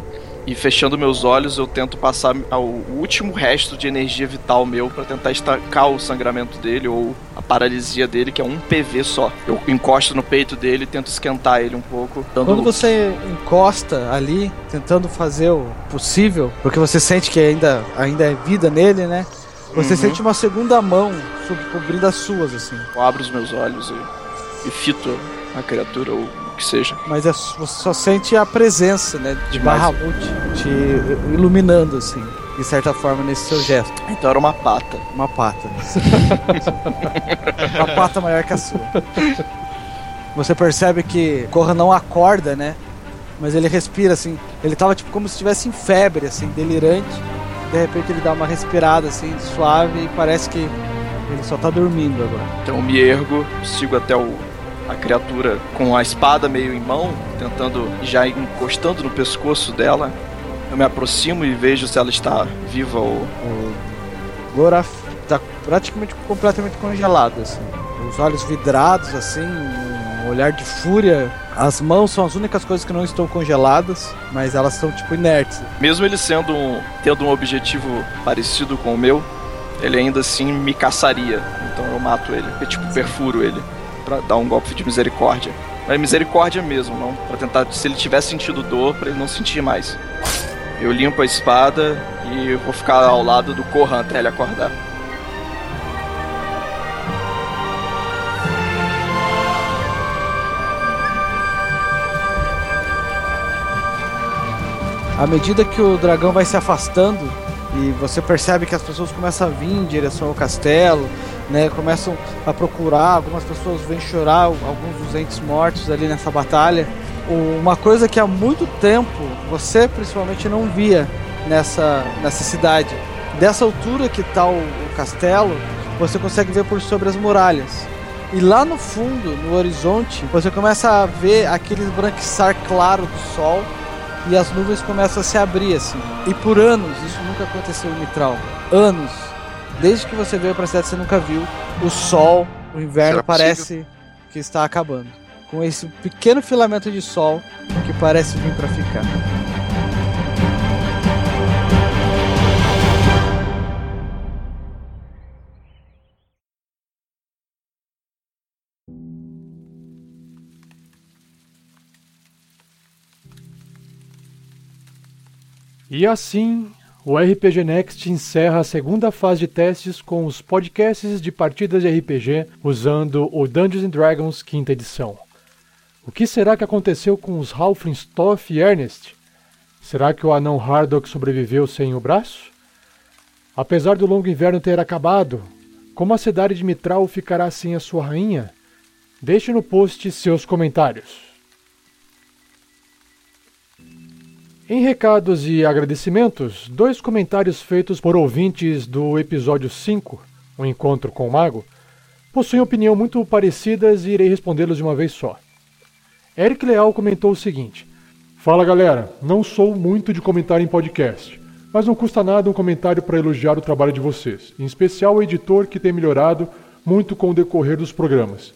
e 0.49 0.55
fechando 0.55 0.97
meus 0.97 1.23
olhos 1.23 1.59
eu 1.59 1.67
tento 1.67 1.95
passar 1.95 2.35
ao 2.49 2.63
último 2.63 3.31
resto 3.33 3.77
de 3.77 3.87
energia 3.87 4.25
vital 4.25 4.65
meu 4.65 4.89
pra 4.89 5.03
tentar 5.03 5.31
estancar 5.31 5.87
o 5.89 5.99
sangramento 5.99 6.57
dele 6.57 6.87
ou 6.87 7.15
a 7.35 7.41
paralisia 7.41 8.07
dele, 8.07 8.31
que 8.31 8.41
é 8.41 8.43
um 8.43 8.57
PV 8.57 9.03
só. 9.03 9.31
Eu 9.47 9.61
encosto 9.67 10.15
no 10.15 10.23
peito 10.23 10.55
dele 10.55 10.85
e 10.85 10.87
tento 10.87 11.05
esquentar 11.05 11.61
ele 11.61 11.75
um 11.75 11.81
pouco. 11.81 12.25
Quando 12.33 12.63
você 12.63 13.13
encosta 13.31 14.11
ali, 14.11 14.51
tentando 14.71 15.07
fazer 15.07 15.51
o 15.51 15.67
possível, 15.91 16.51
porque 16.63 16.79
você 16.79 16.99
sente 16.99 17.29
que 17.29 17.39
ainda, 17.39 17.83
ainda 17.95 18.23
é 18.25 18.33
vida 18.45 18.71
nele, 18.71 19.05
né? 19.05 19.27
Você 19.75 19.93
Uhum. 19.93 19.99
sente 19.99 20.19
uma 20.21 20.33
segunda 20.33 20.81
mão 20.81 21.11
cobrindo 21.71 22.07
as 22.07 22.15
suas, 22.15 22.55
assim. 22.55 22.75
Eu 22.95 23.01
abro 23.03 23.21
os 23.21 23.29
meus 23.29 23.53
olhos 23.53 23.91
e, 23.91 24.67
e 24.67 24.71
fito 24.71 25.15
a 25.55 25.61
criatura 25.61 26.11
ou 26.11 26.19
o 26.21 26.29
que 26.59 26.65
seja. 26.65 26.95
Mas 27.07 27.25
é- 27.25 27.31
você 27.31 27.81
só 27.81 27.93
sente 27.93 28.35
a 28.35 28.45
presença, 28.45 29.17
né? 29.17 29.37
De. 29.51 29.59
Bahamut 29.59 30.17
te 30.55 30.69
iluminando, 31.33 31.97
assim, 31.97 32.23
de 32.57 32.63
certa 32.63 32.93
forma, 32.93 33.23
nesse 33.23 33.45
seu 33.45 33.61
gesto. 33.61 33.93
Então 34.09 34.29
era 34.29 34.37
uma 34.37 34.53
pata. 34.53 34.97
Uma 35.15 35.27
pata. 35.27 35.67
uma 37.75 37.87
pata 37.95 38.21
maior 38.21 38.43
que 38.43 38.53
a 38.53 38.57
sua. 38.57 38.79
Você 40.35 40.53
percebe 40.53 41.03
que 41.03 41.47
Corra 41.49 41.73
não 41.73 41.91
acorda, 41.91 42.55
né? 42.55 42.75
Mas 43.39 43.55
ele 43.55 43.67
respira 43.67 44.13
assim. 44.13 44.37
Ele 44.63 44.75
tava 44.75 44.93
tipo 44.93 45.09
como 45.11 45.27
se 45.27 45.35
estivesse 45.35 45.69
em 45.69 45.71
febre, 45.71 46.27
assim, 46.27 46.47
delirante. 46.49 47.07
De 47.71 47.77
repente 47.77 48.11
ele 48.11 48.21
dá 48.21 48.33
uma 48.33 48.47
respirada 48.47 49.07
assim, 49.07 49.33
suave 49.55 50.03
e 50.03 50.09
parece 50.15 50.49
que 50.49 50.57
ele 50.57 51.43
só 51.43 51.55
tá 51.55 51.69
dormindo 51.69 52.23
agora. 52.23 52.43
Então 52.63 52.75
eu 52.75 52.81
me 52.81 52.99
ergo, 52.99 53.45
sigo 53.63 53.95
até 53.95 54.15
o, 54.15 54.35
a 54.89 54.95
criatura 54.95 55.59
com 55.75 55.95
a 55.95 56.01
espada 56.01 56.49
meio 56.49 56.73
em 56.73 56.79
mão, 56.79 57.13
tentando 57.37 57.87
já 58.03 58.27
encostando 58.27 59.03
no 59.03 59.09
pescoço 59.11 59.71
dela. 59.71 60.11
Eu 60.71 60.75
me 60.77 60.83
aproximo 60.83 61.45
e 61.45 61.53
vejo 61.53 61.87
se 61.87 61.97
ela 61.97 62.09
está 62.09 62.47
viva 62.67 62.99
ou. 62.99 63.27
O 63.43 63.73
Goraf 64.55 64.89
tá 65.27 65.39
praticamente 65.63 66.15
completamente 66.27 66.75
congelado, 66.77 67.39
assim. 67.41 67.61
Os 68.09 68.17
olhos 68.17 68.43
vidrados, 68.43 69.13
assim, 69.13 69.45
um 70.25 70.29
olhar 70.29 70.51
de 70.51 70.63
fúria. 70.63 71.31
As 71.55 71.81
mãos 71.81 72.11
são 72.11 72.25
as 72.25 72.35
únicas 72.35 72.65
coisas 72.65 72.85
que 72.85 72.93
não 72.93 73.03
estão 73.03 73.27
congeladas, 73.27 74.13
mas 74.31 74.55
elas 74.55 74.75
estão 74.75 74.91
tipo 74.91 75.13
inertes. 75.13 75.61
Mesmo 75.79 76.05
ele 76.05 76.17
sendo 76.17 76.53
um, 76.53 76.81
tendo 77.03 77.25
um 77.25 77.29
objetivo 77.29 78.03
parecido 78.23 78.77
com 78.77 78.95
o 78.95 78.97
meu, 78.97 79.23
ele 79.81 79.97
ainda 79.97 80.21
assim 80.21 80.51
me 80.51 80.73
caçaria. 80.73 81.43
Então 81.71 81.85
eu 81.85 81.99
mato 81.99 82.31
ele. 82.31 82.47
Eu 82.59 82.67
tipo 82.67 82.91
perfuro 82.93 83.43
ele 83.43 83.61
Pra 84.09 84.21
dar 84.21 84.37
um 84.37 84.47
golpe 84.47 84.73
de 84.73 84.83
misericórdia. 84.83 85.51
Mas 85.87 85.99
misericórdia 85.99 86.63
mesmo, 86.63 86.97
não 86.97 87.13
Pra 87.27 87.37
tentar 87.37 87.71
se 87.71 87.87
ele 87.87 87.93
tiver 87.93 88.21
sentido 88.21 88.63
dor, 88.63 88.95
pra 88.95 89.11
ele 89.11 89.19
não 89.19 89.27
sentir 89.27 89.61
mais. 89.61 89.95
Eu 90.81 90.91
limpo 90.91 91.21
a 91.21 91.25
espada 91.25 92.03
e 92.31 92.55
vou 92.55 92.73
ficar 92.73 93.03
ao 93.03 93.21
lado 93.21 93.53
do 93.53 93.63
Corran 93.65 93.99
até 93.99 94.17
ele 94.17 94.27
acordar. 94.27 94.71
À 105.19 105.27
medida 105.27 105.63
que 105.63 105.79
o 105.79 105.97
dragão 105.97 106.31
vai 106.31 106.45
se 106.45 106.57
afastando 106.57 107.31
e 107.75 107.91
você 107.91 108.23
percebe 108.23 108.65
que 108.65 108.73
as 108.73 108.81
pessoas 108.81 109.11
começam 109.11 109.49
a 109.49 109.51
vir 109.51 109.71
em 109.71 109.85
direção 109.85 110.29
ao 110.29 110.33
castelo, 110.33 111.07
né? 111.49 111.69
Começam 111.69 112.17
a 112.45 112.53
procurar, 112.53 113.13
algumas 113.15 113.43
pessoas 113.43 113.81
vêm 113.81 113.99
chorar 113.99 114.43
alguns 114.43 114.95
dos 115.03 115.15
entes 115.15 115.39
mortos 115.39 115.89
ali 115.89 116.07
nessa 116.07 116.29
batalha. 116.29 116.87
Uma 117.27 117.75
coisa 117.75 118.07
que 118.07 118.19
há 118.19 118.25
muito 118.25 118.65
tempo 118.79 119.23
você 119.49 119.87
principalmente 119.87 120.49
não 120.49 120.65
via 120.65 121.07
nessa, 121.47 122.03
nessa 122.21 122.43
cidade. 122.43 122.95
Dessa 123.39 123.65
altura 123.65 124.09
que 124.09 124.21
está 124.21 124.45
o, 124.45 124.57
o 124.57 124.95
castelo, 124.95 125.55
você 125.99 126.17
consegue 126.17 126.51
ver 126.51 126.65
por 126.65 126.81
sobre 126.81 127.09
as 127.09 127.15
muralhas. 127.15 127.87
E 128.31 128.39
lá 128.39 128.63
no 128.63 128.77
fundo, 128.77 129.35
no 129.43 129.55
horizonte, 129.55 130.23
você 130.31 130.51
começa 130.51 130.89
a 130.89 131.05
ver 131.05 131.47
aquele 131.47 131.83
esbranquiçar 131.83 132.55
claro 132.67 133.03
do 133.03 133.35
sol 133.35 133.63
e 134.29 134.37
as 134.37 134.51
nuvens 134.51 134.81
começam 134.81 135.21
a 135.21 135.23
se 135.23 135.37
abrir 135.37 135.75
assim. 135.75 135.99
E 136.27 136.33
por 136.33 136.59
anos, 136.59 136.95
isso 137.05 137.19
nunca 137.23 137.43
aconteceu 137.43 137.89
em 137.89 137.99
Mitral. 137.99 138.37
Anos. 138.71 139.28
Desde 139.81 140.05
que 140.07 140.15
você 140.15 140.37
veio 140.37 140.53
pra 140.53 140.67
cidade, 140.67 140.87
você 140.87 140.97
nunca 140.97 141.19
viu 141.19 141.41
o 141.81 141.89
sol, 141.89 142.45
o 142.75 142.81
inverno 142.81 143.23
parece 143.23 143.85
que 144.31 144.37
está 144.37 144.65
acabando. 144.65 145.07
Com 145.49 145.63
esse 145.63 145.87
pequeno 146.03 146.41
filamento 146.41 146.91
de 146.91 147.01
sol 147.01 147.41
que 147.85 147.93
parece 147.93 148.37
vir 148.37 148.53
pra 148.55 148.67
ficar. 148.67 149.03
E 165.89 166.05
assim, 166.05 166.71
o 167.11 167.17
RPG 167.17 167.63
Next 167.63 168.07
encerra 168.07 168.59
a 168.59 168.63
segunda 168.63 169.09
fase 169.09 169.39
de 169.39 169.47
testes 169.47 169.99
com 169.99 170.27
os 170.27 170.43
podcasts 170.43 171.19
de 171.19 171.31
partidas 171.31 171.81
de 171.81 171.89
RPG 171.89 172.45
usando 172.63 173.27
o 173.35 173.47
Dungeons 173.47 173.89
Dragons 173.89 174.43
quinta 174.43 174.73
edição. 174.73 175.17
O 176.05 176.11
que 176.11 176.27
será 176.27 176.55
que 176.55 176.63
aconteceu 176.63 177.17
com 177.17 177.39
os 177.39 177.51
Halflings 177.51 178.05
Toff 178.05 178.53
e 178.53 178.59
Ernest? 178.59 179.15
Será 179.81 180.13
que 180.13 180.23
o 180.23 180.31
anão 180.31 180.61
Hardock 180.61 181.09
sobreviveu 181.09 181.65
sem 181.65 181.95
o 181.95 181.99
braço? 181.99 182.51
Apesar 183.57 183.95
do 183.95 184.05
longo 184.05 184.27
inverno 184.27 184.59
ter 184.59 184.79
acabado, 184.79 185.41
como 185.95 186.13
a 186.13 186.17
cidade 186.19 186.53
de 186.53 186.63
Mitral 186.63 187.07
ficará 187.07 187.49
sem 187.49 187.73
a 187.73 187.79
sua 187.79 188.05
rainha? 188.05 188.51
Deixe 189.19 189.51
no 189.51 189.63
post 189.63 190.11
seus 190.11 190.45
comentários. 190.45 191.28
Em 194.71 194.81
recados 194.83 195.47
e 195.47 195.65
agradecimentos, 195.65 196.69
dois 196.69 197.01
comentários 197.01 197.59
feitos 197.59 197.99
por 197.99 198.15
ouvintes 198.15 198.85
do 198.85 199.17
episódio 199.17 199.67
5, 199.67 200.21
O 200.59 200.63
Encontro 200.63 201.11
com 201.11 201.27
o 201.27 201.31
Mago, 201.31 201.65
possuem 202.31 202.61
opinião 202.61 202.95
muito 202.95 203.25
parecidas 203.25 204.05
e 204.05 204.11
irei 204.11 204.29
respondê-los 204.29 204.77
de 204.77 204.83
uma 204.83 204.93
vez 204.93 205.11
só. 205.11 205.39
Eric 206.37 206.63
Leal 206.63 206.93
comentou 206.93 207.31
o 207.31 207.35
seguinte: 207.35 207.87
Fala 208.37 208.63
galera, 208.63 209.11
não 209.23 209.43
sou 209.43 209.75
muito 209.75 210.13
de 210.13 210.21
comentar 210.21 210.61
em 210.61 210.67
podcast, 210.67 211.41
mas 211.73 211.87
não 211.87 211.95
custa 211.95 212.23
nada 212.23 212.47
um 212.47 212.53
comentário 212.53 213.01
para 213.01 213.17
elogiar 213.17 213.57
o 213.57 213.61
trabalho 213.61 213.91
de 213.91 213.99
vocês, 213.99 214.53
em 214.59 214.65
especial 214.65 215.15
o 215.15 215.23
editor 215.23 215.65
que 215.65 215.79
tem 215.79 215.91
melhorado 215.91 216.47
muito 216.85 217.15
com 217.15 217.31
o 217.31 217.33
decorrer 217.33 217.75
dos 217.75 217.91
programas, 217.91 218.53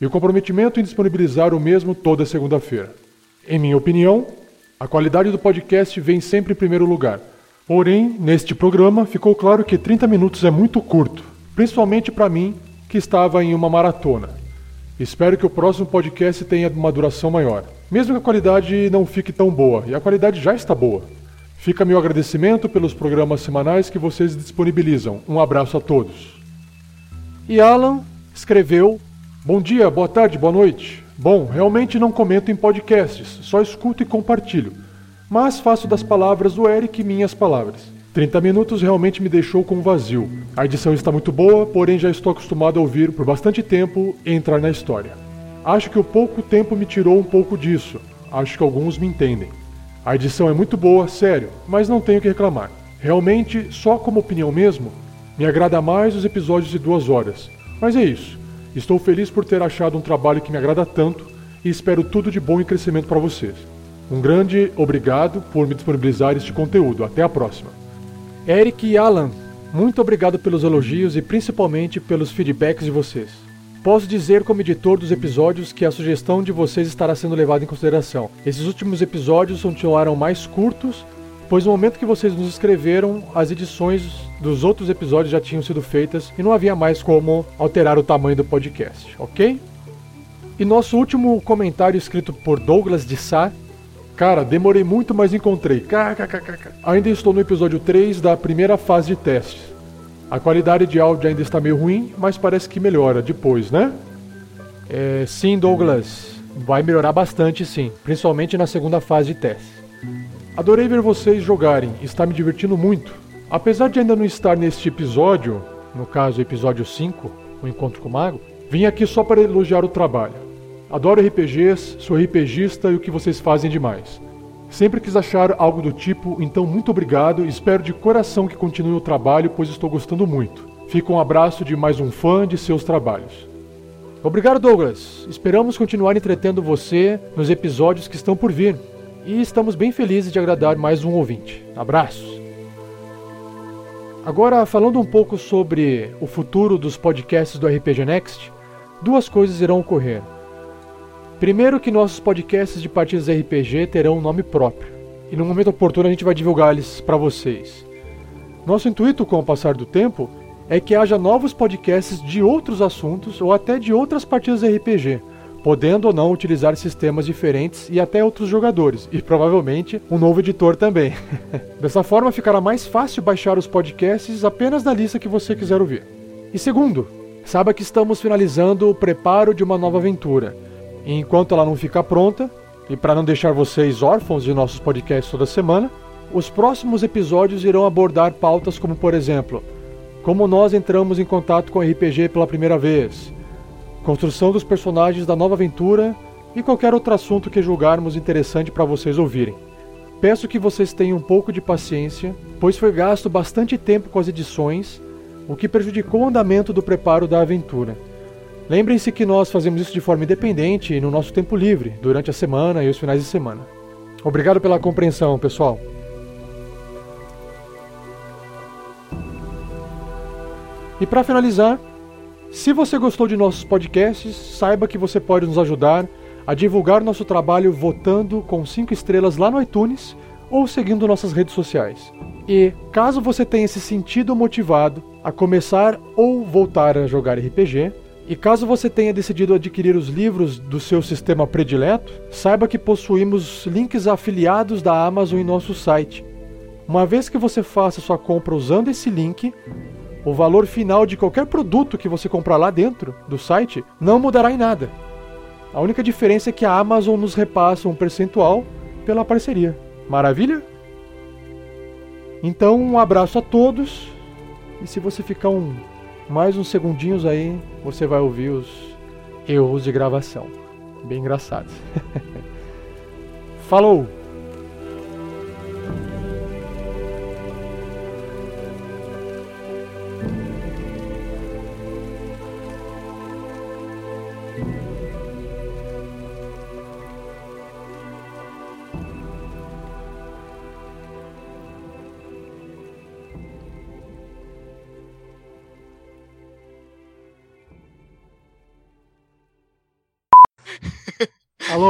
e 0.00 0.06
o 0.06 0.10
comprometimento 0.10 0.78
em 0.78 0.84
disponibilizar 0.84 1.52
o 1.52 1.58
mesmo 1.58 1.92
toda 1.92 2.24
segunda-feira. 2.24 2.94
Em 3.48 3.58
minha 3.58 3.76
opinião, 3.76 4.28
a 4.78 4.86
qualidade 4.86 5.30
do 5.30 5.38
podcast 5.38 5.98
vem 6.00 6.20
sempre 6.20 6.52
em 6.52 6.56
primeiro 6.56 6.84
lugar. 6.84 7.18
Porém, 7.66 8.14
neste 8.20 8.54
programa 8.54 9.06
ficou 9.06 9.34
claro 9.34 9.64
que 9.64 9.78
30 9.78 10.06
minutos 10.06 10.44
é 10.44 10.50
muito 10.50 10.82
curto, 10.82 11.24
principalmente 11.54 12.12
para 12.12 12.28
mim, 12.28 12.54
que 12.88 12.98
estava 12.98 13.42
em 13.42 13.54
uma 13.54 13.70
maratona. 13.70 14.28
Espero 15.00 15.36
que 15.36 15.46
o 15.46 15.50
próximo 15.50 15.86
podcast 15.86 16.44
tenha 16.44 16.68
uma 16.68 16.92
duração 16.92 17.30
maior, 17.30 17.64
mesmo 17.90 18.14
que 18.14 18.18
a 18.18 18.24
qualidade 18.24 18.90
não 18.90 19.06
fique 19.06 19.32
tão 19.32 19.50
boa, 19.50 19.82
e 19.86 19.94
a 19.94 20.00
qualidade 20.00 20.40
já 20.40 20.54
está 20.54 20.74
boa. 20.74 21.02
Fica 21.56 21.84
meu 21.84 21.98
agradecimento 21.98 22.68
pelos 22.68 22.92
programas 22.92 23.40
semanais 23.40 23.88
que 23.88 23.98
vocês 23.98 24.36
disponibilizam. 24.36 25.22
Um 25.26 25.40
abraço 25.40 25.76
a 25.78 25.80
todos. 25.80 26.38
E 27.48 27.60
Alan 27.60 28.04
escreveu: 28.34 29.00
Bom 29.44 29.60
dia, 29.60 29.90
boa 29.90 30.06
tarde, 30.08 30.38
boa 30.38 30.52
noite. 30.52 31.05
Bom, 31.18 31.46
realmente 31.46 31.98
não 31.98 32.12
comento 32.12 32.50
em 32.50 32.56
podcasts, 32.56 33.38
só 33.42 33.62
escuto 33.62 34.02
e 34.02 34.06
compartilho. 34.06 34.72
Mas 35.30 35.58
faço 35.58 35.88
das 35.88 36.02
palavras 36.02 36.54
do 36.54 36.68
Eric 36.68 37.02
minhas 37.02 37.32
palavras. 37.32 37.82
30 38.12 38.40
minutos 38.40 38.82
realmente 38.82 39.22
me 39.22 39.28
deixou 39.28 39.64
com 39.64 39.80
vazio. 39.80 40.28
A 40.56 40.64
edição 40.64 40.92
está 40.92 41.10
muito 41.10 41.32
boa, 41.32 41.66
porém 41.66 41.98
já 41.98 42.10
estou 42.10 42.32
acostumado 42.32 42.78
a 42.78 42.82
ouvir 42.82 43.12
por 43.12 43.24
bastante 43.24 43.62
tempo 43.62 44.14
e 44.24 44.32
entrar 44.32 44.60
na 44.60 44.70
história. 44.70 45.12
Acho 45.64 45.90
que 45.90 45.98
o 45.98 46.04
pouco 46.04 46.42
tempo 46.42 46.76
me 46.76 46.84
tirou 46.84 47.18
um 47.18 47.24
pouco 47.24 47.56
disso. 47.56 48.00
Acho 48.30 48.56
que 48.56 48.62
alguns 48.62 48.98
me 48.98 49.06
entendem. 49.06 49.48
A 50.04 50.14
edição 50.14 50.48
é 50.48 50.52
muito 50.52 50.76
boa, 50.76 51.08
sério, 51.08 51.48
mas 51.66 51.88
não 51.88 52.00
tenho 52.00 52.20
que 52.20 52.28
reclamar. 52.28 52.70
Realmente, 53.00 53.68
só 53.70 53.98
como 53.98 54.20
opinião 54.20 54.52
mesmo, 54.52 54.92
me 55.36 55.44
agrada 55.44 55.82
mais 55.82 56.14
os 56.14 56.24
episódios 56.24 56.70
de 56.70 56.78
duas 56.78 57.08
horas. 57.08 57.50
Mas 57.80 57.96
é 57.96 58.04
isso. 58.04 58.38
Estou 58.76 58.98
feliz 58.98 59.30
por 59.30 59.42
ter 59.42 59.62
achado 59.62 59.96
um 59.96 60.02
trabalho 60.02 60.42
que 60.42 60.52
me 60.52 60.58
agrada 60.58 60.84
tanto 60.84 61.26
e 61.64 61.70
espero 61.70 62.04
tudo 62.04 62.30
de 62.30 62.38
bom 62.38 62.60
e 62.60 62.64
crescimento 62.64 63.08
para 63.08 63.18
vocês. 63.18 63.54
Um 64.10 64.20
grande 64.20 64.70
obrigado 64.76 65.40
por 65.50 65.66
me 65.66 65.74
disponibilizar 65.74 66.36
este 66.36 66.52
conteúdo. 66.52 67.02
Até 67.02 67.22
a 67.22 67.28
próxima. 67.28 67.70
Eric 68.46 68.86
e 68.86 68.98
Alan, 68.98 69.30
muito 69.72 69.98
obrigado 69.98 70.38
pelos 70.38 70.62
elogios 70.62 71.16
e 71.16 71.22
principalmente 71.22 71.98
pelos 71.98 72.30
feedbacks 72.30 72.84
de 72.84 72.90
vocês. 72.90 73.30
Posso 73.82 74.06
dizer, 74.06 74.44
como 74.44 74.60
editor 74.60 74.98
dos 74.98 75.10
episódios, 75.10 75.72
que 75.72 75.86
a 75.86 75.90
sugestão 75.90 76.42
de 76.42 76.52
vocês 76.52 76.86
estará 76.86 77.14
sendo 77.14 77.34
levada 77.34 77.64
em 77.64 77.66
consideração. 77.66 78.30
Esses 78.44 78.66
últimos 78.66 79.00
episódios 79.00 79.62
continuaram 79.62 80.14
mais 80.14 80.46
curtos, 80.46 81.02
pois 81.48 81.64
no 81.64 81.70
momento 81.70 81.98
que 81.98 82.04
vocês 82.04 82.34
nos 82.34 82.48
escreveram, 82.48 83.22
as 83.34 83.50
edições 83.50 84.25
dos 84.40 84.64
outros 84.64 84.88
episódios 84.90 85.30
já 85.30 85.40
tinham 85.40 85.62
sido 85.62 85.80
feitas 85.82 86.32
e 86.36 86.42
não 86.42 86.52
havia 86.52 86.76
mais 86.76 87.02
como 87.02 87.46
alterar 87.58 87.98
o 87.98 88.02
tamanho 88.02 88.36
do 88.36 88.44
podcast, 88.44 89.14
ok? 89.18 89.60
E 90.58 90.64
nosso 90.64 90.96
último 90.96 91.40
comentário 91.42 91.98
escrito 91.98 92.32
por 92.32 92.58
Douglas 92.58 93.06
de 93.06 93.16
Sá. 93.16 93.52
Cara, 94.16 94.42
demorei 94.42 94.82
muito, 94.82 95.14
mas 95.14 95.34
encontrei. 95.34 95.80
KKKK. 95.80 96.70
Ainda 96.82 97.10
estou 97.10 97.32
no 97.32 97.40
episódio 97.40 97.78
3 97.78 98.20
da 98.20 98.36
primeira 98.36 98.78
fase 98.78 99.08
de 99.08 99.16
testes. 99.16 99.60
A 100.30 100.40
qualidade 100.40 100.86
de 100.86 100.98
áudio 100.98 101.28
ainda 101.28 101.42
está 101.42 101.60
meio 101.60 101.76
ruim, 101.76 102.12
mas 102.16 102.38
parece 102.38 102.68
que 102.68 102.80
melhora 102.80 103.20
depois, 103.20 103.70
né? 103.70 103.92
É, 104.88 105.24
sim, 105.26 105.58
Douglas. 105.58 106.34
Vai 106.56 106.82
melhorar 106.82 107.12
bastante, 107.12 107.66
sim. 107.66 107.92
Principalmente 108.02 108.56
na 108.56 108.66
segunda 108.66 109.00
fase 109.00 109.34
de 109.34 109.40
testes. 109.40 109.68
Adorei 110.56 110.88
ver 110.88 111.02
vocês 111.02 111.44
jogarem. 111.44 111.92
Está 112.00 112.24
me 112.24 112.32
divertindo 112.32 112.78
muito. 112.78 113.12
Apesar 113.50 113.88
de 113.88 114.00
ainda 114.00 114.16
não 114.16 114.24
estar 114.24 114.56
neste 114.56 114.88
episódio, 114.88 115.62
no 115.94 116.04
caso 116.04 116.40
episódio 116.40 116.84
5, 116.84 117.30
o 117.62 117.68
Encontro 117.68 118.02
com 118.02 118.08
o 118.08 118.12
Mago, 118.12 118.40
vim 118.68 118.86
aqui 118.86 119.06
só 119.06 119.22
para 119.22 119.40
elogiar 119.40 119.84
o 119.84 119.88
trabalho. 119.88 120.34
Adoro 120.90 121.24
RPGs, 121.24 121.96
sou 122.00 122.16
RPGista 122.16 122.90
e 122.90 122.96
o 122.96 123.00
que 123.00 123.10
vocês 123.10 123.38
fazem 123.38 123.70
demais. 123.70 124.20
Sempre 124.68 125.00
quis 125.00 125.16
achar 125.16 125.54
algo 125.58 125.80
do 125.80 125.92
tipo, 125.92 126.42
então 126.42 126.66
muito 126.66 126.90
obrigado 126.90 127.44
e 127.44 127.48
espero 127.48 127.84
de 127.84 127.92
coração 127.92 128.48
que 128.48 128.56
continue 128.56 128.96
o 128.96 129.00
trabalho, 129.00 129.50
pois 129.50 129.68
estou 129.68 129.88
gostando 129.88 130.26
muito. 130.26 130.68
Fica 130.88 131.12
um 131.12 131.20
abraço 131.20 131.64
de 131.64 131.76
mais 131.76 132.00
um 132.00 132.10
fã 132.10 132.46
de 132.46 132.58
seus 132.58 132.82
trabalhos. 132.82 133.48
Obrigado, 134.24 134.58
Douglas. 134.58 135.24
Esperamos 135.30 135.78
continuar 135.78 136.16
entretendo 136.16 136.60
você 136.60 137.20
nos 137.36 137.48
episódios 137.48 138.08
que 138.08 138.16
estão 138.16 138.36
por 138.36 138.50
vir. 138.50 138.76
E 139.24 139.40
estamos 139.40 139.76
bem 139.76 139.92
felizes 139.92 140.32
de 140.32 140.38
agradar 140.38 140.76
mais 140.76 141.04
um 141.04 141.12
ouvinte. 141.12 141.64
Abraços. 141.76 142.45
Agora, 144.26 144.66
falando 144.66 144.98
um 144.98 145.04
pouco 145.04 145.38
sobre 145.38 146.12
o 146.20 146.26
futuro 146.26 146.76
dos 146.76 146.96
podcasts 146.96 147.60
do 147.60 147.68
RPG 147.68 148.04
Next, 148.04 148.52
duas 149.00 149.28
coisas 149.28 149.60
irão 149.60 149.78
ocorrer. 149.78 150.20
Primeiro 151.38 151.78
que 151.78 151.92
nossos 151.92 152.18
podcasts 152.18 152.82
de 152.82 152.88
partidas 152.88 153.28
RPG 153.28 153.86
terão 153.86 154.18
um 154.18 154.20
nome 154.20 154.42
próprio, 154.42 154.92
e 155.30 155.36
no 155.36 155.44
momento 155.44 155.70
oportuno 155.70 156.08
a 156.08 156.10
gente 156.10 156.24
vai 156.24 156.34
divulgar 156.34 156.72
eles 156.72 157.00
para 157.00 157.16
vocês. 157.16 157.86
Nosso 158.66 158.88
intuito 158.88 159.24
com 159.24 159.38
o 159.38 159.44
passar 159.44 159.74
do 159.74 159.86
tempo 159.86 160.28
é 160.68 160.80
que 160.80 160.96
haja 160.96 161.16
novos 161.16 161.52
podcasts 161.52 162.20
de 162.20 162.42
outros 162.42 162.82
assuntos 162.82 163.40
ou 163.40 163.52
até 163.52 163.78
de 163.78 163.92
outras 163.92 164.24
partidas 164.24 164.64
RPG, 164.64 165.22
podendo 165.66 166.06
ou 166.06 166.14
não 166.14 166.30
utilizar 166.30 166.76
sistemas 166.76 167.26
diferentes 167.26 167.88
e 167.90 167.98
até 167.98 168.22
outros 168.22 168.48
jogadores, 168.48 169.08
e 169.10 169.20
provavelmente 169.20 170.00
um 170.08 170.16
novo 170.16 170.38
editor 170.38 170.76
também. 170.76 171.12
Dessa 171.82 172.04
forma 172.04 172.30
ficará 172.30 172.60
mais 172.60 172.86
fácil 172.86 173.20
baixar 173.20 173.58
os 173.58 173.66
podcasts 173.66 174.44
apenas 174.44 174.84
na 174.84 174.94
lista 174.94 175.18
que 175.18 175.26
você 175.26 175.56
quiser 175.56 175.80
ouvir. 175.80 176.04
E 176.54 176.58
segundo, 176.60 177.08
saiba 177.44 177.74
que 177.74 177.82
estamos 177.82 178.20
finalizando 178.20 178.88
o 178.88 178.94
preparo 178.94 179.52
de 179.52 179.64
uma 179.64 179.76
nova 179.76 179.98
aventura 179.98 180.56
e 181.04 181.12
enquanto 181.14 181.52
ela 181.52 181.64
não 181.64 181.74
ficar 181.74 182.04
pronta, 182.04 182.48
e 182.88 182.96
para 182.96 183.16
não 183.16 183.24
deixar 183.24 183.50
vocês 183.50 184.04
órfãos 184.04 184.44
de 184.44 184.54
nossos 184.54 184.78
podcasts 184.78 185.32
toda 185.32 185.46
semana, 185.46 185.90
os 186.32 186.48
próximos 186.48 187.02
episódios 187.02 187.64
irão 187.64 187.84
abordar 187.84 188.34
pautas 188.34 188.78
como, 188.78 188.94
por 188.94 189.14
exemplo, 189.14 189.64
como 190.22 190.46
nós 190.46 190.72
entramos 190.72 191.18
em 191.18 191.24
contato 191.24 191.72
com 191.72 191.80
RPG 191.80 192.28
pela 192.28 192.46
primeira 192.46 192.78
vez, 192.78 193.34
construção 194.06 194.52
dos 194.52 194.62
personagens 194.62 195.26
da 195.26 195.34
nova 195.34 195.54
aventura 195.54 196.14
e 196.54 196.62
qualquer 196.62 196.94
outro 196.94 197.12
assunto 197.12 197.50
que 197.50 197.60
julgarmos 197.60 198.14
interessante 198.14 198.70
para 198.70 198.84
vocês 198.84 199.18
ouvirem. 199.18 199.56
Peço 200.20 200.46
que 200.46 200.60
vocês 200.60 200.92
tenham 200.92 201.18
um 201.18 201.20
pouco 201.20 201.52
de 201.52 201.60
paciência, 201.60 202.32
pois 202.60 202.78
foi 202.78 202.92
gasto 202.92 203.28
bastante 203.28 203.76
tempo 203.76 204.08
com 204.08 204.20
as 204.20 204.28
edições, 204.28 205.02
o 205.48 205.56
que 205.56 205.68
prejudicou 205.68 206.20
o 206.20 206.28
andamento 206.28 206.72
do 206.72 206.84
preparo 206.84 207.26
da 207.26 207.40
aventura. 207.40 207.98
Lembrem-se 208.70 209.10
que 209.10 209.26
nós 209.26 209.50
fazemos 209.50 209.80
isso 209.80 209.92
de 209.92 210.00
forma 210.00 210.22
independente 210.22 210.94
e 210.94 211.00
no 211.00 211.10
nosso 211.10 211.32
tempo 211.32 211.56
livre, 211.56 211.94
durante 212.00 212.30
a 212.30 212.32
semana 212.32 212.84
e 212.84 212.88
os 212.88 212.98
finais 212.98 213.20
de 213.20 213.26
semana. 213.26 213.62
Obrigado 214.22 214.60
pela 214.60 214.78
compreensão, 214.78 215.36
pessoal. 215.36 215.80
E 221.00 221.06
para 221.06 221.24
finalizar, 221.24 221.80
se 222.56 222.72
você 222.72 222.96
gostou 222.96 223.28
de 223.28 223.36
nossos 223.36 223.64
podcasts, 223.64 224.34
saiba 224.34 224.88
que 224.88 224.96
você 224.96 225.20
pode 225.20 225.46
nos 225.46 225.58
ajudar 225.58 226.08
a 226.46 226.54
divulgar 226.54 227.04
nosso 227.04 227.22
trabalho 227.22 227.70
votando 227.70 228.40
com 228.40 228.64
5 228.64 228.94
estrelas 228.94 229.36
lá 229.36 229.50
no 229.50 229.60
iTunes 229.60 230.16
ou 230.50 230.66
seguindo 230.66 231.06
nossas 231.06 231.34
redes 231.34 231.52
sociais. 231.52 232.10
E 232.48 232.72
caso 232.90 233.20
você 233.20 233.44
tenha 233.44 233.68
se 233.68 233.78
sentido 233.78 234.34
motivado 234.34 235.04
a 235.22 235.30
começar 235.30 236.00
ou 236.16 236.46
voltar 236.46 236.96
a 236.96 237.06
jogar 237.06 237.38
RPG, 237.38 237.92
e 238.26 238.34
caso 238.34 238.66
você 238.66 238.88
tenha 238.88 239.12
decidido 239.12 239.52
adquirir 239.52 239.94
os 239.94 240.08
livros 240.08 240.58
do 240.58 240.80
seu 240.80 241.02
sistema 241.02 241.46
predileto, 241.46 242.10
saiba 242.30 242.66
que 242.66 242.78
possuímos 242.78 243.66
links 243.66 244.06
afiliados 244.06 244.80
da 244.80 245.04
Amazon 245.04 245.40
em 245.40 245.44
nosso 245.44 245.74
site. 245.74 246.24
Uma 246.88 247.04
vez 247.04 247.28
que 247.28 247.36
você 247.36 247.62
faça 247.62 248.00
sua 248.00 248.16
compra 248.16 248.54
usando 248.54 248.88
esse 248.88 249.10
link, 249.10 249.52
o 250.26 250.34
valor 250.34 250.66
final 250.66 251.06
de 251.06 251.16
qualquer 251.16 251.46
produto 251.46 251.96
que 251.96 252.08
você 252.08 252.28
comprar 252.28 252.56
lá 252.56 252.68
dentro 252.68 253.14
do 253.28 253.38
site 253.38 253.84
não 254.00 254.18
mudará 254.18 254.50
em 254.50 254.56
nada. 254.56 254.90
A 255.72 255.80
única 255.80 256.02
diferença 256.02 256.50
é 256.50 256.52
que 256.52 256.64
a 256.64 256.76
Amazon 256.76 257.18
nos 257.18 257.36
repassa 257.36 257.88
um 257.88 257.94
percentual 257.94 258.64
pela 259.04 259.24
parceria. 259.24 259.78
Maravilha? 260.10 260.64
Então, 262.42 262.76
um 262.76 262.98
abraço 262.98 263.38
a 263.38 263.42
todos. 263.42 264.10
E 264.82 264.86
se 264.88 264.98
você 264.98 265.22
ficar 265.22 265.48
um 265.48 265.76
mais 266.28 266.56
uns 266.56 266.66
segundinhos 266.66 267.24
aí 267.24 267.56
você 267.84 268.04
vai 268.04 268.18
ouvir 268.18 268.48
os 268.48 268.96
erros 269.46 269.84
de 269.84 269.92
gravação. 269.92 270.48
Bem 271.04 271.20
engraçado. 271.20 271.70
Falou! 273.68 274.25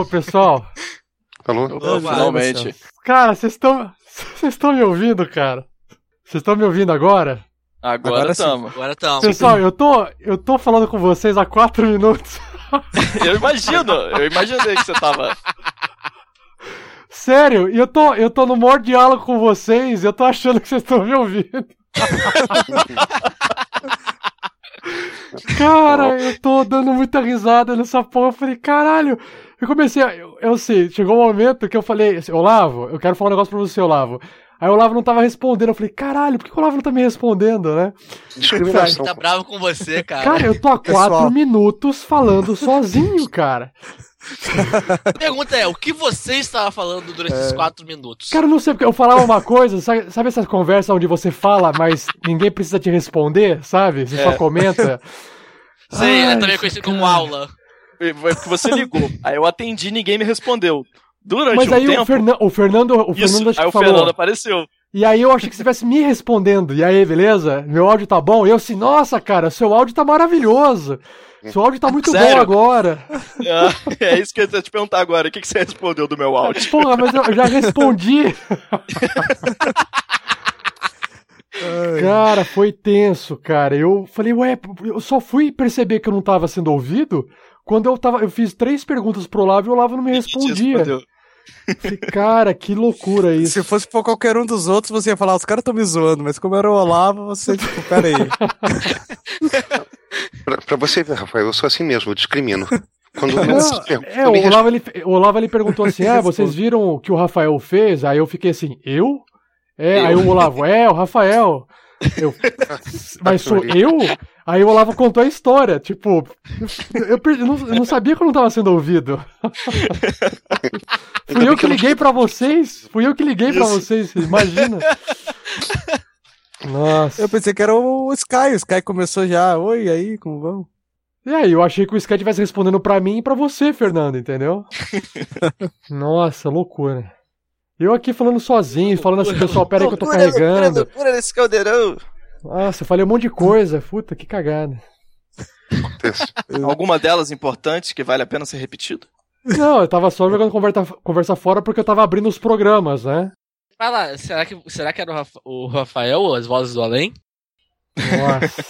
Pessoal? 0.07 0.67
Alô? 1.47 1.67
Opa, 1.67 2.15
finalmente. 2.15 2.75
Cara, 3.05 3.35
vocês 3.35 3.53
estão. 3.53 3.91
Vocês 4.35 4.55
estão 4.55 4.73
me 4.73 4.83
ouvindo, 4.83 5.29
cara? 5.29 5.67
Vocês 6.25 6.41
estão 6.41 6.57
me 6.57 6.65
ouvindo 6.65 6.93
agora? 6.93 7.45
Agora 7.83 8.33
estamos. 8.33 8.73
Agora 8.73 8.93
estamos. 8.93 9.25
Pessoal, 9.25 9.59
eu 9.59 9.71
tô, 9.71 10.09
eu 10.19 10.37
tô 10.37 10.59
falando 10.59 10.89
com 10.89 10.99
vocês 10.99 11.37
há 11.37 11.45
quatro 11.45 11.87
minutos. 11.87 12.41
Eu 13.25 13.37
imagino, 13.37 13.93
eu 13.93 14.27
imaginei 14.27 14.75
que 14.75 14.85
você 14.85 14.93
tava. 14.95 15.37
Sério, 17.09 17.71
e 17.71 17.79
eu 17.79 17.87
tô, 17.87 18.13
eu 18.15 18.29
tô 18.29 18.45
no 18.45 18.57
maior 18.57 18.81
diálogo 18.81 19.25
com 19.25 19.39
vocês, 19.39 20.03
eu 20.03 20.13
tô 20.13 20.25
achando 20.25 20.61
que 20.61 20.69
vocês 20.69 20.83
estão 20.83 21.05
me 21.05 21.15
ouvindo. 21.15 21.65
Cara, 25.57 26.21
eu 26.21 26.41
tô 26.41 26.65
dando 26.65 26.93
muita 26.93 27.21
risada 27.21 27.77
nessa 27.77 28.03
porra. 28.03 28.29
Eu 28.29 28.33
falei, 28.33 28.57
caralho. 28.57 29.19
Eu 29.61 29.67
comecei 29.67 30.03
a. 30.03 30.15
Eu, 30.15 30.37
eu 30.41 30.59
sei, 30.59 30.91
chegou 30.91 31.17
um 31.17 31.25
momento 31.27 31.69
que 31.69 31.77
eu 31.77 31.83
falei, 31.83 32.17
assim, 32.17 32.33
Olavo, 32.33 32.89
eu 32.91 32.99
quero 32.99 33.15
falar 33.17 33.29
um 33.31 33.33
negócio 33.33 33.51
pra 33.51 33.59
você, 33.59 33.81
Olavo. 33.81 34.21
Aí 34.61 34.69
o 34.71 34.73
Olavo 34.73 34.95
não 34.95 35.03
tava 35.03 35.21
respondendo. 35.23 35.69
Eu 35.69 35.75
falei, 35.75 35.91
caralho, 35.91 36.39
por 36.39 36.47
que 36.47 36.53
o 36.55 36.59
Olavo 36.59 36.77
não 36.77 36.83
tá 36.83 36.91
me 36.91 37.03
respondendo, 37.03 37.75
né? 37.75 37.93
Discriminação. 38.37 39.05
Tá 39.05 39.13
bravo 39.15 39.45
com 39.45 39.59
você, 39.59 40.01
cara. 40.05 40.25
Cara, 40.25 40.47
eu 40.47 40.59
tô 40.61 40.69
há 40.69 40.79
Pessoal. 40.79 41.09
quatro 41.11 41.31
minutos 41.31 42.03
falando 42.05 42.57
sozinho, 42.57 43.29
cara. 43.29 43.71
A 45.05 45.13
pergunta 45.13 45.57
é, 45.57 45.67
o 45.69 45.75
que 45.75 45.93
você 45.93 46.35
estava 46.37 46.71
falando 46.73 47.13
durante 47.15 47.35
esses 47.35 47.53
quatro 47.53 47.87
minutos? 47.87 48.29
Cara, 48.29 48.45
eu 48.47 48.51
não 48.51 48.59
sei 48.59 48.73
porque 48.75 48.85
eu 48.85 48.93
falava 48.93 49.23
uma 49.23 49.41
coisa, 49.41 49.81
sabe, 49.81 50.11
sabe 50.11 50.29
essa 50.29 50.45
conversa 50.45 50.93
onde 50.93 51.07
você 51.07 51.31
fala, 51.31 51.71
mas 51.79 52.07
ninguém 52.27 52.51
precisa 52.51 52.79
te 52.81 52.91
responder, 52.91 53.63
sabe? 53.65 54.05
Você 54.07 54.21
só 54.23 54.31
É. 54.33 54.37
comenta. 54.37 55.01
Sim, 55.91 56.05
é 56.07 56.27
Ai, 56.33 56.39
também 56.41 56.59
conhecido 56.59 56.83
como 56.83 57.01
cara. 57.01 57.13
aula. 57.15 57.49
Foi 57.99 58.35
porque 58.35 58.49
você 58.49 58.71
ligou. 58.71 59.11
Aí 59.23 59.37
eu 59.37 59.45
atendi 59.47 59.89
e 59.89 59.93
ninguém 59.93 60.19
me 60.19 60.25
respondeu. 60.25 60.85
Durante 61.25 61.57
Mas 61.57 61.69
um 61.69 61.75
aí 61.75 61.87
tempo. 61.89 62.03
o, 62.03 62.07
Fernan- 62.07 62.37
o 62.41 62.51
Fernando, 62.51 62.91
o 62.93 63.11
Isso, 63.11 63.33
Fernando 63.33 63.51
acho 63.51 63.61
aí 63.61 63.65
que 63.65 63.69
o 63.69 63.73
falou. 63.73 63.89
Fernando 63.89 64.09
apareceu. 64.11 64.65
E 64.95 65.05
aí 65.05 65.21
eu 65.23 65.33
achei 65.33 65.49
que 65.51 65.57
você 65.57 65.63
estivesse 65.63 65.85
me 65.85 66.01
respondendo. 66.01 66.73
E 66.73 66.85
aí, 66.85 67.05
beleza? 67.05 67.63
Meu 67.67 67.91
áudio 67.91 68.07
tá 68.07 68.21
bom? 68.21 68.47
E 68.47 68.51
eu 68.51 68.57
assim, 68.57 68.77
nossa, 68.77 69.21
cara, 69.21 69.51
seu 69.51 69.75
áudio 69.75 69.93
tá 69.93 70.05
maravilhoso. 70.05 71.01
Seu 71.51 71.63
áudio 71.63 71.81
tá 71.81 71.91
muito 71.91 72.13
bom 72.13 72.19
Sério? 72.19 72.41
agora. 72.41 72.99
Ah, 73.49 73.71
é 74.01 74.19
isso 74.19 74.33
que 74.33 74.41
eu 74.41 74.49
ia 74.51 74.63
te 74.63 74.71
perguntar 74.71 75.01
agora. 75.01 75.27
O 75.29 75.31
que, 75.33 75.41
que 75.41 75.47
você 75.49 75.59
respondeu 75.59 76.07
do 76.09 76.17
meu 76.17 76.37
áudio? 76.37 76.71
Porra, 76.71 76.97
mas 76.97 77.13
eu 77.13 77.35
já 77.35 77.45
respondi. 77.45 78.23
Cara, 82.01 82.45
foi 82.45 82.71
tenso, 82.73 83.37
cara. 83.37 83.75
Eu 83.75 84.07
falei, 84.13 84.33
ué, 84.33 84.59
eu 84.85 85.01
só 85.01 85.21
fui 85.21 85.51
perceber 85.51 86.01
que 86.01 86.09
eu 86.09 86.13
não 86.13 86.21
tava 86.21 86.47
sendo 86.49 86.71
ouvido 86.71 87.27
quando 87.67 87.91
eu 87.91 87.99
tava. 87.99 88.21
Eu 88.21 88.31
fiz 88.31 88.55
três 88.55 88.85
perguntas 88.85 89.27
pro 89.27 89.43
Olavo 89.43 89.67
e 89.67 89.71
o 89.71 89.73
Olavo 89.75 89.97
não 89.97 90.05
me 90.05 90.13
respondia. 90.13 90.85
Falei, 91.79 91.97
cara, 91.99 92.55
que 92.55 92.75
loucura 92.75 93.35
isso. 93.37 93.53
Se 93.55 93.63
fosse 93.63 93.87
por 93.87 94.03
qualquer 94.03 94.37
um 94.37 94.47
dos 94.47 94.69
outros, 94.69 94.91
você 94.91 95.11
ia 95.11 95.17
falar, 95.17 95.35
os 95.35 95.45
caras 95.45 95.61
estão 95.61 95.75
me 95.75 95.85
zoando, 95.85 96.25
mas 96.25 96.39
como 96.39 96.55
era 96.55 96.71
o 96.71 96.75
Olavo, 96.75 97.27
você, 97.27 97.57
tipo, 97.57 97.83
pera 97.83 98.09
aí. 98.09 98.15
Pra, 100.47 100.57
pra 100.59 100.77
você 100.77 101.03
ver, 101.03 101.15
Rafael, 101.15 101.47
eu 101.47 101.53
sou 101.53 101.67
assim 101.67 101.85
mesmo, 101.85 102.11
eu 102.11 102.15
discrimino. 102.15 102.67
Quando 103.19 103.37
eu, 103.37 103.45
eu, 103.89 104.03
é, 104.07 104.27
o 104.27 104.47
Olavo, 104.47 104.69
ele, 104.69 104.83
o 105.05 105.11
Olavo 105.11 105.39
ele 105.39 105.49
perguntou 105.49 105.85
assim: 105.85 106.07
Ah, 106.07 106.21
vocês 106.23 106.55
viram 106.55 106.81
o 106.81 106.99
que 106.99 107.13
o 107.13 107.17
Rafael 107.17 107.59
fez? 107.59 108.05
Aí 108.05 108.17
eu 108.19 108.27
fiquei 108.27 108.53
assim, 108.53 108.79
eu? 108.85 109.19
É, 109.77 109.99
Eu. 110.01 110.07
aí 110.07 110.15
o 110.15 110.29
Olavo, 110.29 110.65
é, 110.65 110.89
o 110.89 110.95
Rafael. 110.95 111.67
Eu, 112.21 112.35
mas 113.25 113.43
sou 113.43 113.65
eu? 113.65 113.99
Aí 114.47 114.63
o 114.63 114.69
Olavo 114.69 114.95
contou 114.95 115.23
a 115.23 115.27
história, 115.27 115.81
tipo, 115.81 116.27
eu, 116.95 117.19
per- 117.19 117.41
eu 117.41 117.47
não, 117.47 117.59
eu 117.69 117.75
não 117.75 117.85
sabia 117.85 118.15
que 118.15 118.23
eu 118.23 118.27
não 118.27 118.33
tava 118.33 118.51
sendo 118.51 118.71
ouvido. 118.73 119.23
Fui 121.27 121.49
eu 121.49 121.57
que 121.57 121.67
liguei 121.67 121.97
pra 121.97 122.13
vocês, 122.13 122.89
fui 122.93 123.07
eu 123.07 123.15
que 123.15 123.25
liguei 123.25 123.53
pra 123.53 123.65
vocês, 123.67 124.15
imagina. 124.15 124.79
Nossa. 126.65 127.23
Eu 127.23 127.29
pensei 127.29 127.53
que 127.53 127.63
era 127.63 127.75
o 127.75 128.13
Sky, 128.13 128.53
o 128.53 128.57
Sky 128.57 128.83
começou 128.83 129.27
já, 129.27 129.59
oi, 129.59 129.89
aí, 129.89 130.17
como 130.19 130.41
vão? 130.41 130.67
E 131.25 131.35
aí, 131.35 131.51
eu 131.53 131.63
achei 131.63 131.85
que 131.87 131.95
o 131.95 131.97
Sky 131.97 132.15
estivesse 132.15 132.41
respondendo 132.41 132.79
pra 132.79 133.01
mim 133.01 133.19
e 133.19 133.23
pra 133.23 133.35
você, 133.35 133.73
Fernando, 133.73 134.17
entendeu? 134.17 134.65
Nossa, 135.91 136.49
loucura. 136.49 137.13
Eu 137.79 137.93
aqui 137.93 138.13
falando 138.13 138.41
sozinho, 138.41 138.97
falando 138.99 139.21
assim, 139.23 139.39
pessoal, 139.39 139.67
pera 139.67 139.85
aí 139.85 139.89
que 139.89 139.95
eu 139.95 139.99
tô 139.99 140.07
carregando. 140.07 140.79
Loucura 140.81 141.13
nesse 141.13 141.35
caldeirão. 141.35 141.97
Nossa, 142.43 142.83
eu 142.83 142.87
falei 142.87 143.05
um 143.05 143.09
monte 143.09 143.23
de 143.23 143.31
coisa. 143.31 143.81
Puta, 143.83 144.17
que 144.17 144.25
cagada. 144.25 144.81
Alguma 146.65 146.99
delas 146.99 147.31
importantes 147.31 147.93
que 147.93 148.03
vale 148.05 148.23
a 148.23 148.27
pena 148.27 148.47
ser 148.47 148.57
repetido? 148.59 149.07
Não, 149.45 149.81
eu 149.81 149.89
tava 149.89 150.11
só 150.11 150.29
jogando 150.31 150.51
conversa, 150.51 150.85
conversa 151.05 151.37
fora 151.37 151.61
porque 151.63 151.79
eu 151.81 151.85
tava 151.85 152.03
abrindo 152.03 152.29
os 152.29 152.39
programas, 152.39 153.05
né? 153.05 153.31
Vai 153.79 153.91
lá, 153.91 154.17
será 154.19 154.47
que, 154.47 154.59
será 154.69 154.93
que 154.93 155.01
era 155.03 155.11
o, 155.11 155.15
Rafa- 155.15 155.41
o 155.45 155.67
Rafael, 155.67 156.35
as 156.35 156.47
vozes 156.47 156.75
do 156.75 156.83
além? 156.83 157.13
Nossa. 157.99 158.63